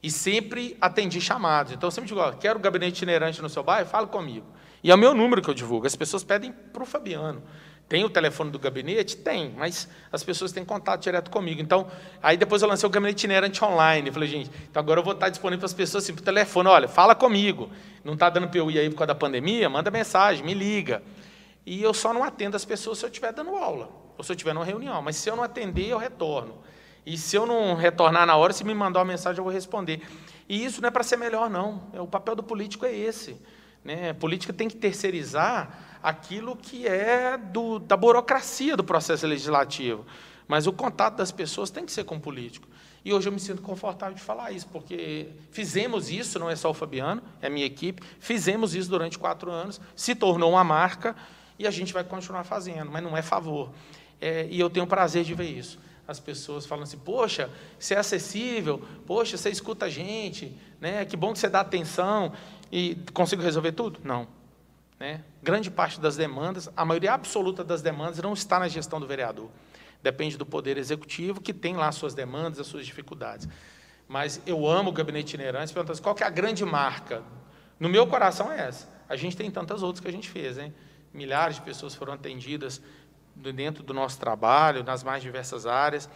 E 0.02 0.10
sempre 0.10 0.76
atendi 0.82 1.22
chamados. 1.22 1.72
Então, 1.72 1.88
eu 1.88 1.92
sempre 1.92 2.10
digo, 2.10 2.20
ó, 2.20 2.32
quero 2.32 2.60
gabinete 2.60 2.98
itinerante 2.98 3.42
no 3.42 3.48
seu 3.48 3.64
bairro? 3.64 3.88
Fala 3.88 4.08
comigo. 4.08 4.46
E 4.84 4.92
é 4.92 4.96
o 4.96 4.98
meu 4.98 5.14
número 5.14 5.42
que 5.42 5.50
eu 5.50 5.54
divulgo. 5.54 5.88
As 5.88 5.96
pessoas 5.96 6.24
pedem 6.24 6.52
para 6.52 6.84
o 6.84 6.86
Fabiano. 6.86 7.42
Tem 7.88 8.04
o 8.04 8.10
telefone 8.10 8.50
do 8.50 8.58
gabinete? 8.58 9.18
Tem, 9.18 9.54
mas 9.58 9.88
as 10.12 10.24
pessoas 10.24 10.52
têm 10.52 10.66
contato 10.66 11.02
direto 11.02 11.30
comigo. 11.30 11.62
Então, 11.62 11.88
aí 12.22 12.36
depois 12.36 12.62
eu 12.62 12.68
lancei 12.68 12.88
o 12.88 12.90
gabinete 12.90 13.20
itinerante 13.20 13.64
online. 13.64 14.12
Falei, 14.12 14.28
gente, 14.28 14.50
então 14.70 14.82
agora 14.82 15.00
eu 15.00 15.04
vou 15.04 15.14
estar 15.14 15.30
disponível 15.30 15.60
para 15.60 15.68
as 15.68 15.74
pessoas 15.74 16.04
assim, 16.04 16.14
por 16.14 16.22
telefone. 16.22 16.70
Olha, 16.70 16.88
fala 16.88 17.14
comigo. 17.14 17.70
Não 18.04 18.14
está 18.14 18.30
dando 18.30 18.48
para 18.48 18.60
ir 18.60 18.80
aí 18.80 18.90
por 18.90 18.98
causa 18.98 19.08
da 19.08 19.16
pandemia? 19.16 19.70
Manda 19.70 19.92
mensagem, 19.92 20.44
me 20.46 20.54
liga. 20.54 21.04
E 21.66 21.82
eu 21.82 21.94
só 21.94 22.14
não 22.14 22.24
atendo 22.24 22.56
as 22.56 22.66
pessoas 22.66 22.98
se 22.98 23.06
eu 23.06 23.10
estiver 23.10 23.32
dando 23.32 23.56
aula, 23.56 23.90
ou 24.18 24.24
se 24.24 24.32
eu 24.32 24.36
estiver 24.36 24.54
numa 24.54 24.66
reunião. 24.66 25.02
Mas 25.02 25.16
se 25.16 25.30
eu 25.30 25.36
não 25.36 25.44
atender, 25.44 25.88
eu 25.88 25.98
retorno. 25.98 26.58
E 27.06 27.18
se 27.18 27.36
eu 27.36 27.46
não 27.46 27.76
retornar 27.76 28.26
na 28.26 28.36
hora, 28.36 28.54
se 28.54 28.64
me 28.64 28.74
mandar 28.74 29.00
uma 29.00 29.06
mensagem, 29.06 29.38
eu 29.38 29.44
vou 29.44 29.54
responder. 29.54 30.02
E 30.48 30.64
isso 30.64 30.82
não 30.82 30.88
é 30.88 30.92
para 30.92 31.04
ser 31.04 31.18
melhor, 31.18 31.50
não. 31.50 31.84
É, 31.94 32.02
o 32.02 32.08
papel 32.08 32.36
do 32.36 32.44
político 32.44 32.86
é 32.86 32.94
esse. 32.94 33.40
Né? 33.84 34.12
A 34.12 34.14
política 34.14 34.54
tem 34.54 34.68
que 34.68 34.76
terceirizar 34.76 35.98
aquilo 36.02 36.56
que 36.56 36.88
é 36.88 37.38
do, 37.38 37.80
da 37.80 37.96
burocracia 37.96 38.76
do 38.76 38.84
processo 38.84 39.26
legislativo. 39.26 40.06
Mas 40.48 40.68
o 40.68 40.74
contato 40.74 41.16
das 41.16 41.32
pessoas 41.32 41.70
tem 41.70 41.86
que 41.86 41.92
ser 41.92 42.04
com 42.04 42.16
o 42.16 42.20
político. 42.20 42.68
E 43.06 43.14
hoje 43.14 43.28
eu 43.28 43.34
me 43.34 43.40
sinto 43.40 43.62
confortável 43.62 44.16
de 44.16 44.22
falar 44.22 44.52
isso, 44.52 44.68
porque 44.72 45.28
fizemos 45.52 46.10
isso, 46.10 46.40
não 46.40 46.50
é 46.50 46.56
só 46.56 46.70
o 46.70 46.74
Fabiano, 46.74 47.22
é 47.42 47.48
a 47.48 47.50
minha 47.50 47.66
equipe, 47.66 48.02
fizemos 48.20 48.76
isso 48.76 48.90
durante 48.90 49.20
quatro 49.20 49.52
anos, 49.52 49.80
se 49.96 50.16
tornou 50.16 50.52
uma 50.52 50.64
marca 50.64 51.16
e 51.60 51.68
a 51.68 51.72
gente 51.72 51.92
vai 51.92 52.04
continuar 52.04 52.46
fazendo, 52.46 52.90
mas 52.90 53.04
não 53.04 53.16
é 53.18 53.22
favor. 53.22 53.72
É, 54.22 54.48
e 54.50 54.58
eu 54.58 54.70
tenho 54.70 54.88
prazer 54.88 55.26
de 55.26 55.34
ver 55.34 55.50
isso. 55.50 55.78
As 56.08 56.20
pessoas 56.20 56.66
falam 56.66 56.84
assim, 56.84 56.98
poxa, 56.98 57.50
você 57.78 57.94
é 57.94 57.98
acessível, 57.98 58.82
poxa, 59.06 59.38
você 59.38 59.50
escuta 59.50 59.86
a 59.86 59.90
gente, 59.90 60.56
né? 60.80 61.06
que 61.06 61.18
bom 61.18 61.34
que 61.34 61.40
você 61.40 61.50
dá 61.50 61.60
atenção. 61.60 62.32
E 62.76 62.98
consigo 63.14 63.44
resolver 63.44 63.74
tudo? 63.74 64.00
Não. 64.04 64.28
Né? 65.00 65.24
Grande 65.44 65.70
parte 65.70 66.02
das 66.02 66.18
demandas, 66.18 66.68
a 66.76 66.84
maioria 66.84 67.14
absoluta 67.14 67.64
das 67.64 67.84
demandas 67.84 68.18
não 68.18 68.34
está 68.34 68.58
na 68.58 68.68
gestão 68.68 69.00
do 69.00 69.06
vereador. 69.06 69.52
Depende 70.02 70.40
do 70.40 70.46
Poder 70.46 70.76
Executivo, 70.76 71.40
que 71.40 71.54
tem 71.54 71.76
lá 71.76 71.88
as 71.88 71.94
suas 71.94 72.16
demandas, 72.16 72.60
as 72.60 72.66
suas 72.66 72.84
dificuldades. 72.84 73.48
Mas 74.08 74.42
eu 74.48 74.68
amo 74.68 74.90
o 74.90 74.92
gabinete 74.92 75.36
itinerante, 75.36 75.72
perguntando 75.72 75.92
assim, 75.92 76.02
qual 76.02 76.16
é 76.20 76.24
a 76.24 76.32
grande 76.32 76.66
marca? 76.66 77.22
No 77.80 77.88
meu 77.88 78.08
coração 78.08 78.52
é 78.52 78.68
essa. 78.68 78.90
A 79.08 79.16
gente 79.16 79.38
tem 79.38 79.52
tantas 79.52 79.84
outras 79.84 80.02
que 80.02 80.08
a 80.08 80.12
gente 80.12 80.28
fez, 80.28 80.58
hein? 80.58 80.74
Milhares 81.14 81.58
de 81.58 81.62
pessoas 81.62 81.94
foram 81.94 82.14
atendidas 82.14 82.82
dentro 83.36 83.84
do 83.84 83.94
nosso 83.94 84.20
trabalho, 84.20 84.84
nas 84.84 85.04
mais 85.04 85.22
diversas 85.22 85.68
áreas. 85.68 86.10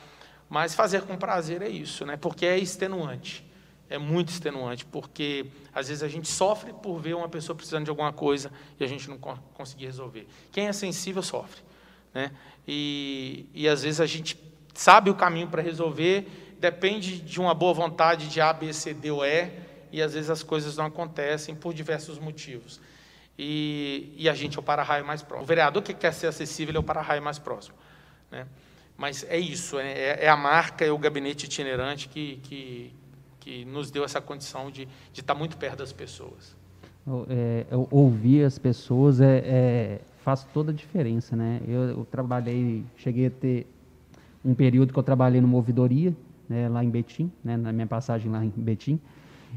Mas 0.49 0.73
fazer 0.73 1.03
com 1.03 1.17
prazer 1.17 1.61
é 1.61 1.69
isso, 1.69 2.03
né? 2.03 2.17
porque 2.17 2.47
é 2.47 2.57
extenuante 2.57 3.46
é 3.89 3.97
muito 3.97 4.29
extenuante, 4.29 4.85
porque 4.85 5.47
às 5.73 5.87
vezes 5.87 6.03
a 6.03 6.07
gente 6.07 6.27
sofre 6.27 6.73
por 6.73 6.99
ver 6.99 7.15
uma 7.15 7.29
pessoa 7.29 7.55
precisando 7.55 7.85
de 7.85 7.89
alguma 7.89 8.11
coisa 8.11 8.51
e 8.79 8.83
a 8.83 8.87
gente 8.87 9.09
não 9.09 9.17
conseguir 9.17 9.85
resolver. 9.85 10.27
Quem 10.51 10.67
é 10.67 10.73
sensível 10.73 11.23
sofre. 11.23 11.61
Né? 12.13 12.31
E, 12.67 13.45
e 13.53 13.67
às 13.67 13.83
vezes 13.83 14.01
a 14.01 14.05
gente 14.05 14.37
sabe 14.73 15.09
o 15.09 15.15
caminho 15.15 15.47
para 15.47 15.61
resolver, 15.61 16.27
depende 16.59 17.19
de 17.19 17.39
uma 17.39 17.53
boa 17.53 17.73
vontade 17.73 18.27
de 18.27 18.41
A, 18.41 18.51
B, 18.51 18.73
C, 18.73 18.93
D 18.93 19.11
ou 19.11 19.25
E, 19.25 19.51
e 19.91 20.01
às 20.01 20.13
vezes 20.13 20.29
as 20.29 20.43
coisas 20.43 20.75
não 20.75 20.85
acontecem 20.85 21.55
por 21.55 21.73
diversos 21.73 22.19
motivos. 22.19 22.81
E, 23.39 24.13
e 24.17 24.27
a 24.27 24.33
gente 24.33 24.57
é 24.57 24.59
o 24.59 24.63
para-raio 24.63 25.05
mais 25.05 25.21
próximo. 25.21 25.43
O 25.43 25.47
vereador 25.47 25.83
que 25.83 25.93
quer 25.93 26.13
ser 26.13 26.27
acessível 26.27 26.75
é 26.75 26.79
o 26.79 26.83
para-raio 26.83 27.21
mais 27.21 27.37
próximo. 27.37 27.75
Né? 28.31 28.47
Mas 28.97 29.23
é 29.29 29.37
isso, 29.37 29.77
é, 29.79 30.25
é, 30.25 30.27
a 30.27 30.35
marca, 30.35 30.83
é 30.83 30.91
o 30.91 30.97
gabinete 30.97 31.45
itinerante 31.45 32.09
que, 32.09 32.37
que, 32.43 32.93
que 33.47 33.63
nos 33.63 33.89
deu 33.89 34.03
essa 34.03 34.19
condição 34.19 34.69
de, 34.69 34.89
estar 35.13 35.33
muito 35.33 35.55
perto 35.55 35.77
das 35.77 35.93
pessoas. 35.93 36.53
É, 37.29 37.65
ouvir 37.89 38.43
as 38.43 38.59
pessoas 38.59 39.21
é, 39.21 39.37
é, 39.37 40.01
faz 40.17 40.43
toda 40.53 40.71
a 40.71 40.75
diferença, 40.75 41.33
né? 41.33 41.61
Eu, 41.65 41.83
eu, 41.83 42.05
trabalhei, 42.11 42.83
cheguei 42.97 43.27
a 43.27 43.29
ter 43.29 43.65
um 44.43 44.53
período 44.53 44.91
que 44.91 44.99
eu 44.99 45.03
trabalhei 45.03 45.39
numa 45.39 45.55
ouvidoria, 45.55 46.13
né, 46.49 46.67
lá 46.67 46.83
em 46.83 46.89
Betim, 46.89 47.31
né, 47.41 47.55
na 47.55 47.71
minha 47.71 47.87
passagem 47.87 48.29
lá 48.29 48.43
em 48.43 48.49
Betim, 48.49 48.99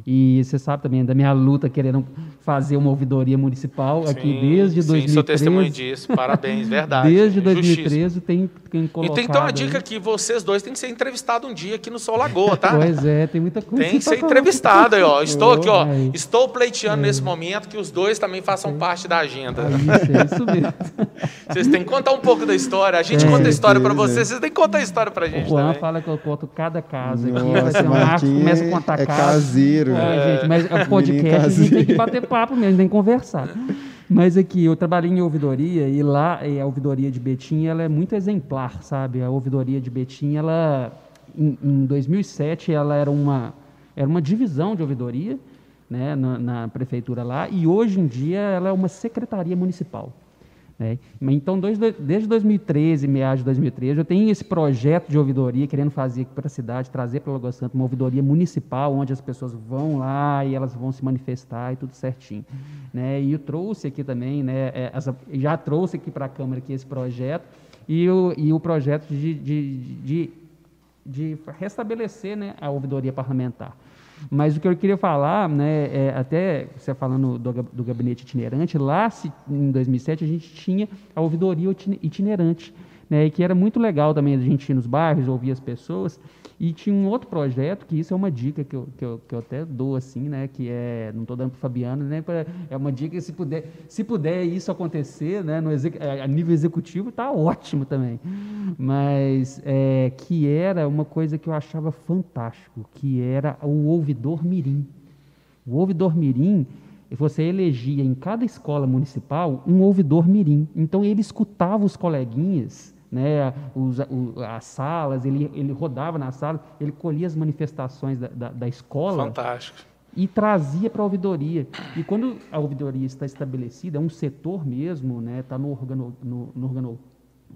e 0.06 0.42
você 0.42 0.58
sabe 0.58 0.82
também 0.82 1.04
da 1.04 1.14
minha 1.14 1.32
luta 1.32 1.68
querendo 1.68 2.04
fazer 2.40 2.76
uma 2.76 2.90
ouvidoria 2.90 3.36
municipal 3.36 4.04
sim, 4.06 4.12
aqui 4.12 4.40
desde 4.40 4.82
2013. 4.82 5.08
Sim, 5.08 5.14
sou 5.14 5.22
testemunho 5.22 5.70
disso. 5.70 6.08
Parabéns, 6.08 6.66
verdade. 6.68 7.14
Desde 7.14 7.40
2013 7.40 8.20
tem, 8.20 8.50
tem 8.70 8.86
colocado... 8.86 9.12
E 9.12 9.14
tem 9.14 9.24
então 9.24 9.42
uma 9.42 9.52
dica 9.52 9.78
aqui, 9.78 9.98
vocês 9.98 10.42
dois 10.42 10.62
têm 10.62 10.72
que 10.72 10.78
ser 10.78 10.88
entrevistados 10.88 11.48
um 11.48 11.54
dia 11.54 11.76
aqui 11.76 11.90
no 11.90 11.98
Sol 11.98 12.16
Lagoa, 12.16 12.56
tá? 12.56 12.70
Pois 12.80 13.04
é, 13.04 13.26
tem 13.26 13.40
muita 13.40 13.60
coisa. 13.60 13.84
Tem 13.84 13.98
que 13.98 14.04
ser 14.04 14.18
entrevistado 14.18 14.96
aí, 14.96 15.02
ó. 15.02 15.20
Estou 15.22 15.52
aqui, 15.52 15.68
ó. 15.68 15.86
Estou 16.14 16.48
pleiteando 16.48 17.02
é. 17.02 17.06
nesse 17.06 17.22
momento 17.22 17.68
que 17.68 17.76
os 17.76 17.90
dois 17.90 18.18
também 18.18 18.40
façam 18.40 18.70
é. 18.70 18.74
parte 18.74 19.06
da 19.06 19.18
agenda. 19.18 19.62
É 19.62 19.68
isso, 19.68 20.12
é 20.12 20.34
isso 20.34 20.46
mesmo. 20.46 20.74
Vocês 21.48 21.66
têm 21.66 21.82
que 21.82 21.90
contar 21.90 22.12
um 22.12 22.20
pouco 22.20 22.46
da 22.46 22.54
história. 22.54 22.98
A 22.98 23.02
gente 23.02 23.24
é, 23.24 23.28
conta 23.28 23.46
a 23.46 23.50
história 23.50 23.80
para 23.80 23.92
vocês, 23.92 24.28
vocês 24.28 24.40
têm 24.40 24.48
que 24.48 24.56
contar 24.56 24.78
a 24.78 24.82
história 24.82 25.12
para 25.12 25.26
a 25.26 25.28
gente 25.28 25.46
O 25.46 25.50
Juan 25.50 25.66
também. 25.66 25.80
fala 25.80 26.00
que 26.00 26.08
eu 26.08 26.18
conto 26.18 26.46
cada 26.46 26.80
caso 26.80 27.28
aqui. 27.28 27.32
Nossa, 27.32 28.26
um 28.26 28.38
começa 28.38 28.64
a 28.64 28.70
contar 28.70 29.00
é 29.00 29.06
caseiro. 29.06 29.89
É, 29.96 30.36
gente, 30.36 30.48
mas 30.48 30.64
o 30.64 30.88
podcast 30.88 31.46
a 31.46 31.48
gente 31.50 31.70
tem 31.70 31.84
que 31.84 31.94
bater 31.94 32.26
papo 32.26 32.56
mesmo, 32.56 32.76
tem 32.76 32.86
que 32.86 32.92
conversar. 32.92 33.48
Mas 34.08 34.36
aqui, 34.36 34.64
eu 34.64 34.74
trabalhei 34.74 35.10
em 35.10 35.20
ouvidoria 35.20 35.88
e 35.88 36.02
lá 36.02 36.40
a 36.42 36.66
ouvidoria 36.66 37.10
de 37.10 37.20
Betim, 37.20 37.66
ela 37.66 37.82
é 37.82 37.88
muito 37.88 38.14
exemplar, 38.14 38.82
sabe? 38.82 39.22
A 39.22 39.30
ouvidoria 39.30 39.80
de 39.80 39.88
Betim, 39.88 40.34
ela 40.34 40.92
em, 41.36 41.56
em 41.62 41.86
2007 41.86 42.72
ela 42.72 42.96
era 42.96 43.10
uma 43.10 43.54
era 43.94 44.08
uma 44.08 44.22
divisão 44.22 44.74
de 44.74 44.82
ouvidoria, 44.82 45.38
né, 45.88 46.14
na, 46.14 46.38
na 46.38 46.68
prefeitura 46.68 47.22
lá, 47.22 47.48
e 47.48 47.66
hoje 47.66 48.00
em 48.00 48.06
dia 48.06 48.38
ela 48.38 48.68
é 48.68 48.72
uma 48.72 48.88
secretaria 48.88 49.56
municipal. 49.56 50.12
Né? 50.80 50.98
Então, 51.20 51.60
desde 51.60 52.26
2013, 52.26 53.06
meados 53.06 53.40
de 53.40 53.44
2013, 53.44 54.00
eu 54.00 54.04
tenho 54.04 54.30
esse 54.30 54.42
projeto 54.42 55.10
de 55.10 55.18
ouvidoria, 55.18 55.66
querendo 55.66 55.90
fazer 55.90 56.22
aqui 56.22 56.32
para 56.34 56.46
a 56.46 56.50
cidade, 56.50 56.88
trazer 56.88 57.20
para 57.20 57.34
Lagoa 57.34 57.52
Santa 57.52 57.74
uma 57.74 57.84
ouvidoria 57.84 58.22
municipal, 58.22 58.94
onde 58.94 59.12
as 59.12 59.20
pessoas 59.20 59.52
vão 59.52 59.98
lá 59.98 60.42
e 60.42 60.54
elas 60.54 60.74
vão 60.74 60.90
se 60.90 61.04
manifestar 61.04 61.74
e 61.74 61.76
tudo 61.76 61.92
certinho. 61.92 62.46
Né? 62.94 63.20
E 63.20 63.32
eu 63.32 63.38
trouxe 63.38 63.88
aqui 63.88 64.02
também, 64.02 64.42
né, 64.42 64.68
é, 64.68 64.90
essa, 64.94 65.14
já 65.34 65.54
trouxe 65.58 65.96
aqui 65.96 66.10
para 66.10 66.24
a 66.24 66.28
Câmara 66.30 66.60
aqui 66.60 66.72
esse 66.72 66.86
projeto, 66.86 67.44
e 67.86 68.08
o, 68.08 68.32
e 68.36 68.52
o 68.52 68.58
projeto 68.58 69.06
de, 69.08 69.34
de, 69.34 69.76
de, 70.02 70.30
de 71.04 71.38
restabelecer 71.58 72.36
né, 72.36 72.54
a 72.58 72.70
ouvidoria 72.70 73.12
parlamentar. 73.12 73.76
Mas 74.28 74.56
o 74.56 74.60
que 74.60 74.66
eu 74.66 74.76
queria 74.76 74.96
falar, 74.96 75.48
né, 75.48 75.88
é, 75.92 76.14
até 76.16 76.66
você 76.76 76.94
falando 76.94 77.38
do, 77.38 77.52
do 77.62 77.84
gabinete 77.84 78.22
itinerante, 78.22 78.76
lá 78.76 79.08
se, 79.08 79.32
em 79.48 79.70
2007 79.70 80.24
a 80.24 80.26
gente 80.26 80.52
tinha 80.52 80.88
a 81.14 81.20
ouvidoria 81.20 81.70
itinerante, 82.02 82.74
né, 83.08 83.30
que 83.30 83.42
era 83.42 83.54
muito 83.54 83.78
legal 83.78 84.12
também 84.12 84.34
a 84.34 84.38
gente 84.38 84.68
ir 84.70 84.74
nos 84.74 84.86
bairros, 84.86 85.28
ouvir 85.28 85.52
as 85.52 85.60
pessoas. 85.60 86.20
E 86.60 86.74
tinha 86.74 86.94
um 86.94 87.08
outro 87.08 87.26
projeto, 87.26 87.86
que 87.86 87.98
isso 87.98 88.12
é 88.12 88.16
uma 88.16 88.30
dica 88.30 88.62
que 88.62 88.76
eu, 88.76 88.86
que 88.98 89.02
eu, 89.02 89.18
que 89.26 89.34
eu 89.34 89.38
até 89.38 89.64
dou 89.64 89.96
assim, 89.96 90.28
né? 90.28 90.46
Que 90.46 90.68
é, 90.68 91.10
não 91.14 91.22
estou 91.22 91.34
dando 91.34 91.52
para 91.52 91.56
o 91.56 91.58
Fabiano, 91.60 92.04
né? 92.04 92.22
É 92.68 92.76
uma 92.76 92.92
dica 92.92 93.16
que 93.16 93.20
se 93.22 93.32
puder, 93.32 93.64
se 93.88 94.04
puder 94.04 94.44
isso 94.44 94.70
acontecer, 94.70 95.42
né? 95.42 95.58
No 95.58 95.70
a 95.70 96.26
nível 96.26 96.52
executivo, 96.52 97.08
está 97.08 97.32
ótimo 97.32 97.86
também. 97.86 98.20
Mas 98.76 99.62
é, 99.64 100.12
que 100.14 100.46
era 100.46 100.86
uma 100.86 101.06
coisa 101.06 101.38
que 101.38 101.48
eu 101.48 101.54
achava 101.54 101.90
fantástico, 101.90 102.84
que 102.92 103.22
era 103.22 103.56
o 103.62 103.86
ouvidor 103.86 104.44
mirim. 104.44 104.86
O 105.66 105.76
ouvidor 105.76 106.14
mirim, 106.14 106.66
você 107.10 107.44
elegia 107.44 108.04
em 108.04 108.14
cada 108.14 108.44
escola 108.44 108.86
municipal 108.86 109.64
um 109.66 109.80
ouvidor 109.80 110.28
mirim. 110.28 110.68
Então 110.76 111.02
ele 111.06 111.22
escutava 111.22 111.86
os 111.86 111.96
coleguinhas 111.96 112.94
né, 113.10 113.52
os, 113.74 113.98
o, 113.98 114.34
as 114.42 114.64
salas, 114.64 115.24
ele, 115.24 115.50
ele 115.52 115.72
rodava 115.72 116.18
nas 116.18 116.36
salas, 116.36 116.60
ele 116.80 116.92
colhia 116.92 117.26
as 117.26 117.34
manifestações 117.34 118.18
da, 118.18 118.28
da, 118.28 118.48
da 118.50 118.68
escola. 118.68 119.24
Fantástico. 119.24 119.78
e 120.16 120.26
trazia 120.26 120.88
para 120.88 121.02
a 121.02 121.04
ouvidoria. 121.04 121.66
E 121.96 122.04
quando 122.04 122.36
a 122.52 122.58
ouvidoria 122.58 123.06
está 123.06 123.26
estabelecida, 123.26 123.98
é 123.98 124.00
um 124.00 124.08
setor 124.08 124.66
mesmo, 124.66 125.20
né, 125.20 125.40
está 125.40 125.58
no, 125.58 125.70
organo, 125.70 126.16
no, 126.22 126.52
no 126.54 126.66
organo, 126.66 126.98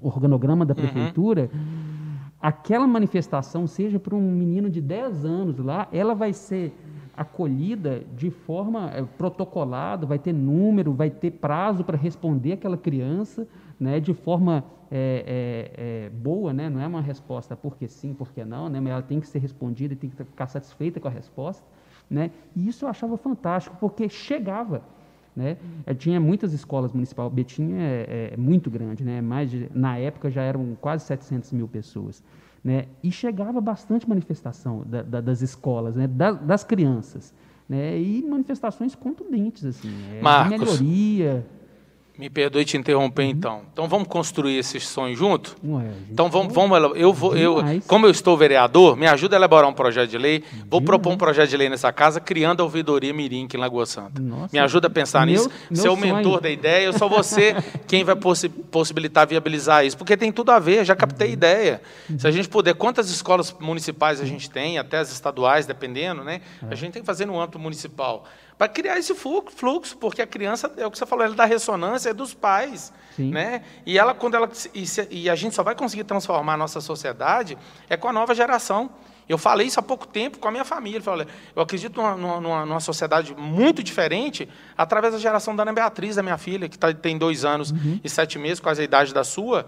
organograma 0.02 0.66
da 0.66 0.74
prefeitura, 0.74 1.50
uhum. 1.52 2.16
aquela 2.40 2.86
manifestação, 2.86 3.66
seja 3.66 3.98
para 3.98 4.14
um 4.14 4.32
menino 4.32 4.68
de 4.68 4.80
10 4.80 5.24
anos 5.24 5.58
lá, 5.58 5.88
ela 5.92 6.14
vai 6.14 6.32
ser 6.32 6.72
acolhida 7.16 8.02
de 8.16 8.30
forma 8.30 8.90
é, 8.90 9.02
protocolada, 9.02 10.04
vai 10.04 10.18
ter 10.18 10.32
número, 10.32 10.92
vai 10.92 11.10
ter 11.10 11.30
prazo 11.30 11.84
para 11.84 11.96
responder 11.96 12.52
aquela 12.52 12.76
criança, 12.76 13.46
né, 13.78 14.00
de 14.00 14.12
forma 14.12 14.64
é, 14.90 15.72
é, 15.76 16.06
é, 16.06 16.10
boa, 16.10 16.52
né, 16.52 16.68
não 16.68 16.80
é 16.80 16.86
uma 16.86 17.00
resposta 17.00 17.56
porque 17.56 17.88
sim, 17.88 18.14
porque 18.14 18.44
não, 18.44 18.68
né, 18.68 18.80
mas 18.80 18.92
ela 18.92 19.02
tem 19.02 19.20
que 19.20 19.26
ser 19.26 19.38
respondida 19.38 19.94
e 19.94 19.96
tem 19.96 20.10
que 20.10 20.16
ficar 20.16 20.46
satisfeita 20.46 21.00
com 21.00 21.08
a 21.08 21.10
resposta. 21.10 21.64
Né? 22.08 22.30
E 22.54 22.68
isso 22.68 22.84
eu 22.84 22.88
achava 22.88 23.16
fantástico, 23.16 23.76
porque 23.80 24.08
chegava. 24.08 24.82
Né? 25.34 25.56
Eu 25.84 25.94
tinha 25.94 26.20
muitas 26.20 26.52
escolas 26.52 26.92
municipais, 26.92 27.32
Betim 27.32 27.72
é, 27.72 28.30
é, 28.32 28.36
muito 28.36 28.70
grande, 28.70 29.02
né? 29.02 29.20
Mais 29.20 29.50
de, 29.50 29.68
na 29.74 29.98
época 29.98 30.30
já 30.30 30.42
eram 30.42 30.76
quase 30.80 31.04
700 31.06 31.52
mil 31.52 31.66
pessoas. 31.66 32.22
Né? 32.62 32.86
E 33.02 33.10
chegava 33.10 33.60
bastante 33.60 34.08
manifestação 34.08 34.84
da, 34.86 35.02
da, 35.02 35.20
das 35.20 35.42
escolas, 35.42 35.96
né? 35.96 36.06
Da, 36.06 36.30
das 36.32 36.62
crianças. 36.62 37.34
Né? 37.68 37.98
E 37.98 38.22
manifestações 38.22 38.94
contundentes, 38.94 39.64
assim, 39.64 39.92
é, 40.12 40.22
Marcos, 40.22 40.78
de 40.78 40.84
melhoria. 40.84 41.46
Me 42.16 42.30
perdoe 42.30 42.64
te 42.64 42.76
interromper, 42.76 43.24
uhum. 43.24 43.30
então. 43.30 43.62
Então 43.72 43.88
vamos 43.88 44.06
construir 44.06 44.56
esse 44.56 44.78
sonho 44.78 45.16
junto? 45.16 45.56
Ué, 45.64 45.82
então 46.08 46.30
vamos, 46.30 46.54
vamos 46.54 46.78
eu 46.94 47.12
vou, 47.12 47.36
eu, 47.36 47.56
como 47.88 48.06
eu 48.06 48.10
estou 48.12 48.36
vereador, 48.36 48.96
me 48.96 49.04
ajuda 49.08 49.34
a 49.34 49.38
elaborar 49.38 49.68
um 49.68 49.72
projeto 49.72 50.10
de 50.10 50.18
lei. 50.18 50.44
Vou 50.70 50.78
Demais. 50.78 50.84
propor 50.84 51.12
um 51.12 51.16
projeto 51.16 51.50
de 51.50 51.56
lei 51.56 51.68
nessa 51.68 51.92
casa, 51.92 52.20
criando 52.20 52.60
a 52.60 52.62
ouvidoria 52.62 53.12
Mirim 53.12 53.46
aqui 53.46 53.56
em 53.56 53.60
Lagoa 53.60 53.84
Santa. 53.84 54.22
Nossa, 54.22 54.50
me 54.52 54.60
ajuda 54.60 54.86
a 54.86 54.90
pensar 54.90 55.26
meu, 55.26 55.34
nisso. 55.34 55.50
Meu 55.68 55.82
Ser 55.82 55.88
o 55.88 55.96
mentor 55.96 56.40
da 56.40 56.48
ideia, 56.48 56.84
eu 56.84 56.92
sou 56.92 57.08
você 57.08 57.56
quem 57.88 58.04
vai 58.04 58.14
possi 58.14 58.48
possibilitar 58.48 59.26
viabilizar 59.26 59.84
isso, 59.84 59.98
porque 59.98 60.16
tem 60.16 60.30
tudo 60.30 60.52
a 60.52 60.60
ver. 60.60 60.84
Já 60.84 60.94
captei 60.94 61.28
uhum. 61.28 61.32
ideia. 61.32 61.82
Uhum. 62.08 62.18
Se 62.20 62.28
a 62.28 62.30
gente 62.30 62.48
puder, 62.48 62.74
quantas 62.74 63.10
escolas 63.10 63.52
municipais 63.58 64.20
a 64.20 64.24
gente 64.24 64.48
tem, 64.48 64.78
até 64.78 64.98
as 64.98 65.10
estaduais, 65.10 65.66
dependendo, 65.66 66.22
né? 66.22 66.40
É. 66.62 66.66
A 66.70 66.76
gente 66.76 66.92
tem 66.92 67.02
que 67.02 67.06
fazer 67.06 67.26
no 67.26 67.40
âmbito 67.40 67.58
municipal 67.58 68.24
para 68.56 68.68
criar 68.68 68.98
esse 68.98 69.14
fluxo, 69.14 69.96
porque 69.98 70.22
a 70.22 70.26
criança, 70.26 70.72
é 70.76 70.86
o 70.86 70.90
que 70.90 70.96
você 70.96 71.04
falou, 71.04 71.24
ela 71.24 71.34
dá 71.34 71.44
ressonância 71.44 72.10
é 72.10 72.14
dos 72.14 72.32
pais. 72.34 72.92
Sim. 73.16 73.30
Né? 73.30 73.62
E 73.84 73.98
ela, 73.98 74.14
quando 74.14 74.34
ela. 74.34 74.50
E, 74.74 74.84
e, 75.10 75.30
a 75.30 75.34
gente 75.34 75.54
só 75.54 75.62
vai 75.62 75.74
conseguir 75.74 76.04
transformar 76.04 76.54
a 76.54 76.56
nossa 76.56 76.80
sociedade 76.80 77.56
é 77.88 77.96
com 77.96 78.08
a 78.08 78.12
nova 78.12 78.34
geração. 78.34 78.90
Eu 79.28 79.38
falei 79.38 79.66
isso 79.66 79.80
há 79.80 79.82
pouco 79.82 80.06
tempo 80.06 80.38
com 80.38 80.48
a 80.48 80.50
minha 80.50 80.64
família. 80.64 80.98
Eu, 80.98 81.02
falei, 81.02 81.26
eu 81.56 81.62
acredito 81.62 81.96
numa, 81.96 82.16
numa, 82.16 82.66
numa, 82.66 82.80
sociedade 82.80 83.34
muito 83.34 83.82
diferente 83.82 84.48
através 84.76 85.14
da 85.14 85.18
geração 85.18 85.56
da 85.56 85.62
Ana 85.62 85.72
Beatriz, 85.72 86.16
da 86.16 86.22
minha 86.22 86.36
filha, 86.36 86.68
que 86.68 86.78
tá, 86.78 86.92
tem 86.92 87.16
dois 87.16 87.44
anos 87.44 87.70
uhum. 87.70 88.00
e 88.04 88.08
sete 88.08 88.38
meses, 88.38 88.60
quase 88.60 88.82
a 88.82 88.84
idade 88.84 89.14
da 89.14 89.24
sua 89.24 89.66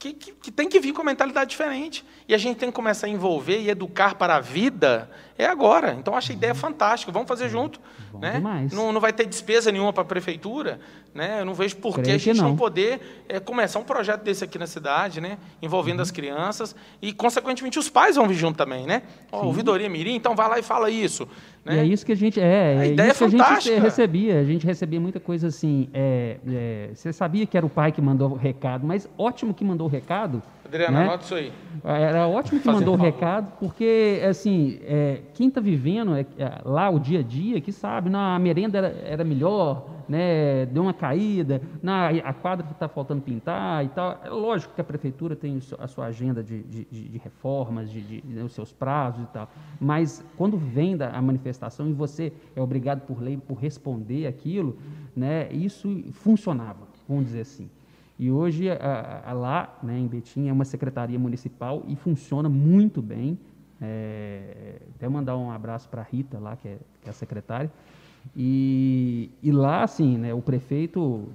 que, 0.00 0.14
que, 0.14 0.32
que, 0.32 0.50
tem 0.50 0.66
que 0.66 0.80
vir 0.80 0.94
com 0.94 1.04
mentalidade 1.04 1.50
diferente. 1.50 2.02
E 2.26 2.34
a 2.34 2.38
gente 2.38 2.56
tem 2.56 2.70
que 2.70 2.74
começar 2.74 3.06
a 3.06 3.10
envolver 3.10 3.60
e 3.60 3.68
educar 3.68 4.14
para 4.14 4.36
a 4.36 4.40
vida 4.40 5.10
é 5.36 5.44
agora. 5.44 5.92
Então, 5.92 6.16
acho 6.16 6.32
a 6.32 6.34
ideia 6.34 6.54
fantástica. 6.54 7.12
Vamos 7.12 7.28
fazer 7.28 7.50
junto. 7.50 7.78
né? 8.18 8.40
Não, 8.72 8.92
não 8.92 9.00
vai 9.00 9.12
ter 9.12 9.26
despesa 9.26 9.70
nenhuma 9.70 9.92
para 9.92 10.02
a 10.02 10.06
prefeitura. 10.06 10.80
Né? 11.14 11.40
Eu 11.40 11.44
não 11.44 11.52
vejo 11.52 11.76
por 11.76 12.00
que 12.00 12.10
a 12.10 12.16
gente 12.16 12.38
não, 12.38 12.50
não 12.50 12.56
poder 12.56 13.24
é, 13.28 13.38
começar 13.38 13.78
um 13.78 13.84
projeto 13.84 14.22
desse 14.22 14.42
aqui 14.42 14.58
na 14.58 14.66
cidade, 14.66 15.20
né? 15.20 15.36
envolvendo 15.60 15.96
uhum. 15.96 16.02
as 16.02 16.10
crianças. 16.10 16.74
E, 17.02 17.12
consequentemente, 17.12 17.78
os 17.78 17.90
pais 17.90 18.16
vão 18.16 18.26
vir 18.26 18.36
junto 18.36 18.56
também. 18.56 18.86
Né? 18.86 19.02
Oh, 19.30 19.46
ouvidoria 19.46 19.88
Mirim, 19.90 20.14
então 20.14 20.34
vai 20.34 20.48
lá 20.48 20.58
e 20.58 20.62
fala 20.62 20.88
isso. 20.88 21.28
Né? 21.64 21.76
E 21.76 21.78
é 21.78 21.84
isso 21.84 22.04
que 22.06 22.12
a 22.12 22.16
gente. 22.16 22.40
É, 22.40 22.78
a 22.78 22.84
é 22.86 22.92
ideia 22.92 23.10
isso 23.10 23.24
é 23.24 23.30
fantástica. 23.30 23.62
que 23.62 23.68
a 23.68 23.74
gente 23.74 23.82
recebia. 23.82 24.40
A 24.40 24.44
gente 24.44 24.66
recebia 24.66 25.00
muita 25.00 25.20
coisa 25.20 25.48
assim. 25.48 25.88
É, 25.92 26.36
é, 26.46 26.90
você 26.94 27.12
sabia 27.12 27.46
que 27.46 27.56
era 27.56 27.66
o 27.66 27.70
pai 27.70 27.92
que 27.92 28.00
mandou 28.00 28.30
o 28.30 28.34
recado, 28.34 28.86
mas 28.86 29.08
ótimo 29.18 29.52
que 29.52 29.64
mandou 29.64 29.86
o 29.86 29.90
recado. 29.90 30.42
Adriana, 30.70 30.98
né? 31.00 31.04
anota 31.04 31.24
isso 31.24 31.34
aí. 31.34 31.52
Era 31.84 32.28
ótimo 32.28 32.60
que 32.60 32.68
mandou 32.68 32.94
o 32.94 32.96
recado, 32.96 33.52
porque 33.58 34.22
assim, 34.28 34.78
é, 34.82 35.22
quem 35.34 35.48
está 35.48 35.60
vivendo 35.60 36.14
é, 36.14 36.24
é, 36.38 36.60
lá 36.64 36.88
o 36.88 36.98
dia 37.00 37.20
a 37.20 37.22
dia, 37.22 37.60
que 37.60 37.72
sabe, 37.72 38.08
na, 38.08 38.36
a 38.36 38.38
merenda 38.38 38.78
era, 38.78 38.88
era 39.04 39.24
melhor, 39.24 39.86
né, 40.08 40.66
deu 40.66 40.82
uma 40.82 40.94
caída, 40.94 41.60
na, 41.82 42.08
a 42.08 42.32
quadra 42.32 42.66
está 42.70 42.88
faltando 42.88 43.22
pintar 43.22 43.84
e 43.84 43.88
tal. 43.88 44.20
É 44.24 44.28
lógico 44.28 44.74
que 44.74 44.80
a 44.80 44.84
prefeitura 44.84 45.34
tem 45.34 45.58
a 45.78 45.88
sua 45.88 46.06
agenda 46.06 46.42
de, 46.42 46.62
de, 46.62 46.84
de 46.84 47.18
reformas, 47.18 47.90
de, 47.90 48.00
de, 48.00 48.20
de, 48.20 48.40
os 48.40 48.52
seus 48.52 48.72
prazos 48.72 49.22
e 49.24 49.26
tal, 49.28 49.48
mas 49.80 50.24
quando 50.36 50.56
vem 50.56 50.96
da, 50.96 51.10
a 51.10 51.22
manifestação 51.22 51.88
e 51.88 51.92
você 51.92 52.32
é 52.54 52.60
obrigado 52.60 53.00
por 53.02 53.20
lei 53.20 53.36
por 53.36 53.54
responder 53.54 54.26
aquilo, 54.26 54.78
né, 55.16 55.50
isso 55.52 56.04
funcionava, 56.12 56.86
vamos 57.08 57.24
dizer 57.24 57.40
assim. 57.40 57.68
E 58.20 58.30
hoje, 58.30 58.68
a, 58.68 59.22
a 59.24 59.32
lá, 59.32 59.78
né, 59.82 59.98
em 59.98 60.06
Betim, 60.06 60.46
é 60.46 60.52
uma 60.52 60.66
secretaria 60.66 61.18
municipal 61.18 61.82
e 61.88 61.96
funciona 61.96 62.50
muito 62.50 63.00
bem. 63.00 63.38
É, 63.80 64.76
até 64.94 65.08
mandar 65.08 65.38
um 65.38 65.50
abraço 65.50 65.88
para 65.88 66.02
a 66.02 66.04
Rita, 66.04 66.38
lá, 66.38 66.54
que 66.54 66.68
é, 66.68 66.76
que 67.00 67.08
é 67.08 67.10
a 67.10 67.14
secretária. 67.14 67.72
E, 68.36 69.30
e, 69.42 69.50
lá, 69.50 69.84
assim, 69.84 70.18
né, 70.18 70.34
o 70.34 70.42
prefeito 70.42 71.30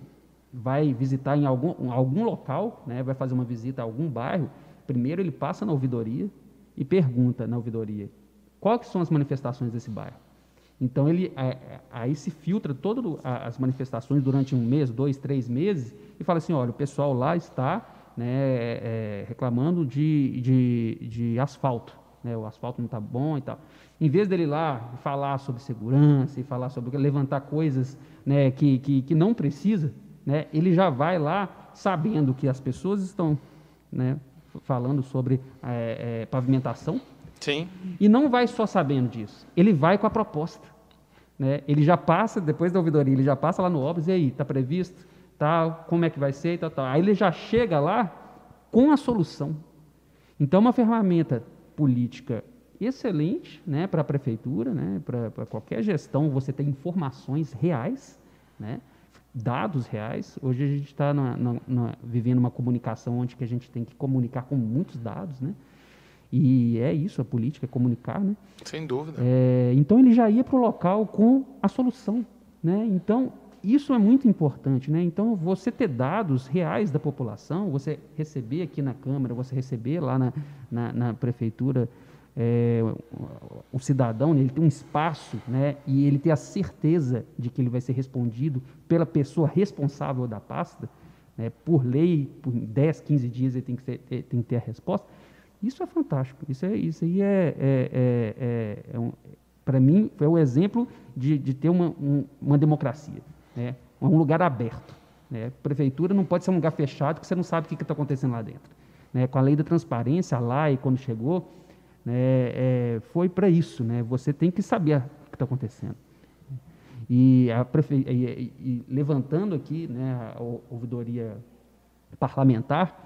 vai 0.53 0.93
visitar 0.93 1.35
em 1.35 1.47
algum, 1.47 1.91
algum 1.91 2.23
local, 2.23 2.83
né, 2.85 3.01
vai 3.01 3.15
fazer 3.15 3.33
uma 3.33 3.43
visita 3.43 3.81
a 3.81 3.85
algum 3.85 4.07
bairro. 4.07 4.47
Primeiro, 4.85 5.23
ele 5.23 5.31
passa 5.31 5.65
na 5.65 5.71
ouvidoria 5.71 6.29
e 6.77 6.85
pergunta 6.85 7.47
na 7.47 7.57
ouvidoria 7.57 8.11
quais 8.59 8.85
são 8.85 9.01
as 9.01 9.09
manifestações 9.09 9.71
desse 9.71 9.89
bairro. 9.89 10.17
Então, 10.79 11.07
ele, 11.07 11.31
aí 11.89 12.15
se 12.15 12.29
filtra 12.29 12.73
todas 12.73 13.17
as 13.23 13.57
manifestações 13.57 14.21
durante 14.21 14.53
um 14.53 14.59
mês, 14.59 14.89
dois, 14.89 15.17
três 15.17 15.47
meses, 15.47 15.95
e 16.19 16.23
fala 16.23 16.37
assim, 16.37 16.53
olha, 16.53 16.71
o 16.71 16.73
pessoal 16.73 17.13
lá 17.13 17.35
está 17.35 17.85
né, 18.17 18.25
é, 18.27 19.25
reclamando 19.27 19.85
de, 19.85 20.41
de, 20.41 21.07
de 21.07 21.39
asfalto, 21.39 21.97
né, 22.23 22.35
o 22.35 22.45
asfalto 22.45 22.81
não 22.81 22.85
está 22.85 22.99
bom 22.99 23.37
e 23.37 23.41
tal. 23.41 23.59
Em 23.99 24.09
vez 24.09 24.27
dele 24.27 24.45
lá 24.45 24.79
falar 25.01 25.37
sobre 25.37 25.61
segurança 25.61 26.39
e 26.39 26.43
falar 26.43 26.69
sobre 26.69 26.97
levantar 26.97 27.41
coisas 27.41 27.97
né, 28.25 28.51
que, 28.51 28.79
que, 28.79 29.01
que 29.01 29.15
não 29.15 29.33
precisa, 29.33 29.93
né, 30.25 30.47
ele 30.53 30.73
já 30.73 30.89
vai 30.89 31.17
lá 31.17 31.69
sabendo 31.73 32.33
que 32.33 32.47
as 32.47 32.59
pessoas 32.59 33.01
estão 33.01 33.37
né, 33.91 34.17
falando 34.63 35.01
sobre 35.01 35.39
é, 35.63 36.21
é, 36.21 36.25
pavimentação, 36.25 36.99
Sim. 37.39 37.67
E 37.99 38.09
não 38.09 38.29
vai 38.29 38.47
só 38.47 38.65
sabendo 38.65 39.09
disso, 39.09 39.47
ele 39.55 39.73
vai 39.73 39.97
com 39.97 40.07
a 40.07 40.09
proposta. 40.09 40.67
Né? 41.37 41.61
Ele 41.67 41.83
já 41.83 41.97
passa, 41.97 42.39
depois 42.39 42.71
da 42.71 42.79
ouvidoria, 42.79 43.13
ele 43.13 43.23
já 43.23 43.35
passa 43.35 43.61
lá 43.61 43.69
no 43.69 43.81
Obras, 43.81 44.07
e 44.07 44.11
aí, 44.11 44.27
está 44.29 44.45
previsto? 44.45 45.05
Tal, 45.37 45.85
como 45.89 46.05
é 46.05 46.09
que 46.09 46.19
vai 46.19 46.31
ser? 46.31 46.53
E 46.53 46.57
tal, 46.57 46.69
tal. 46.69 46.85
Aí 46.85 47.01
ele 47.01 47.13
já 47.13 47.31
chega 47.31 47.79
lá 47.79 48.07
com 48.71 48.91
a 48.91 48.97
solução. 48.97 49.55
Então, 50.39 50.61
uma 50.61 50.71
ferramenta 50.71 51.43
política 51.75 52.43
excelente 52.79 53.61
né, 53.65 53.87
para 53.87 54.01
a 54.01 54.03
prefeitura, 54.03 54.73
né, 54.73 55.01
para 55.05 55.45
qualquer 55.45 55.81
gestão, 55.81 56.29
você 56.29 56.51
tem 56.51 56.69
informações 56.69 57.53
reais, 57.53 58.19
né, 58.59 58.79
dados 59.33 59.85
reais. 59.87 60.37
Hoje 60.41 60.63
a 60.63 60.67
gente 60.67 60.87
está 60.87 61.13
vivendo 62.03 62.37
uma 62.37 62.51
comunicação 62.51 63.19
onde 63.19 63.35
que 63.35 63.43
a 63.43 63.47
gente 63.47 63.69
tem 63.69 63.83
que 63.83 63.95
comunicar 63.95 64.43
com 64.43 64.55
muitos 64.55 64.97
dados, 64.97 65.41
né? 65.41 65.53
E 66.31 66.79
é 66.79 66.93
isso, 66.93 67.21
a 67.21 67.25
política 67.25 67.65
é 67.65 67.69
comunicar, 67.69 68.19
né? 68.19 68.35
Sem 68.63 68.85
dúvida. 68.85 69.17
É, 69.21 69.73
então 69.75 69.99
ele 69.99 70.13
já 70.13 70.29
ia 70.29 70.43
para 70.43 70.55
o 70.55 70.59
local 70.59 71.05
com 71.05 71.43
a 71.61 71.67
solução, 71.67 72.25
né? 72.63 72.85
Então 72.89 73.31
isso 73.63 73.93
é 73.93 73.97
muito 73.97 74.27
importante, 74.27 74.91
né? 74.91 75.01
Então 75.01 75.35
você 75.35 75.71
ter 75.71 75.87
dados 75.87 76.47
reais 76.47 76.91
da 76.91 76.99
população, 76.99 77.69
você 77.69 77.99
receber 78.15 78.61
aqui 78.61 78.81
na 78.81 78.93
Câmara, 78.93 79.33
você 79.33 79.55
receber 79.55 79.99
lá 79.99 80.19
na, 80.19 80.33
na, 80.69 80.93
na 80.93 81.13
prefeitura 81.13 81.89
é, 82.37 82.81
o 83.71 83.79
cidadão, 83.79 84.33
né, 84.33 84.41
ele 84.41 84.49
tem 84.49 84.63
um 84.63 84.67
espaço, 84.67 85.37
né? 85.47 85.77
E 85.87 86.05
ele 86.05 86.19
ter 86.19 86.31
a 86.31 86.35
certeza 86.35 87.25
de 87.39 87.49
que 87.49 87.61
ele 87.61 87.69
vai 87.69 87.79
ser 87.79 87.93
respondido 87.93 88.61
pela 88.87 89.05
pessoa 89.05 89.47
responsável 89.47 90.27
da 90.27 90.39
pasta, 90.39 90.89
né? 91.37 91.49
Por 91.63 91.85
lei, 91.85 92.29
por 92.41 92.51
10, 92.51 93.01
15 93.01 93.29
dias 93.29 93.55
ele 93.55 93.61
tem 93.61 93.75
que, 93.75 93.83
ter, 93.83 94.23
tem 94.23 94.41
que 94.41 94.47
ter 94.47 94.57
a 94.57 94.59
resposta 94.59 95.07
isso 95.67 95.83
é 95.83 95.85
fantástico. 95.85 96.45
Isso, 96.47 96.65
é, 96.65 96.75
isso 96.75 97.03
aí 97.03 97.21
é, 97.21 97.25
é, 97.25 97.55
é, 97.59 98.35
é, 98.37 98.85
é 98.93 98.99
um, 98.99 99.11
para 99.65 99.79
mim, 99.79 100.11
o 100.19 100.37
exemplo 100.37 100.87
de, 101.17 101.37
de 101.39 101.53
ter 101.53 101.69
uma, 101.69 101.87
um, 101.87 102.23
uma 102.39 102.57
democracia, 102.57 103.21
né? 103.55 103.75
um 103.99 104.15
lugar 104.15 104.41
aberto. 104.41 104.93
Né? 105.29 105.51
Prefeitura 105.63 106.13
não 106.13 106.23
pode 106.23 106.43
ser 106.43 106.51
um 106.51 106.55
lugar 106.55 106.71
fechado 106.71 107.19
que 107.19 107.25
você 107.25 107.33
não 107.33 107.43
sabe 107.43 107.65
o 107.65 107.69
que 107.69 107.81
está 107.81 107.93
acontecendo 107.93 108.33
lá 108.33 108.43
dentro. 108.43 108.71
Né? 109.11 109.25
Com 109.25 109.39
a 109.39 109.41
lei 109.41 109.55
da 109.55 109.63
transparência 109.63 110.37
lá 110.37 110.69
e 110.69 110.77
quando 110.77 110.97
chegou, 110.97 111.51
né, 112.05 112.13
é, 112.15 113.01
foi 113.11 113.27
para 113.27 113.49
isso. 113.49 113.83
Né? 113.83 114.03
Você 114.03 114.31
tem 114.31 114.51
que 114.51 114.61
saber 114.61 114.97
o 114.97 115.29
que 115.29 115.35
está 115.35 115.45
acontecendo. 115.45 115.95
E, 117.09 117.51
a 117.51 117.65
prefe... 117.65 117.95
E, 117.95 117.99
e, 118.09 118.53
e, 118.59 118.85
levantando 118.87 119.55
aqui 119.55 119.87
né, 119.87 120.31
a 120.35 120.41
ouvidoria 120.69 121.37
parlamentar, 122.19 123.04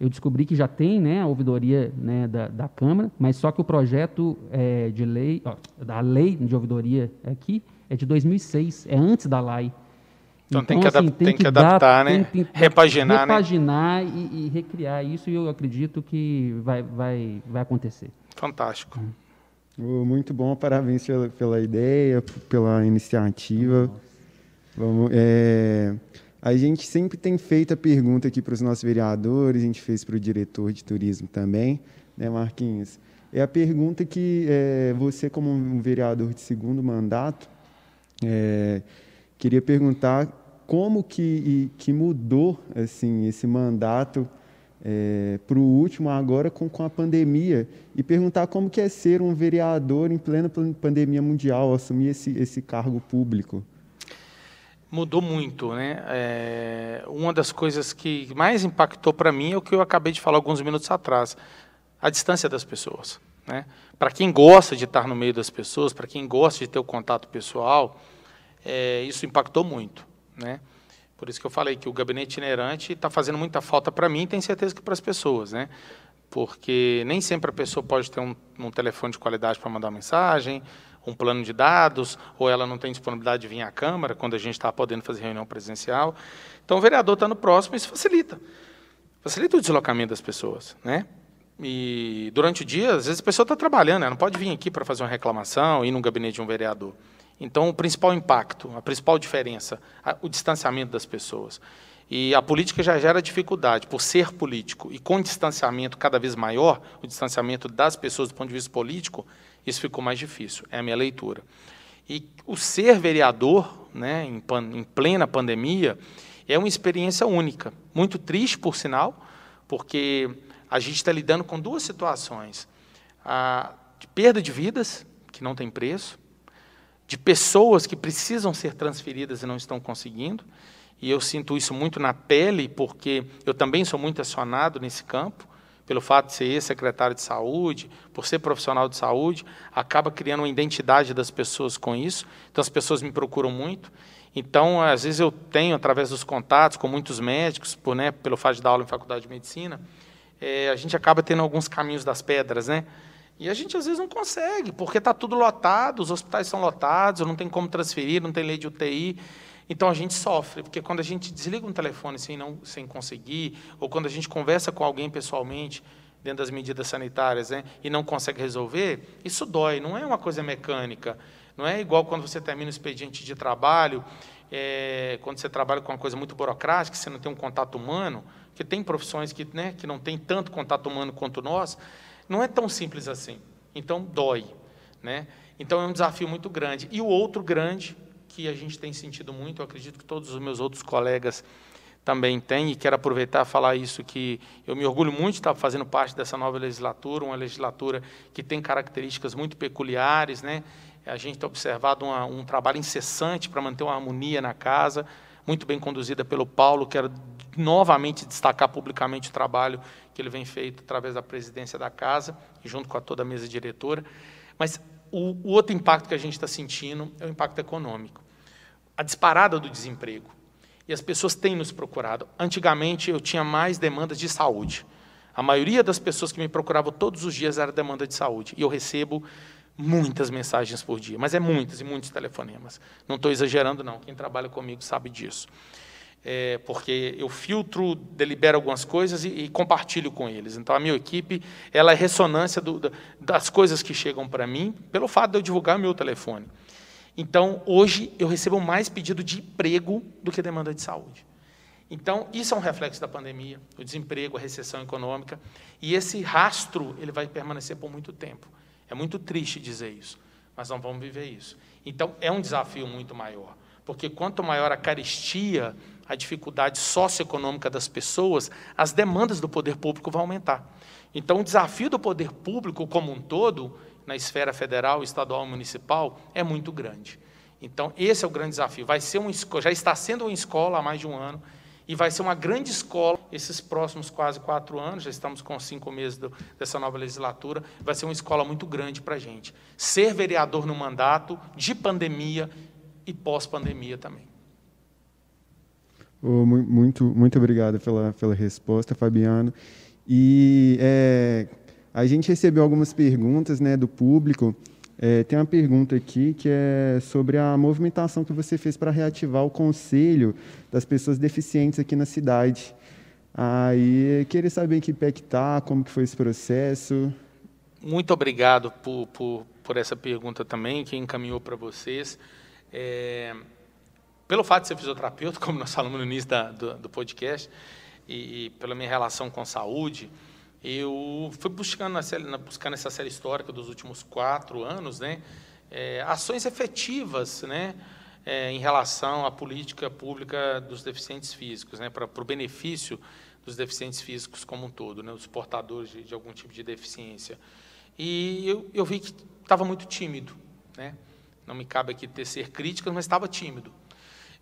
eu 0.00 0.08
descobri 0.08 0.44
que 0.44 0.54
já 0.54 0.68
tem 0.68 1.00
né, 1.00 1.20
a 1.20 1.26
ouvidoria 1.26 1.92
né, 1.96 2.28
da, 2.28 2.48
da 2.48 2.68
Câmara, 2.68 3.10
mas 3.18 3.36
só 3.36 3.50
que 3.50 3.60
o 3.60 3.64
projeto 3.64 4.38
é, 4.50 4.90
de 4.90 5.04
lei, 5.04 5.42
ó, 5.44 5.56
da 5.84 6.00
lei 6.00 6.36
de 6.36 6.54
ouvidoria 6.54 7.10
aqui 7.24 7.62
é 7.90 7.96
de 7.96 8.06
2006, 8.06 8.86
é 8.88 8.96
antes 8.96 9.26
da 9.26 9.40
lei. 9.40 9.72
Então, 10.46 10.62
então 10.62 10.64
tem, 10.64 10.80
que, 10.80 10.86
assim, 10.86 11.08
tem, 11.08 11.26
tem 11.28 11.36
que, 11.36 11.46
adaptar, 11.46 11.78
dar, 11.78 12.04
né? 12.04 12.24
Tem, 12.24 12.44
tem, 12.44 12.52
repaginar, 12.54 13.20
repaginar 13.20 14.04
né? 14.04 14.10
e, 14.14 14.46
e, 14.46 14.48
recriar 14.48 15.04
isso, 15.04 15.28
e 15.28 15.34
eu 15.34 15.48
acredito 15.48 16.00
que 16.00 16.54
vai, 16.62 16.82
vai, 16.82 17.42
vai 17.46 17.62
acontecer. 17.62 18.10
Fantástico. 18.34 18.98
Hum. 18.98 20.04
Muito 20.04 20.34
bom, 20.34 20.56
parabéns 20.56 21.06
pela, 21.06 21.28
pela 21.28 21.60
ideia, 21.60 22.22
pela 22.48 22.84
iniciativa. 22.84 23.90
Vamos, 24.76 25.10
é, 25.12 25.94
a 26.40 26.56
gente 26.56 26.86
sempre 26.86 27.16
tem 27.16 27.36
feito 27.38 27.74
a 27.74 27.76
pergunta 27.76 28.28
aqui 28.28 28.40
para 28.40 28.54
os 28.54 28.60
nossos 28.60 28.82
vereadores, 28.82 29.62
a 29.62 29.64
gente 29.66 29.80
fez 29.80 30.04
para 30.04 30.16
o 30.16 30.20
diretor 30.20 30.72
de 30.72 30.84
turismo 30.84 31.28
também, 31.28 31.80
né, 32.16 32.28
Marquinhos? 32.28 32.98
É 33.32 33.42
a 33.42 33.48
pergunta 33.48 34.04
que 34.04 34.46
é, 34.48 34.94
você, 34.96 35.28
como 35.28 35.50
um 35.50 35.80
vereador 35.80 36.32
de 36.32 36.40
segundo 36.40 36.82
mandato, 36.82 37.48
é, 38.24 38.82
Queria 39.38 39.62
perguntar 39.62 40.26
como 40.66 41.04
que, 41.04 41.70
que 41.78 41.92
mudou 41.92 42.60
assim 42.74 43.26
esse 43.28 43.46
mandato 43.46 44.28
é, 44.84 45.38
para 45.46 45.56
o 45.56 45.62
último 45.62 46.10
agora 46.10 46.50
com, 46.50 46.68
com 46.68 46.82
a 46.82 46.90
pandemia 46.90 47.68
e 47.94 48.02
perguntar 48.02 48.48
como 48.48 48.68
que 48.68 48.80
é 48.80 48.88
ser 48.88 49.22
um 49.22 49.32
vereador 49.32 50.10
em 50.10 50.18
plena 50.18 50.50
pandemia 50.80 51.22
mundial, 51.22 51.72
assumir 51.72 52.08
esse, 52.08 52.36
esse 52.36 52.60
cargo 52.60 53.00
público. 53.00 53.62
Mudou 54.90 55.20
muito, 55.20 55.74
né? 55.74 56.02
É, 56.08 57.04
uma 57.06 57.32
das 57.32 57.52
coisas 57.52 57.92
que 57.92 58.32
mais 58.34 58.64
impactou 58.64 59.12
para 59.12 59.30
mim 59.30 59.52
é 59.52 59.56
o 59.56 59.60
que 59.60 59.74
eu 59.74 59.82
acabei 59.82 60.12
de 60.12 60.20
falar 60.20 60.38
alguns 60.38 60.62
minutos 60.62 60.90
atrás, 60.90 61.36
a 62.00 62.08
distância 62.08 62.48
das 62.48 62.64
pessoas. 62.64 63.20
Né? 63.46 63.64
Para 63.98 64.10
quem 64.10 64.30
gosta 64.30 64.76
de 64.76 64.84
estar 64.84 65.08
no 65.08 65.14
meio 65.14 65.32
das 65.34 65.50
pessoas, 65.50 65.92
para 65.92 66.06
quem 66.06 66.28
gosta 66.28 66.60
de 66.60 66.68
ter 66.68 66.78
o 66.78 66.84
contato 66.84 67.28
pessoal, 67.28 68.00
é, 68.64 69.02
isso 69.02 69.26
impactou 69.26 69.64
muito. 69.64 70.06
Né? 70.36 70.60
Por 71.16 71.28
isso 71.28 71.40
que 71.40 71.46
eu 71.46 71.50
falei 71.50 71.76
que 71.76 71.88
o 71.88 71.92
gabinete 71.92 72.32
itinerante 72.32 72.92
está 72.92 73.10
fazendo 73.10 73.36
muita 73.36 73.60
falta 73.60 73.90
para 73.90 74.08
mim 74.08 74.22
e 74.22 74.26
tenho 74.26 74.42
certeza 74.42 74.74
que 74.74 74.80
para 74.82 74.92
as 74.92 75.00
pessoas. 75.00 75.52
Né? 75.52 75.68
Porque 76.30 77.02
nem 77.06 77.20
sempre 77.20 77.50
a 77.50 77.52
pessoa 77.52 77.82
pode 77.82 78.10
ter 78.10 78.20
um, 78.20 78.36
um 78.58 78.70
telefone 78.70 79.12
de 79.12 79.18
qualidade 79.18 79.58
para 79.58 79.70
mandar 79.70 79.90
mensagem, 79.90 80.62
um 81.06 81.14
plano 81.14 81.42
de 81.42 81.52
dados, 81.52 82.18
ou 82.38 82.50
ela 82.50 82.66
não 82.66 82.78
tem 82.78 82.92
disponibilidade 82.92 83.42
de 83.42 83.48
vir 83.48 83.62
à 83.62 83.70
Câmara, 83.70 84.14
quando 84.14 84.34
a 84.34 84.38
gente 84.38 84.54
está 84.54 84.72
podendo 84.72 85.02
fazer 85.02 85.22
reunião 85.22 85.46
presencial. 85.46 86.14
Então, 86.64 86.78
o 86.78 86.80
vereador 86.80 87.14
estando 87.14 87.34
próximo, 87.34 87.76
isso 87.76 87.88
facilita. 87.88 88.40
Facilita 89.20 89.56
o 89.56 89.60
deslocamento 89.60 90.10
das 90.10 90.20
pessoas. 90.20 90.76
Né? 90.84 91.06
E 91.60 92.30
durante 92.34 92.62
o 92.62 92.64
dia, 92.64 92.94
às 92.94 93.06
vezes 93.06 93.20
a 93.20 93.24
pessoa 93.24 93.44
está 93.44 93.56
trabalhando, 93.56 94.02
ela 94.02 94.10
não 94.10 94.16
pode 94.16 94.38
vir 94.38 94.52
aqui 94.52 94.70
para 94.70 94.84
fazer 94.84 95.02
uma 95.02 95.08
reclamação, 95.08 95.84
ir 95.84 95.90
no 95.90 96.00
gabinete 96.00 96.34
de 96.34 96.42
um 96.42 96.46
vereador. 96.46 96.94
Então, 97.40 97.68
o 97.68 97.74
principal 97.74 98.12
impacto, 98.14 98.70
a 98.76 98.82
principal 98.82 99.18
diferença, 99.18 99.80
o 100.20 100.28
distanciamento 100.28 100.92
das 100.92 101.06
pessoas. 101.06 101.60
E 102.10 102.34
a 102.34 102.40
política 102.40 102.82
já 102.82 102.98
gera 102.98 103.20
dificuldade 103.20 103.86
por 103.86 104.00
ser 104.00 104.32
político. 104.32 104.90
E 104.92 104.98
com 104.98 105.20
distanciamento 105.20 105.98
cada 105.98 106.18
vez 106.18 106.34
maior, 106.34 106.80
o 107.02 107.06
distanciamento 107.06 107.68
das 107.68 107.96
pessoas 107.96 108.30
do 108.30 108.34
ponto 108.34 108.48
de 108.48 108.54
vista 108.54 108.70
político, 108.70 109.26
isso 109.68 109.80
ficou 109.80 110.02
mais 110.02 110.18
difícil. 110.18 110.64
É 110.70 110.78
a 110.78 110.82
minha 110.82 110.96
leitura. 110.96 111.42
E 112.08 112.26
o 112.46 112.56
ser 112.56 112.98
vereador, 112.98 113.88
né, 113.92 114.24
em, 114.24 114.42
em 114.74 114.84
plena 114.84 115.26
pandemia, 115.26 115.98
é 116.46 116.58
uma 116.58 116.68
experiência 116.68 117.26
única. 117.26 117.72
Muito 117.94 118.18
triste, 118.18 118.58
por 118.58 118.74
sinal, 118.74 119.26
porque 119.66 120.30
a 120.70 120.80
gente 120.80 120.96
está 120.96 121.12
lidando 121.12 121.44
com 121.44 121.60
duas 121.60 121.82
situações: 121.82 122.66
a 123.24 123.72
de 123.98 124.06
perda 124.06 124.40
de 124.40 124.52
vidas, 124.52 125.04
que 125.32 125.42
não 125.42 125.54
tem 125.54 125.70
preço, 125.70 126.18
de 127.06 127.18
pessoas 127.18 127.86
que 127.86 127.96
precisam 127.96 128.54
ser 128.54 128.74
transferidas 128.74 129.42
e 129.42 129.46
não 129.46 129.56
estão 129.56 129.80
conseguindo. 129.80 130.44
E 131.00 131.10
eu 131.10 131.20
sinto 131.20 131.56
isso 131.56 131.72
muito 131.72 131.98
na 131.98 132.12
pele, 132.12 132.68
porque 132.68 133.24
eu 133.46 133.54
também 133.54 133.84
sou 133.84 133.98
muito 133.98 134.20
acionado 134.20 134.78
nesse 134.78 135.04
campo, 135.04 135.47
pelo 135.88 136.02
fato 136.02 136.26
de 136.26 136.34
ser 136.34 136.44
ex-secretário 136.44 137.14
de 137.14 137.22
saúde, 137.22 137.90
por 138.12 138.26
ser 138.26 138.40
profissional 138.40 138.90
de 138.90 138.94
saúde, 138.94 139.42
acaba 139.74 140.10
criando 140.10 140.40
uma 140.40 140.48
identidade 140.48 141.14
das 141.14 141.30
pessoas 141.30 141.78
com 141.78 141.96
isso. 141.96 142.26
Então 142.52 142.60
as 142.60 142.68
pessoas 142.68 143.00
me 143.00 143.10
procuram 143.10 143.50
muito. 143.50 143.90
Então, 144.36 144.82
às 144.82 145.04
vezes 145.04 145.18
eu 145.18 145.32
tenho, 145.32 145.74
através 145.74 146.10
dos 146.10 146.22
contatos 146.22 146.76
com 146.76 146.86
muitos 146.86 147.18
médicos, 147.18 147.74
por, 147.74 147.96
né, 147.96 148.10
pelo 148.10 148.36
fato 148.36 148.56
de 148.56 148.62
dar 148.62 148.70
aula 148.70 148.84
em 148.84 148.86
faculdade 148.86 149.22
de 149.22 149.28
medicina, 149.28 149.80
é, 150.38 150.68
a 150.68 150.76
gente 150.76 150.94
acaba 150.94 151.22
tendo 151.22 151.40
alguns 151.40 151.66
caminhos 151.66 152.04
das 152.04 152.20
pedras, 152.20 152.68
né? 152.68 152.84
E 153.38 153.48
a 153.48 153.54
gente 153.54 153.74
às 153.74 153.86
vezes 153.86 153.98
não 153.98 154.08
consegue, 154.08 154.70
porque 154.70 154.98
está 154.98 155.14
tudo 155.14 155.36
lotado, 155.36 156.00
os 156.00 156.10
hospitais 156.10 156.46
são 156.46 156.60
lotados, 156.60 157.26
não 157.26 157.34
tem 157.34 157.48
como 157.48 157.66
transferir, 157.66 158.22
não 158.22 158.30
tem 158.30 158.44
lei 158.44 158.58
de 158.58 158.66
UTI. 158.66 159.16
Então 159.68 159.88
a 159.88 159.94
gente 159.94 160.14
sofre, 160.14 160.62
porque 160.62 160.80
quando 160.80 161.00
a 161.00 161.02
gente 161.02 161.32
desliga 161.32 161.66
um 161.66 161.72
telefone 161.72 162.18
sem, 162.18 162.36
não, 162.36 162.58
sem 162.64 162.86
conseguir, 162.86 163.58
ou 163.78 163.88
quando 163.88 164.06
a 164.06 164.08
gente 164.08 164.28
conversa 164.28 164.72
com 164.72 164.82
alguém 164.82 165.10
pessoalmente, 165.10 165.82
dentro 166.22 166.38
das 166.38 166.50
medidas 166.50 166.86
sanitárias, 166.86 167.50
né, 167.50 167.64
e 167.82 167.88
não 167.88 168.02
consegue 168.02 168.40
resolver, 168.40 169.18
isso 169.24 169.46
dói, 169.46 169.80
não 169.80 169.96
é 169.96 170.04
uma 170.04 170.18
coisa 170.18 170.42
mecânica. 170.42 171.18
Não 171.56 171.66
é 171.66 171.80
igual 171.80 172.04
quando 172.04 172.22
você 172.22 172.40
termina 172.40 172.68
o 172.68 172.70
expediente 172.70 173.24
de 173.24 173.34
trabalho, 173.34 174.04
é, 174.50 175.18
quando 175.22 175.38
você 175.38 175.48
trabalha 175.48 175.80
com 175.80 175.92
uma 175.92 175.98
coisa 175.98 176.16
muito 176.16 176.34
burocrática, 176.34 176.96
você 176.96 177.10
não 177.10 177.18
tem 177.18 177.30
um 177.30 177.34
contato 177.34 177.76
humano, 177.76 178.24
que 178.54 178.64
tem 178.64 178.82
profissões 178.82 179.32
que, 179.32 179.46
né, 179.52 179.74
que 179.76 179.86
não 179.86 179.98
tem 179.98 180.16
tanto 180.16 180.50
contato 180.50 180.88
humano 180.88 181.12
quanto 181.12 181.42
nós, 181.42 181.76
não 182.28 182.42
é 182.42 182.48
tão 182.48 182.68
simples 182.68 183.08
assim. 183.08 183.38
Então, 183.74 184.02
dói. 184.02 184.44
Né? 185.02 185.26
Então, 185.58 185.80
é 185.80 185.86
um 185.86 185.92
desafio 185.92 186.28
muito 186.28 186.48
grande. 186.50 186.88
E 186.90 187.00
o 187.00 187.06
outro 187.06 187.42
grande, 187.42 187.96
que 188.28 188.46
a 188.46 188.54
gente 188.54 188.78
tem 188.78 188.92
sentido 188.92 189.32
muito, 189.32 189.60
eu 189.60 189.64
acredito 189.64 189.98
que 189.98 190.04
todos 190.04 190.32
os 190.32 190.40
meus 190.40 190.60
outros 190.60 190.82
colegas 190.82 191.42
também 192.04 192.40
têm, 192.40 192.70
e 192.70 192.74
quero 192.74 192.96
aproveitar 192.96 193.42
e 193.42 193.44
falar 193.44 193.76
isso, 193.76 194.02
que 194.02 194.40
eu 194.66 194.74
me 194.74 194.84
orgulho 194.86 195.12
muito 195.12 195.34
de 195.34 195.40
estar 195.40 195.54
fazendo 195.54 195.84
parte 195.84 196.16
dessa 196.16 196.36
nova 196.38 196.56
legislatura, 196.56 197.24
uma 197.24 197.36
legislatura 197.36 198.02
que 198.32 198.42
tem 198.42 198.62
características 198.62 199.34
muito 199.34 199.56
peculiares. 199.56 200.42
Né? 200.42 200.64
A 201.04 201.16
gente 201.16 201.38
tem 201.38 201.46
observado 201.46 202.06
uma, 202.06 202.24
um 202.24 202.44
trabalho 202.44 202.78
incessante 202.78 203.48
para 203.48 203.60
manter 203.60 203.84
uma 203.84 203.94
harmonia 203.94 204.40
na 204.40 204.54
casa, 204.54 205.04
muito 205.46 205.66
bem 205.66 205.78
conduzida 205.78 206.24
pelo 206.24 206.46
Paulo, 206.46 206.86
quero 206.86 207.12
novamente 207.56 208.24
destacar 208.24 208.68
publicamente 208.68 209.28
o 209.28 209.32
trabalho 209.32 209.80
que 210.14 210.22
ele 210.22 210.30
vem 210.30 210.44
feito 210.44 210.82
através 210.82 211.14
da 211.14 211.22
presidência 211.22 211.78
da 211.78 211.90
casa, 211.90 212.36
junto 212.64 212.88
com 212.88 212.96
a 212.96 213.00
toda 213.00 213.22
a 213.22 213.24
mesa 213.24 213.46
diretora. 213.46 214.04
Mas 214.58 214.80
o, 215.10 215.48
o 215.48 215.50
outro 215.50 215.74
impacto 215.74 216.08
que 216.08 216.14
a 216.14 216.18
gente 216.18 216.34
está 216.34 216.46
sentindo 216.46 217.12
é 217.20 217.26
o 217.26 217.28
impacto 217.28 217.58
econômico. 217.58 218.22
A 218.96 219.02
disparada 219.02 219.58
do 219.58 219.68
desemprego. 219.68 220.30
E 220.86 220.92
as 220.92 221.00
pessoas 221.00 221.34
têm 221.34 221.54
nos 221.54 221.70
procurado. 221.70 222.26
Antigamente, 222.38 223.10
eu 223.10 223.20
tinha 223.20 223.44
mais 223.44 223.78
demandas 223.78 224.18
de 224.18 224.28
saúde. 224.28 224.86
A 225.34 225.42
maioria 225.42 225.82
das 225.82 225.98
pessoas 225.98 226.32
que 226.32 226.40
me 226.40 226.48
procuravam 226.48 226.92
todos 226.92 227.24
os 227.24 227.34
dias 227.34 227.58
era 227.58 227.70
demanda 227.70 228.06
de 228.06 228.14
saúde. 228.14 228.54
E 228.56 228.62
eu 228.62 228.68
recebo 228.68 229.22
muitas 229.76 230.30
mensagens 230.30 230.82
por 230.82 230.98
dia, 230.98 231.18
mas 231.18 231.34
é 231.34 231.38
muitas 231.38 231.80
e 231.80 231.84
muitos 231.84 232.10
telefonemas. 232.10 232.80
Não 233.06 233.16
estou 233.16 233.30
exagerando, 233.30 233.84
não. 233.84 234.00
Quem 234.00 234.14
trabalha 234.14 234.48
comigo 234.48 234.82
sabe 234.82 235.08
disso 235.08 235.46
é, 236.24 236.58
porque 236.58 237.14
eu 237.18 237.28
filtro, 237.28 237.94
delibero 237.94 238.56
algumas 238.56 238.84
coisas 238.84 239.24
e, 239.24 239.28
e, 239.28 239.48
compartilho 239.48 240.10
com 240.10 240.28
eles. 240.28 240.56
Então, 240.56 240.74
a 240.74 240.80
minha 240.80 240.94
equipe 240.94 241.42
ela 241.72 241.92
é 241.92 241.94
ressonância 241.94 242.60
do, 242.60 242.80
das 243.20 243.48
coisas 243.48 243.82
que 243.82 243.94
chegam 243.94 244.28
para 244.28 244.46
mim, 244.46 244.74
pelo 244.92 245.08
fato 245.08 245.32
de 245.32 245.38
eu 245.38 245.42
divulgar 245.42 245.78
meu 245.78 245.94
telefone. 245.94 246.46
Então, 247.16 247.62
hoje, 247.66 248.12
eu 248.18 248.28
recebo 248.28 248.60
mais 248.60 248.88
pedido 248.88 249.24
de 249.24 249.38
emprego 249.38 250.02
do 250.22 250.30
que 250.30 250.40
demanda 250.40 250.72
de 250.72 250.80
saúde. 250.82 251.26
Então, 251.90 252.28
isso 252.32 252.54
é 252.54 252.56
um 252.56 252.60
reflexo 252.60 253.00
da 253.00 253.08
pandemia, 253.08 253.58
o 253.78 253.82
desemprego, 253.82 254.36
a 254.36 254.40
recessão 254.40 254.82
econômica, 254.82 255.40
e 255.80 255.94
esse 255.94 256.20
rastro 256.20 256.94
ele 257.00 257.10
vai 257.10 257.26
permanecer 257.26 257.76
por 257.76 257.90
muito 257.90 258.12
tempo. 258.12 258.46
É 258.88 258.94
muito 258.94 259.18
triste 259.18 259.58
dizer 259.58 259.90
isso, 259.90 260.18
mas 260.54 260.68
não 260.68 260.80
vamos 260.80 261.00
viver 261.00 261.24
isso. 261.24 261.56
Então, 261.84 262.14
é 262.20 262.30
um 262.30 262.40
desafio 262.40 262.86
muito 262.86 263.14
maior, 263.14 263.56
porque 263.88 264.10
quanto 264.10 264.44
maior 264.44 264.70
a 264.70 264.76
caristia, 264.76 265.74
a 266.06 266.14
dificuldade 266.14 266.76
socioeconômica 266.76 267.70
das 267.70 267.88
pessoas, 267.88 268.50
as 268.76 268.92
demandas 268.92 269.40
do 269.40 269.48
poder 269.48 269.76
público 269.76 270.10
vão 270.10 270.20
aumentar. 270.20 270.62
Então, 271.14 271.40
o 271.40 271.42
desafio 271.42 271.88
do 271.88 271.98
poder 271.98 272.30
público 272.30 272.86
como 272.86 273.10
um 273.10 273.18
todo, 273.18 273.78
na 274.06 274.14
esfera 274.14 274.52
federal, 274.52 275.02
estadual 275.02 275.46
e 275.46 275.48
municipal, 275.48 276.20
é 276.34 276.42
muito 276.42 276.70
grande. 276.70 277.18
Então, 277.62 277.90
esse 277.96 278.26
é 278.26 278.28
o 278.28 278.30
grande 278.30 278.50
desafio. 278.50 278.84
Vai 278.84 279.00
ser 279.00 279.20
um, 279.20 279.32
já 279.32 279.70
está 279.70 279.94
sendo 279.94 280.26
uma 280.26 280.34
escola 280.34 280.80
há 280.80 280.82
mais 280.82 281.00
de 281.00 281.06
um 281.06 281.16
ano, 281.16 281.42
e 281.88 281.94
vai 281.94 282.10
ser 282.10 282.20
uma 282.20 282.34
grande 282.34 282.70
escola 282.70 283.18
esses 283.32 283.58
próximos 283.58 284.10
quase 284.10 284.38
quatro 284.38 284.78
anos, 284.78 285.04
já 285.04 285.08
estamos 285.08 285.40
com 285.40 285.58
cinco 285.58 285.90
meses 285.90 286.18
do, 286.18 286.30
dessa 286.58 286.78
nova 286.78 286.98
legislatura, 286.98 287.64
vai 287.80 287.94
ser 287.94 288.04
uma 288.04 288.12
escola 288.12 288.44
muito 288.44 288.66
grande 288.66 289.00
para 289.00 289.14
a 289.14 289.18
gente. 289.18 289.54
Ser 289.78 290.12
vereador 290.12 290.66
no 290.66 290.74
mandato, 290.74 291.40
de 291.56 291.74
pandemia 291.74 292.50
e 293.08 293.14
pós-pandemia 293.14 293.96
também. 293.96 294.22
Oh, 296.22 296.44
muito, 296.44 297.04
muito 297.04 297.38
obrigado 297.38 297.80
pela, 297.80 298.12
pela 298.12 298.34
resposta, 298.34 298.94
Fabiano. 298.94 299.52
E 300.06 300.76
é, 300.80 301.46
a 301.94 302.06
gente 302.06 302.28
recebeu 302.28 302.62
algumas 302.62 302.92
perguntas 302.92 303.60
né, 303.60 303.76
do 303.76 303.88
público. 303.88 304.54
É, 304.98 305.22
tem 305.24 305.38
uma 305.38 305.46
pergunta 305.46 305.94
aqui 305.94 306.34
que 306.34 306.48
é 306.50 306.98
sobre 307.00 307.38
a 307.38 307.56
movimentação 307.56 308.24
que 308.24 308.32
você 308.32 308.58
fez 308.58 308.76
para 308.76 308.90
reativar 308.90 309.44
o 309.44 309.50
conselho 309.50 310.34
das 310.70 310.84
pessoas 310.84 311.18
deficientes 311.18 311.78
aqui 311.78 311.94
na 311.96 312.04
cidade. 312.04 312.74
Aí, 313.32 314.26
queria 314.28 314.50
saber 314.50 314.76
em 314.76 314.80
que 314.80 314.92
pé 314.92 315.12
que 315.12 315.20
está, 315.20 315.60
como 315.60 315.84
que 315.84 315.90
foi 315.90 316.02
esse 316.02 316.16
processo. 316.16 317.12
Muito 317.80 318.12
obrigado 318.12 318.72
por, 318.82 319.06
por, 319.06 319.46
por 319.62 319.76
essa 319.76 319.94
pergunta 319.94 320.44
também, 320.44 320.84
que 320.84 320.96
encaminhou 320.96 321.40
para 321.40 321.54
vocês. 321.54 322.18
É, 322.72 323.34
pelo 324.26 324.44
fato 324.44 324.62
de 324.62 324.68
ser 324.68 324.76
fisioterapeuta, 324.76 325.40
como 325.40 325.58
nós 325.58 325.74
falamos 325.74 325.98
no 325.98 326.04
início 326.04 326.28
da, 326.28 326.50
do, 326.50 326.74
do, 326.74 326.88
podcast, 326.88 327.50
e, 328.06 328.46
e, 328.46 328.50
pela 328.50 328.74
minha 328.74 328.88
relação 328.88 329.30
com 329.30 329.44
saúde, 329.44 330.10
eu 330.62 331.30
fui 331.38 331.50
buscando, 331.50 331.94
na, 331.94 332.38
buscando 332.38 332.74
essa 332.74 332.90
série 332.90 333.08
histórica 333.08 333.52
dos 333.52 333.68
últimos 333.68 334.02
quatro 334.02 334.64
anos, 334.64 335.00
né, 335.00 335.22
é, 335.70 336.02
ações 336.02 336.44
efetivas, 336.44 337.42
né, 337.42 337.74
é, 338.24 338.50
em 338.50 338.58
relação 338.58 339.24
à 339.24 339.30
política 339.30 339.88
pública 339.88 340.60
dos 340.60 340.82
deficientes 340.82 341.32
físicos, 341.32 341.78
né, 341.78 341.88
para 341.88 342.04
o 342.04 342.24
benefício 342.24 342.98
dos 343.44 343.56
deficientes 343.56 344.00
físicos 344.00 344.44
como 344.44 344.66
um 344.66 344.70
todo, 344.70 345.02
né, 345.02 345.12
os 345.12 345.26
portadores 345.26 345.90
de, 345.90 346.02
de 346.02 346.12
algum 346.12 346.32
tipo 346.32 346.52
de 346.52 346.62
deficiência. 346.62 347.38
E 347.98 348.48
eu, 348.48 348.70
eu 348.72 348.84
vi 348.84 349.00
que 349.00 349.14
estava 349.42 349.64
muito 349.64 349.86
tímido, 349.86 350.36
né? 350.76 350.94
Não 351.48 351.54
me 351.54 351.64
cabe 351.64 351.92
aqui 351.92 352.06
tecer 352.06 352.50
críticas, 352.50 352.92
mas 352.92 353.06
estava 353.06 353.26
tímido. 353.26 353.72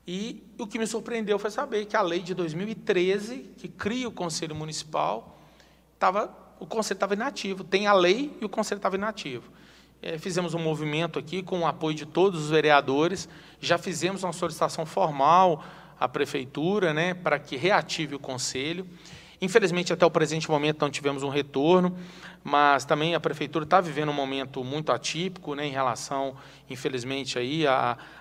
E 0.04 0.42
o 0.58 0.66
que 0.66 0.76
me 0.76 0.88
surpreendeu 0.88 1.38
foi 1.38 1.52
saber 1.52 1.86
que 1.86 1.96
a 1.96 2.02
lei 2.02 2.18
de 2.18 2.34
2013, 2.34 3.52
que 3.56 3.68
cria 3.68 4.08
o 4.08 4.12
Conselho 4.12 4.56
Municipal, 4.56 5.38
estava, 5.94 6.36
o 6.58 6.66
Conselho 6.66 6.96
estava 6.96 7.14
inativo. 7.14 7.62
Tem 7.62 7.86
a 7.86 7.92
lei 7.92 8.36
e 8.40 8.44
o 8.44 8.48
Conselho 8.48 8.80
estava 8.80 8.96
inativo. 8.96 9.52
É, 10.02 10.18
fizemos 10.18 10.52
um 10.52 10.58
movimento 10.58 11.16
aqui 11.16 11.44
com 11.44 11.60
o 11.60 11.66
apoio 11.66 11.94
de 11.94 12.04
todos 12.04 12.42
os 12.42 12.50
vereadores, 12.50 13.28
já 13.60 13.78
fizemos 13.78 14.24
uma 14.24 14.32
solicitação 14.32 14.84
formal 14.84 15.64
à 15.98 16.08
Prefeitura 16.08 16.92
né, 16.92 17.14
para 17.14 17.38
que 17.38 17.56
reative 17.56 18.16
o 18.16 18.18
Conselho. 18.18 18.84
Infelizmente, 19.40 19.92
até 19.92 20.06
o 20.06 20.10
presente 20.10 20.50
momento, 20.50 20.80
não 20.80 20.90
tivemos 20.90 21.22
um 21.22 21.28
retorno, 21.28 21.96
mas 22.42 22.84
também 22.84 23.14
a 23.14 23.20
Prefeitura 23.20 23.64
está 23.64 23.80
vivendo 23.80 24.10
um 24.10 24.14
momento 24.14 24.64
muito 24.64 24.92
atípico 24.92 25.54
né, 25.54 25.66
em 25.66 25.70
relação, 25.70 26.34
infelizmente, 26.70 27.38
aí, 27.38 27.64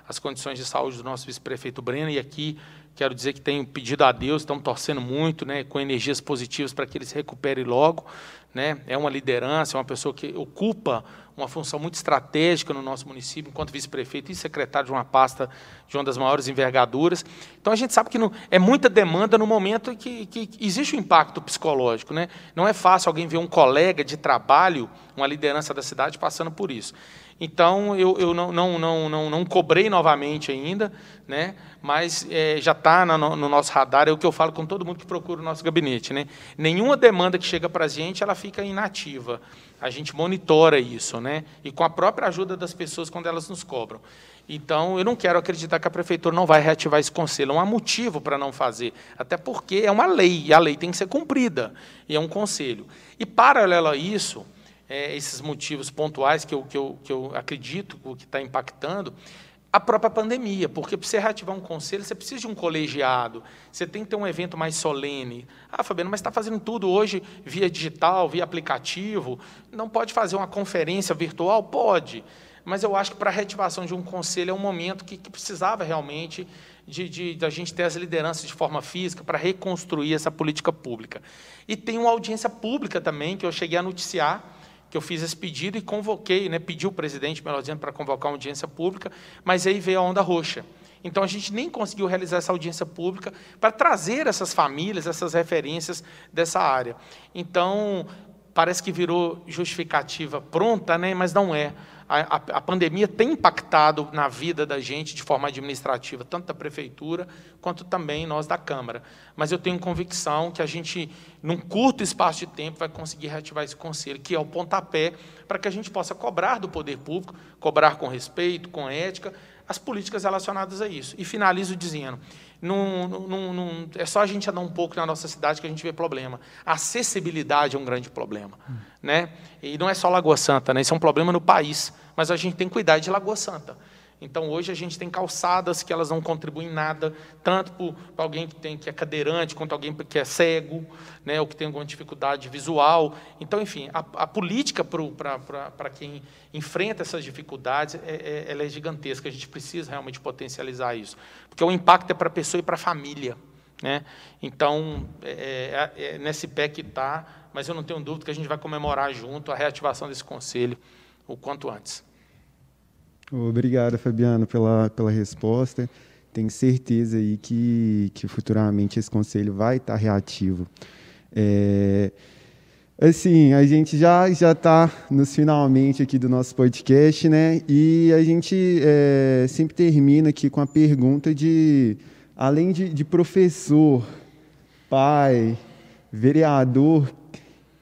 às 0.07 0.19
condições 0.19 0.57
de 0.57 0.65
saúde 0.65 0.97
do 0.97 1.03
nosso 1.03 1.25
vice-prefeito 1.25 1.81
Breno, 1.81 2.09
e 2.09 2.19
aqui 2.19 2.57
quero 2.95 3.13
dizer 3.13 3.33
que 3.33 3.41
tenho 3.41 3.65
pedido 3.65 4.03
a 4.03 4.11
Deus, 4.11 4.41
estamos 4.41 4.63
torcendo 4.63 5.01
muito, 5.01 5.45
né, 5.45 5.63
com 5.63 5.79
energias 5.79 6.21
positivas 6.21 6.73
para 6.73 6.85
que 6.85 6.97
ele 6.97 7.05
se 7.05 7.13
recupere 7.13 7.63
logo. 7.63 8.05
Né, 8.53 8.79
é 8.87 8.97
uma 8.97 9.09
liderança, 9.09 9.75
é 9.75 9.77
uma 9.77 9.83
pessoa 9.83 10.13
que 10.13 10.33
ocupa 10.33 11.03
uma 11.35 11.47
função 11.47 11.77
muito 11.77 11.95
estratégica 11.95 12.73
no 12.73 12.81
nosso 12.81 13.05
município, 13.05 13.49
enquanto 13.49 13.71
vice-prefeito 13.71 14.31
e 14.31 14.35
secretário 14.35 14.85
de 14.85 14.93
uma 14.93 15.03
pasta 15.03 15.49
de 15.87 15.97
uma 15.97 16.03
das 16.03 16.17
maiores 16.17 16.47
envergaduras. 16.47 17.25
Então, 17.59 17.73
a 17.73 17.75
gente 17.75 17.93
sabe 17.93 18.09
que 18.09 18.17
não, 18.17 18.31
é 18.49 18.57
muita 18.57 18.87
demanda 18.87 19.37
no 19.37 19.45
momento 19.45 19.93
que, 19.97 20.25
que 20.25 20.49
existe 20.61 20.95
um 20.95 20.99
impacto 20.99 21.41
psicológico. 21.41 22.13
Né? 22.13 22.29
Não 22.55 22.65
é 22.65 22.71
fácil 22.71 23.09
alguém 23.09 23.27
ver 23.27 23.37
um 23.37 23.47
colega 23.47 24.03
de 24.03 24.15
trabalho, 24.15 24.89
uma 25.17 25.27
liderança 25.27 25.73
da 25.73 25.81
cidade, 25.81 26.17
passando 26.17 26.49
por 26.49 26.71
isso. 26.71 26.93
Então, 27.39 27.95
eu, 27.97 28.17
eu 28.17 28.33
não, 28.33 28.51
não, 28.51 28.79
não, 28.79 29.09
não, 29.09 29.29
não 29.29 29.45
cobrei 29.45 29.89
novamente 29.89 30.51
ainda, 30.51 30.91
né? 31.27 31.55
mas 31.81 32.25
é, 32.31 32.57
já 32.61 32.71
está 32.71 33.05
no, 33.05 33.35
no, 33.35 33.49
nosso 33.49 33.71
radar, 33.73 34.07
é 34.07 34.11
o 34.11 34.17
que 34.17 34.25
eu 34.25 34.31
falo 34.31 34.51
com 34.53 34.65
todo 34.65 34.85
mundo 34.85 34.97
que 34.97 35.05
procura 35.05 35.41
o 35.41 35.43
nosso 35.43 35.63
gabinete. 35.63 36.13
Né? 36.13 36.27
Nenhuma 36.57 36.95
demanda 36.95 37.37
que 37.37 37.45
chega 37.45 37.67
para 37.67 37.85
a 37.85 37.87
gente, 37.87 38.23
ela 38.23 38.35
fica 38.35 38.63
inativa. 38.63 39.41
A 39.81 39.89
gente 39.89 40.15
monitora 40.15 40.79
isso, 40.79 41.19
né? 41.19 41.43
e 41.63 41.71
com 41.71 41.83
a 41.83 41.89
própria 41.89 42.29
ajuda 42.29 42.55
das 42.55 42.73
pessoas 42.73 43.09
quando 43.09 43.27
elas 43.27 43.49
nos 43.49 43.63
cobram. 43.63 43.99
Então, 44.47 44.97
eu 44.97 45.03
não 45.03 45.15
quero 45.15 45.37
acreditar 45.37 45.79
que 45.79 45.87
a 45.87 45.91
prefeitura 45.91 46.35
não 46.35 46.45
vai 46.45 46.61
reativar 46.61 46.99
esse 46.99 47.11
conselho. 47.11 47.49
Não 47.49 47.59
há 47.59 47.65
motivo 47.65 48.21
para 48.21 48.37
não 48.37 48.53
fazer, 48.53 48.93
até 49.17 49.35
porque 49.35 49.83
é 49.85 49.91
uma 49.91 50.05
lei, 50.05 50.45
e 50.45 50.53
a 50.53 50.59
lei 50.59 50.77
tem 50.77 50.89
que 50.91 50.97
ser 50.97 51.07
cumprida, 51.07 51.73
e 52.07 52.15
é 52.15 52.19
um 52.19 52.27
conselho. 52.27 52.85
E, 53.19 53.25
paralelo 53.25 53.87
a 53.87 53.95
isso, 53.95 54.45
é, 54.87 55.15
esses 55.15 55.41
motivos 55.41 55.89
pontuais 55.89 56.45
que 56.45 56.53
eu, 56.53 56.63
que 56.63 56.77
eu, 56.77 56.99
que 57.03 57.11
eu 57.11 57.31
acredito 57.35 57.97
que 58.15 58.23
está 58.23 58.41
impactando, 58.41 59.13
a 59.75 59.79
própria 59.79 60.09
pandemia, 60.09 60.69
porque 60.69 60.95
para 60.95 61.05
você 61.05 61.19
reativar 61.19 61.53
um 61.53 61.59
conselho, 61.59 62.01
você 62.01 62.15
precisa 62.15 62.39
de 62.39 62.47
um 62.47 62.55
colegiado, 62.55 63.43
você 63.69 63.85
tem 63.85 64.05
que 64.05 64.09
ter 64.09 64.15
um 64.15 64.25
evento 64.25 64.55
mais 64.55 64.77
solene. 64.77 65.45
Ah, 65.69 65.83
Fabiano, 65.83 66.09
mas 66.09 66.21
está 66.21 66.31
fazendo 66.31 66.61
tudo 66.61 66.89
hoje 66.89 67.21
via 67.43 67.69
digital, 67.69 68.29
via 68.29 68.45
aplicativo, 68.45 69.37
não 69.73 69.89
pode 69.89 70.13
fazer 70.13 70.37
uma 70.37 70.47
conferência 70.47 71.13
virtual? 71.13 71.61
Pode, 71.61 72.23
mas 72.63 72.83
eu 72.83 72.95
acho 72.95 73.11
que 73.11 73.17
para 73.17 73.29
a 73.29 73.33
reativação 73.33 73.85
de 73.85 73.93
um 73.93 74.01
conselho 74.01 74.51
é 74.51 74.53
um 74.53 74.59
momento 74.59 75.03
que, 75.03 75.17
que 75.17 75.29
precisava 75.29 75.83
realmente 75.83 76.47
de, 76.87 77.09
de, 77.09 77.35
de, 77.35 77.45
a 77.45 77.49
gente 77.49 77.73
ter 77.73 77.83
as 77.83 77.95
lideranças 77.95 78.47
de 78.47 78.53
forma 78.53 78.81
física 78.81 79.25
para 79.25 79.37
reconstruir 79.37 80.13
essa 80.13 80.31
política 80.31 80.71
pública. 80.71 81.21
E 81.67 81.75
tem 81.75 81.97
uma 81.97 82.09
audiência 82.09 82.49
pública 82.49 83.01
também, 83.01 83.35
que 83.35 83.45
eu 83.45 83.51
cheguei 83.51 83.77
a 83.77 83.83
noticiar, 83.83 84.41
que 84.95 84.97
eu 84.97 85.01
fiz 85.01 85.21
esse 85.21 85.35
pedido 85.35 85.77
e 85.77 85.81
convoquei, 85.81 86.47
né, 86.47 86.57
pedi 86.57 86.87
o 86.87 86.91
presidente, 86.91 87.43
melhor 87.43 87.59
dizendo, 87.59 87.79
para 87.79 87.91
convocar 87.91 88.31
uma 88.31 88.35
audiência 88.35 88.65
pública, 88.65 89.11
mas 89.43 89.67
aí 89.67 89.77
veio 89.77 89.99
a 89.99 90.01
onda 90.01 90.21
roxa. 90.21 90.65
Então 91.03 91.21
a 91.21 91.27
gente 91.27 91.53
nem 91.53 91.69
conseguiu 91.69 92.07
realizar 92.07 92.37
essa 92.37 92.53
audiência 92.53 92.85
pública 92.85 93.33
para 93.59 93.73
trazer 93.73 94.25
essas 94.25 94.53
famílias, 94.53 95.05
essas 95.05 95.33
referências 95.33 96.01
dessa 96.31 96.61
área. 96.61 96.95
Então, 97.33 98.07
parece 98.53 98.81
que 98.81 98.89
virou 98.89 99.43
justificativa 99.45 100.39
pronta, 100.39 100.97
né, 100.97 101.13
mas 101.13 101.33
não 101.33 101.53
é 101.53 101.73
a, 102.07 102.35
a, 102.35 102.35
a, 102.35 102.61
pandemia 102.61 103.07
tem 103.07 103.31
impactado 103.31 104.09
na 104.13 104.27
vida 104.27 104.63
da 104.63 104.79
gente 104.79 105.15
de 105.15 105.23
forma 105.23 105.47
administrativa, 105.47 106.23
tanto 106.23 106.45
da 106.45 106.53
prefeitura 106.53 107.27
quanto 107.59 107.83
também 107.83 108.27
nós 108.27 108.45
da 108.45 108.59
Câmara. 108.59 109.01
Mas 109.35 109.51
eu 109.51 109.57
tenho 109.57 109.79
convicção 109.79 110.51
que 110.51 110.61
a 110.61 110.67
gente, 110.67 111.09
num 111.41 111.57
curto 111.57 112.03
espaço 112.03 112.39
de 112.39 112.47
tempo, 112.47 112.77
vai 112.77 112.89
conseguir 112.89 113.27
reativar 113.27 113.63
esse 113.63 113.75
conselho, 113.75 114.19
que 114.19 114.35
é 114.35 114.39
o 114.39 114.45
pontapé 114.45 115.13
para 115.47 115.57
que 115.57 115.67
a 115.67 115.71
gente 115.71 115.89
possa 115.89 116.13
cobrar 116.13 116.59
do 116.59 116.69
poder 116.69 116.97
público, 116.99 117.35
cobrar 117.59 117.95
com 117.95 118.07
respeito, 118.07 118.69
com 118.69 118.87
ética, 118.87 119.33
as 119.67 119.79
políticas 119.79 120.23
relacionadas 120.23 120.81
a 120.81 120.87
isso. 120.87 121.15
E 121.17 121.25
finalizo 121.25 121.75
dizendo: 121.75 122.19
não, 122.61 123.07
não, 123.07 123.53
não, 123.53 123.89
é 123.95 124.05
só 124.05 124.21
a 124.21 124.25
gente 124.25 124.49
andar 124.49 124.61
um 124.61 124.69
pouco 124.69 124.95
na 124.95 125.05
nossa 125.05 125.27
cidade 125.27 125.61
que 125.61 125.67
a 125.67 125.69
gente 125.69 125.83
vê 125.83 125.93
problema. 125.93 126.39
A 126.65 126.73
acessibilidade 126.73 127.75
é 127.75 127.79
um 127.79 127.85
grande 127.85 128.09
problema. 128.09 128.57
Hum. 128.69 128.75
Né? 129.03 129.29
E 129.61 129.77
não 129.77 129.89
é 129.89 129.93
só 129.93 130.09
Lagoa 130.09 130.37
Santa, 130.37 130.73
né? 130.73 130.81
isso 130.81 130.93
é 130.93 130.97
um 130.97 130.99
problema 130.99 131.31
no 131.31 131.41
país, 131.41 131.93
mas 132.15 132.31
a 132.31 132.35
gente 132.35 132.55
tem 132.55 132.67
que 132.67 132.73
cuidar 132.73 132.99
de 132.99 133.09
Lagoa 133.09 133.35
Santa. 133.35 133.77
Então, 134.25 134.49
hoje 134.49 134.71
a 134.71 134.75
gente 134.75 134.97
tem 134.97 135.07
calçadas 135.07 135.83
que 135.83 135.93
elas 135.93 136.09
não 136.09 136.19
contribuem 136.19 136.67
nada, 136.67 137.13
tanto 137.43 137.93
para 138.15 138.25
alguém 138.25 138.47
que, 138.47 138.55
tem, 138.55 138.75
que 138.75 138.89
é 138.89 138.93
cadeirante, 138.93 139.53
quanto 139.53 139.71
alguém 139.71 139.93
que 139.93 140.17
é 140.17 140.25
cego, 140.25 140.83
né, 141.23 141.39
ou 141.39 141.45
que 141.45 141.55
tem 141.55 141.67
alguma 141.67 141.85
dificuldade 141.85 142.49
visual. 142.49 143.15
Então, 143.39 143.61
enfim, 143.61 143.87
a, 143.93 143.99
a 143.99 144.25
política 144.27 144.83
para 144.83 145.89
quem 145.91 146.23
enfrenta 146.51 147.03
essas 147.03 147.23
dificuldades 147.23 147.95
é, 147.95 147.99
é, 148.15 148.45
ela 148.51 148.63
é 148.63 148.67
gigantesca. 148.67 149.29
A 149.29 149.31
gente 149.31 149.47
precisa 149.47 149.91
realmente 149.91 150.19
potencializar 150.19 150.95
isso. 150.95 151.15
Porque 151.47 151.63
o 151.63 151.71
impacto 151.71 152.09
é 152.09 152.13
para 152.15 152.27
a 152.27 152.31
pessoa 152.31 152.59
e 152.59 152.63
para 152.63 152.75
a 152.75 152.79
família. 152.79 153.37
Né? 153.83 154.03
Então, 154.41 155.07
é, 155.21 155.91
é, 155.95 156.15
é 156.15 156.17
nesse 156.17 156.47
pé 156.47 156.67
que 156.67 156.81
está, 156.81 157.27
mas 157.53 157.67
eu 157.67 157.75
não 157.75 157.83
tenho 157.83 157.99
dúvida 157.99 158.25
que 158.25 158.31
a 158.31 158.35
gente 158.35 158.47
vai 158.47 158.57
comemorar 158.57 159.13
junto 159.13 159.51
a 159.51 159.55
reativação 159.55 160.09
desse 160.09 160.23
conselho 160.23 160.77
o 161.27 161.37
quanto 161.37 161.69
antes. 161.69 162.03
Obrigado, 163.31 163.97
Fabiano, 163.97 164.45
pela, 164.45 164.89
pela 164.89 165.09
resposta. 165.09 165.89
Tenho 166.31 166.49
certeza 166.51 167.17
aí 167.17 167.37
que, 167.37 168.11
que 168.13 168.27
futuramente 168.27 168.99
esse 168.99 169.09
conselho 169.09 169.53
vai 169.53 169.77
estar 169.77 169.95
reativo. 169.95 170.67
É, 171.35 172.11
assim, 173.01 173.53
a 173.53 173.65
gente 173.65 173.97
já 173.97 174.29
já 174.31 174.51
está 174.51 174.91
nos 175.09 175.33
finalmente 175.33 176.03
aqui 176.03 176.19
do 176.19 176.29
nosso 176.29 176.53
podcast, 176.53 177.27
né? 177.27 177.61
E 177.67 178.13
a 178.13 178.23
gente 178.23 178.79
é, 178.83 179.47
sempre 179.49 179.73
termina 179.73 180.29
aqui 180.29 180.49
com 180.49 180.61
a 180.61 180.67
pergunta 180.67 181.33
de, 181.33 181.97
além 182.35 182.71
de, 182.71 182.89
de 182.89 183.03
professor, 183.03 184.05
pai, 184.87 185.57
vereador, 186.11 187.11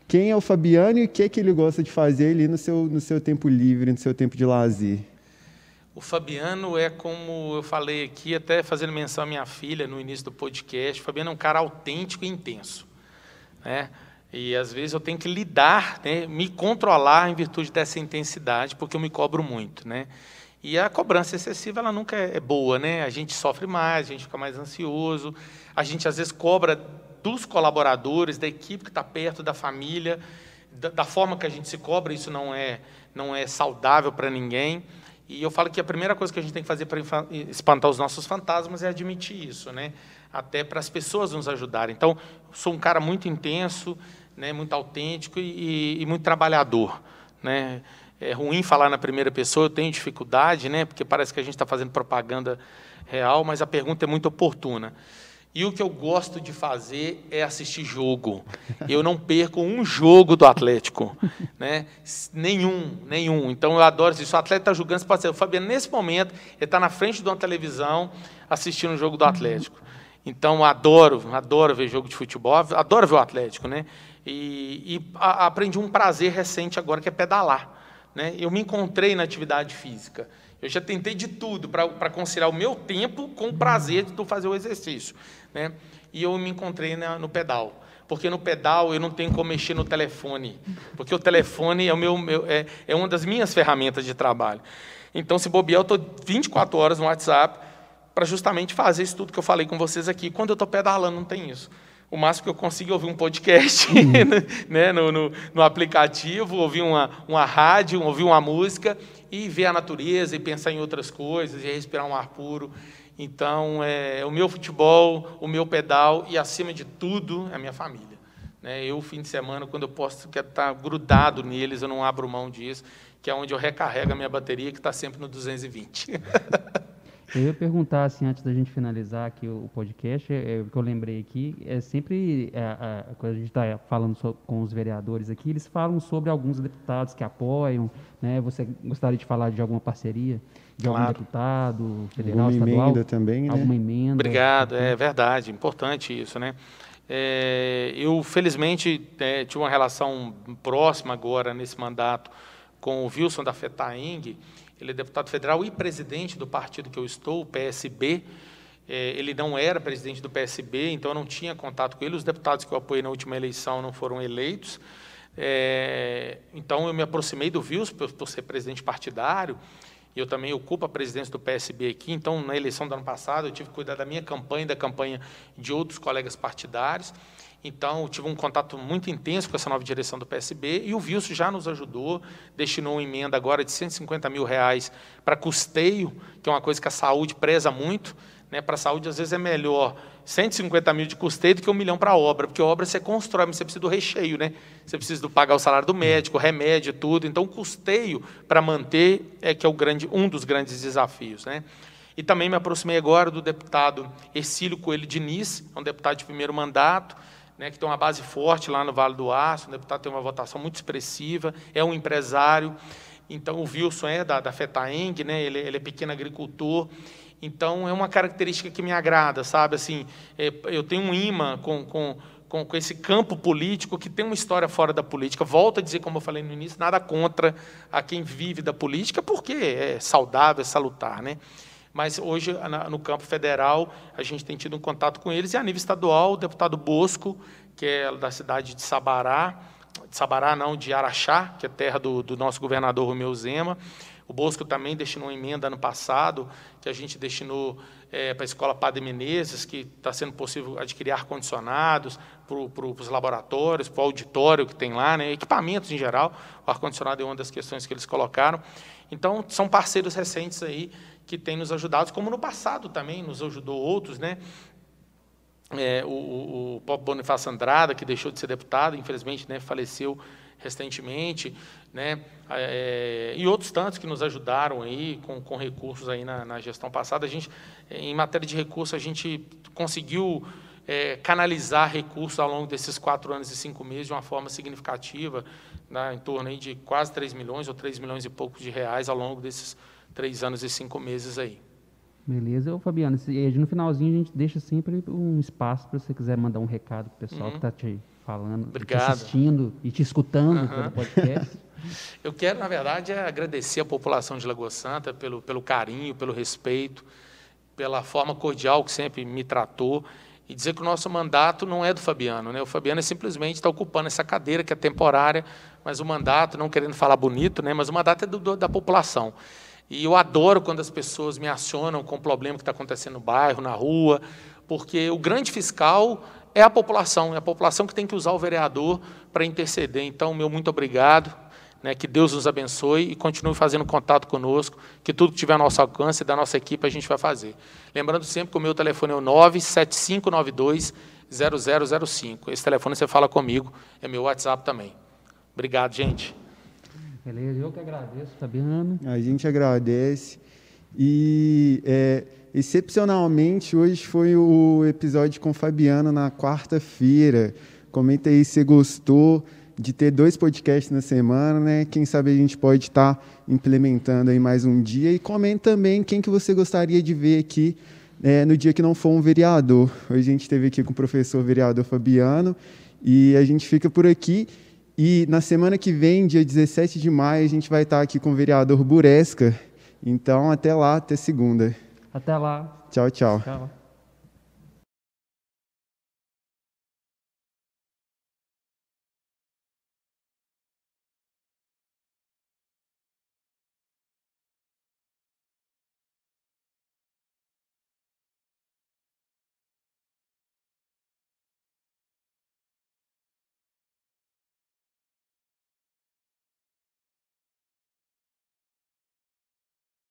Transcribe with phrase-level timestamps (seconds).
[0.07, 2.57] quem é o Fabiano e o que é que ele gosta de fazer ali no
[2.57, 5.12] seu, no seu tempo livre, no seu tempo de lazer?
[5.95, 10.25] O Fabiano é como eu falei aqui, até fazendo menção à minha filha no início
[10.25, 10.99] do podcast.
[10.99, 12.87] O Fabiano é um cara autêntico e intenso.
[13.63, 13.91] Né?
[14.31, 18.95] E às vezes eu tenho que lidar, né, me controlar em virtude dessa intensidade, porque
[18.95, 19.87] eu me cobro muito.
[19.87, 20.07] Né?
[20.63, 22.79] E a cobrança excessiva ela nunca é boa.
[22.79, 23.03] Né?
[23.03, 25.35] A gente sofre mais, a gente fica mais ansioso,
[25.75, 26.75] a gente às vezes cobra
[27.21, 30.19] dos colaboradores, da equipe que está perto, da família,
[30.71, 32.81] da, da, forma que a gente se cobra, isso não é,
[33.13, 34.83] não é saudável para ninguém.
[35.27, 36.99] E eu falo que a primeira coisa que a gente tem que fazer para
[37.49, 39.93] espantar os nossos fantasmas é admitir isso, né?
[40.33, 41.95] até para as pessoas nos ajudarem.
[41.95, 42.17] Então,
[42.51, 43.95] sou um cara muito intenso,
[44.35, 44.51] né?
[44.51, 46.99] muito autêntico e, e muito trabalhador.
[47.41, 47.83] Né?
[48.19, 50.85] É ruim falar na primeira pessoa, eu tenho dificuldade, né?
[50.85, 52.57] porque parece que a gente está fazendo propaganda
[53.05, 54.93] real, mas a pergunta é muito oportuna.
[55.55, 58.43] E o que eu gosto de fazer é assistir jogo.
[58.89, 61.15] Eu não perco um jogo do Atlético.
[61.59, 61.85] Né?
[62.33, 63.49] Nenhum, nenhum.
[63.49, 64.35] Então eu adoro isso.
[64.35, 65.29] O atleta está jogando, você pode ser.
[65.29, 68.11] O Fabiano, nesse momento, ele está na frente de uma televisão
[68.49, 69.79] assistindo um jogo do Atlético.
[70.25, 73.67] Então adoro, adoro ver jogo de futebol, adoro ver o Atlético.
[73.69, 73.85] Né?
[74.25, 77.69] E, e a, aprendi um prazer recente agora que é pedalar.
[78.13, 78.35] Né?
[78.37, 80.27] Eu me encontrei na atividade física.
[80.61, 84.47] Eu já tentei de tudo para conciliar o meu tempo com o prazer de fazer
[84.47, 85.13] o exercício.
[85.53, 85.71] Né?
[86.11, 87.83] E eu me encontrei na, no pedal.
[88.07, 90.59] Porque no pedal eu não tenho como mexer no telefone.
[90.95, 94.61] Porque o telefone é, o meu, meu é, é uma das minhas ferramentas de trabalho.
[95.15, 97.59] Então, se bobear, eu estou 24 horas no WhatsApp
[98.13, 100.29] para justamente fazer isso tudo que eu falei com vocês aqui.
[100.29, 101.69] Quando eu estou pedalando, não tem isso.
[102.11, 104.11] O máximo que eu consigo é ouvir um podcast uhum.
[104.69, 108.95] né, no, no, no, aplicativo, ouvir uma, uma rádio, ouvir uma música
[109.31, 112.71] e ver a natureza e pensar em outras coisas e respirar um ar puro.
[113.17, 118.17] Então, é o meu futebol, o meu pedal e, acima de tudo, a minha família.
[118.61, 118.83] Né?
[118.85, 122.49] Eu, fim de semana, quando eu posso, quero estar grudado neles, eu não abro mão
[122.49, 122.83] disso,
[123.21, 126.13] que é onde eu recarrego a minha bateria, que está sempre no 220.
[127.35, 130.75] Eu ia perguntar, assim, antes da gente finalizar aqui o podcast, é, é, o que
[130.75, 134.71] eu lembrei aqui, é sempre, é, é, quando a gente está falando so, com os
[134.71, 137.89] vereadores aqui, eles falam sobre alguns deputados que apoiam,
[138.21, 138.39] né?
[138.41, 140.39] Você gostaria de falar de alguma parceria
[140.83, 141.01] de claro.
[141.01, 142.89] algum deputado federal, alguma estadual?
[142.89, 143.49] emenda também, né?
[143.49, 144.13] Alguma emenda?
[144.13, 146.55] Obrigado, é verdade, importante isso, né?
[147.07, 152.29] É, eu, felizmente, é, tive uma relação próxima agora, nesse mandato,
[152.81, 154.37] com o Wilson da FETAENG,
[154.79, 158.23] ele é deputado federal e presidente do partido que eu estou, o PSB.
[158.89, 162.15] É, ele não era presidente do PSB, então eu não tinha contato com ele.
[162.15, 164.81] Os deputados que eu apoiei na última eleição não foram eleitos.
[165.37, 169.57] É, então eu me aproximei do Vils por, por ser presidente partidário.
[170.15, 172.11] E eu também ocupo a presidência do PSB aqui.
[172.11, 174.75] Então, na eleição do ano passado, eu tive que cuidar da minha campanha e da
[174.75, 175.19] campanha
[175.57, 177.13] de outros colegas partidários.
[177.63, 181.33] Então, tive um contato muito intenso com essa nova direção do PSB e o Wilson
[181.33, 182.21] já nos ajudou,
[182.57, 184.91] destinou uma emenda agora de 150 mil reais
[185.23, 188.15] para custeio, que é uma coisa que a saúde preza muito.
[188.53, 188.61] Né?
[188.61, 191.97] Para a saúde, às vezes, é melhor 150 mil de custeio do que um milhão
[191.97, 194.53] para a obra, porque a obra você constrói, mas você precisa do recheio, né?
[194.85, 197.25] você precisa pagar o salário do médico, remédio, tudo.
[197.25, 201.45] Então, o custeio para manter é que é o grande, um dos grandes desafios.
[201.45, 201.63] Né?
[202.15, 206.53] E também me aproximei agora do deputado Ercílio Coelho Diniz, é um deputado de primeiro
[206.53, 207.15] mandato,
[207.57, 210.21] né, que tem uma base forte lá no Vale do Aço, o deputado tem uma
[210.21, 212.75] votação muito expressiva, é um empresário.
[213.27, 216.87] Então, o Wilson é da, da FETAENG, né, ele, ele é pequeno agricultor.
[217.45, 219.75] Então, é uma característica que me agrada, sabe?
[219.75, 220.07] Assim,
[220.37, 222.17] é, eu tenho um imã com, com,
[222.47, 225.43] com, com, esse campo político que tem uma história fora da política.
[225.43, 227.53] Volto a dizer, como eu falei no início, nada contra
[227.91, 231.37] a quem vive da política, porque é saudável, é salutar, né?
[231.91, 232.57] mas hoje,
[232.89, 236.33] no campo federal, a gente tem tido um contato com eles, e a nível estadual,
[236.33, 237.37] o deputado Bosco,
[237.75, 239.59] que é da cidade de Sabará,
[240.09, 243.77] de Sabará não, de Araxá, que é terra do, do nosso governador Romeu Zema,
[244.27, 246.49] o Bosco também destinou uma emenda ano passado,
[246.83, 247.77] que a gente destinou
[248.11, 253.07] é, para a Escola Padre Menezes, que está sendo possível adquirir ar-condicionados para pro, os
[253.07, 256.33] laboratórios, para o auditório que tem lá, né, equipamentos em geral.
[256.67, 258.61] O ar-condicionado é uma das questões que eles colocaram.
[259.09, 260.91] Então, são parceiros recentes aí
[261.25, 264.37] que tem nos ajudado, como no passado também nos ajudou outros, né?
[265.71, 270.19] É, o, o, o Bonifácio Andrada, que deixou de ser deputado, infelizmente né, faleceu
[270.57, 271.55] recentemente,
[271.93, 276.59] né, é, e outros tantos que nos ajudaram aí com, com recursos aí na, na,
[276.59, 277.25] gestão passada.
[277.25, 277.49] A gente,
[277.89, 280.43] em matéria de recursos, a gente conseguiu
[280.87, 285.45] é, canalizar recursos ao longo desses quatro anos e cinco meses de uma forma significativa,
[285.89, 289.07] né, em torno aí de quase 3 milhões ou 3 milhões e poucos de reais
[289.07, 289.77] ao longo desses
[290.13, 291.59] três anos e cinco meses aí.
[292.25, 292.73] Beleza.
[292.73, 293.17] Ô, Fabiano,
[293.55, 297.15] no finalzinho a gente deixa sempre um espaço para você quiser mandar um recado para
[297.15, 297.51] o pessoal uhum.
[297.51, 300.67] que está te falando, te assistindo e te escutando uhum.
[300.67, 301.57] pelo podcast.
[302.23, 306.33] Eu quero, na verdade, é agradecer a população de Lagoa Santa pelo, pelo carinho, pelo
[306.33, 307.03] respeito,
[307.75, 310.03] pela forma cordial que sempre me tratou
[310.47, 312.51] e dizer que o nosso mandato não é do Fabiano.
[312.51, 312.61] Né?
[312.61, 315.45] O Fabiano é simplesmente está ocupando essa cadeira que é temporária,
[315.83, 317.73] mas o mandato, não querendo falar bonito, né?
[317.73, 319.33] mas o mandato é do, do, da população.
[319.89, 323.19] E eu adoro quando as pessoas me acionam com o problema que está acontecendo no
[323.19, 324.21] bairro, na rua,
[324.67, 326.23] porque o grande fiscal
[326.55, 328.99] é a população, é a população que tem que usar o vereador
[329.31, 330.03] para interceder.
[330.03, 331.33] Então, meu muito obrigado.
[331.83, 335.59] Né, que Deus nos abençoe e continue fazendo contato conosco, que tudo que tiver ao
[335.59, 337.53] nosso alcance da nossa equipe a gente vai fazer.
[337.93, 340.93] Lembrando sempre que o meu telefone é o 97592
[341.29, 342.51] 0005.
[342.51, 344.93] Esse telefone você fala comigo, é meu WhatsApp também.
[345.53, 346.33] Obrigado, gente.
[347.25, 348.99] Beleza, eu que agradeço, Fabiano.
[349.05, 350.39] A gente agradece.
[350.97, 352.23] E é,
[352.53, 357.53] excepcionalmente hoje foi o episódio com o Fabiano na quarta-feira.
[357.91, 359.45] Comenta aí se você gostou
[359.77, 361.85] de ter dois podcasts na semana, né?
[361.85, 365.11] Quem sabe a gente pode estar tá implementando aí mais um dia.
[365.11, 367.75] E comenta também quem que você gostaria de ver aqui
[368.21, 369.91] é, no dia que não for um vereador.
[370.09, 372.55] Hoje a gente esteve aqui com o professor vereador Fabiano
[373.03, 374.47] e a gente fica por aqui.
[374.97, 378.31] E na semana que vem, dia 17 de maio, a gente vai estar aqui com
[378.31, 379.59] o vereador Buresca.
[380.05, 381.75] Então, até lá, até segunda.
[382.13, 382.85] Até lá.
[382.91, 383.41] Tchau, tchau.
[383.41, 383.82] Tchau.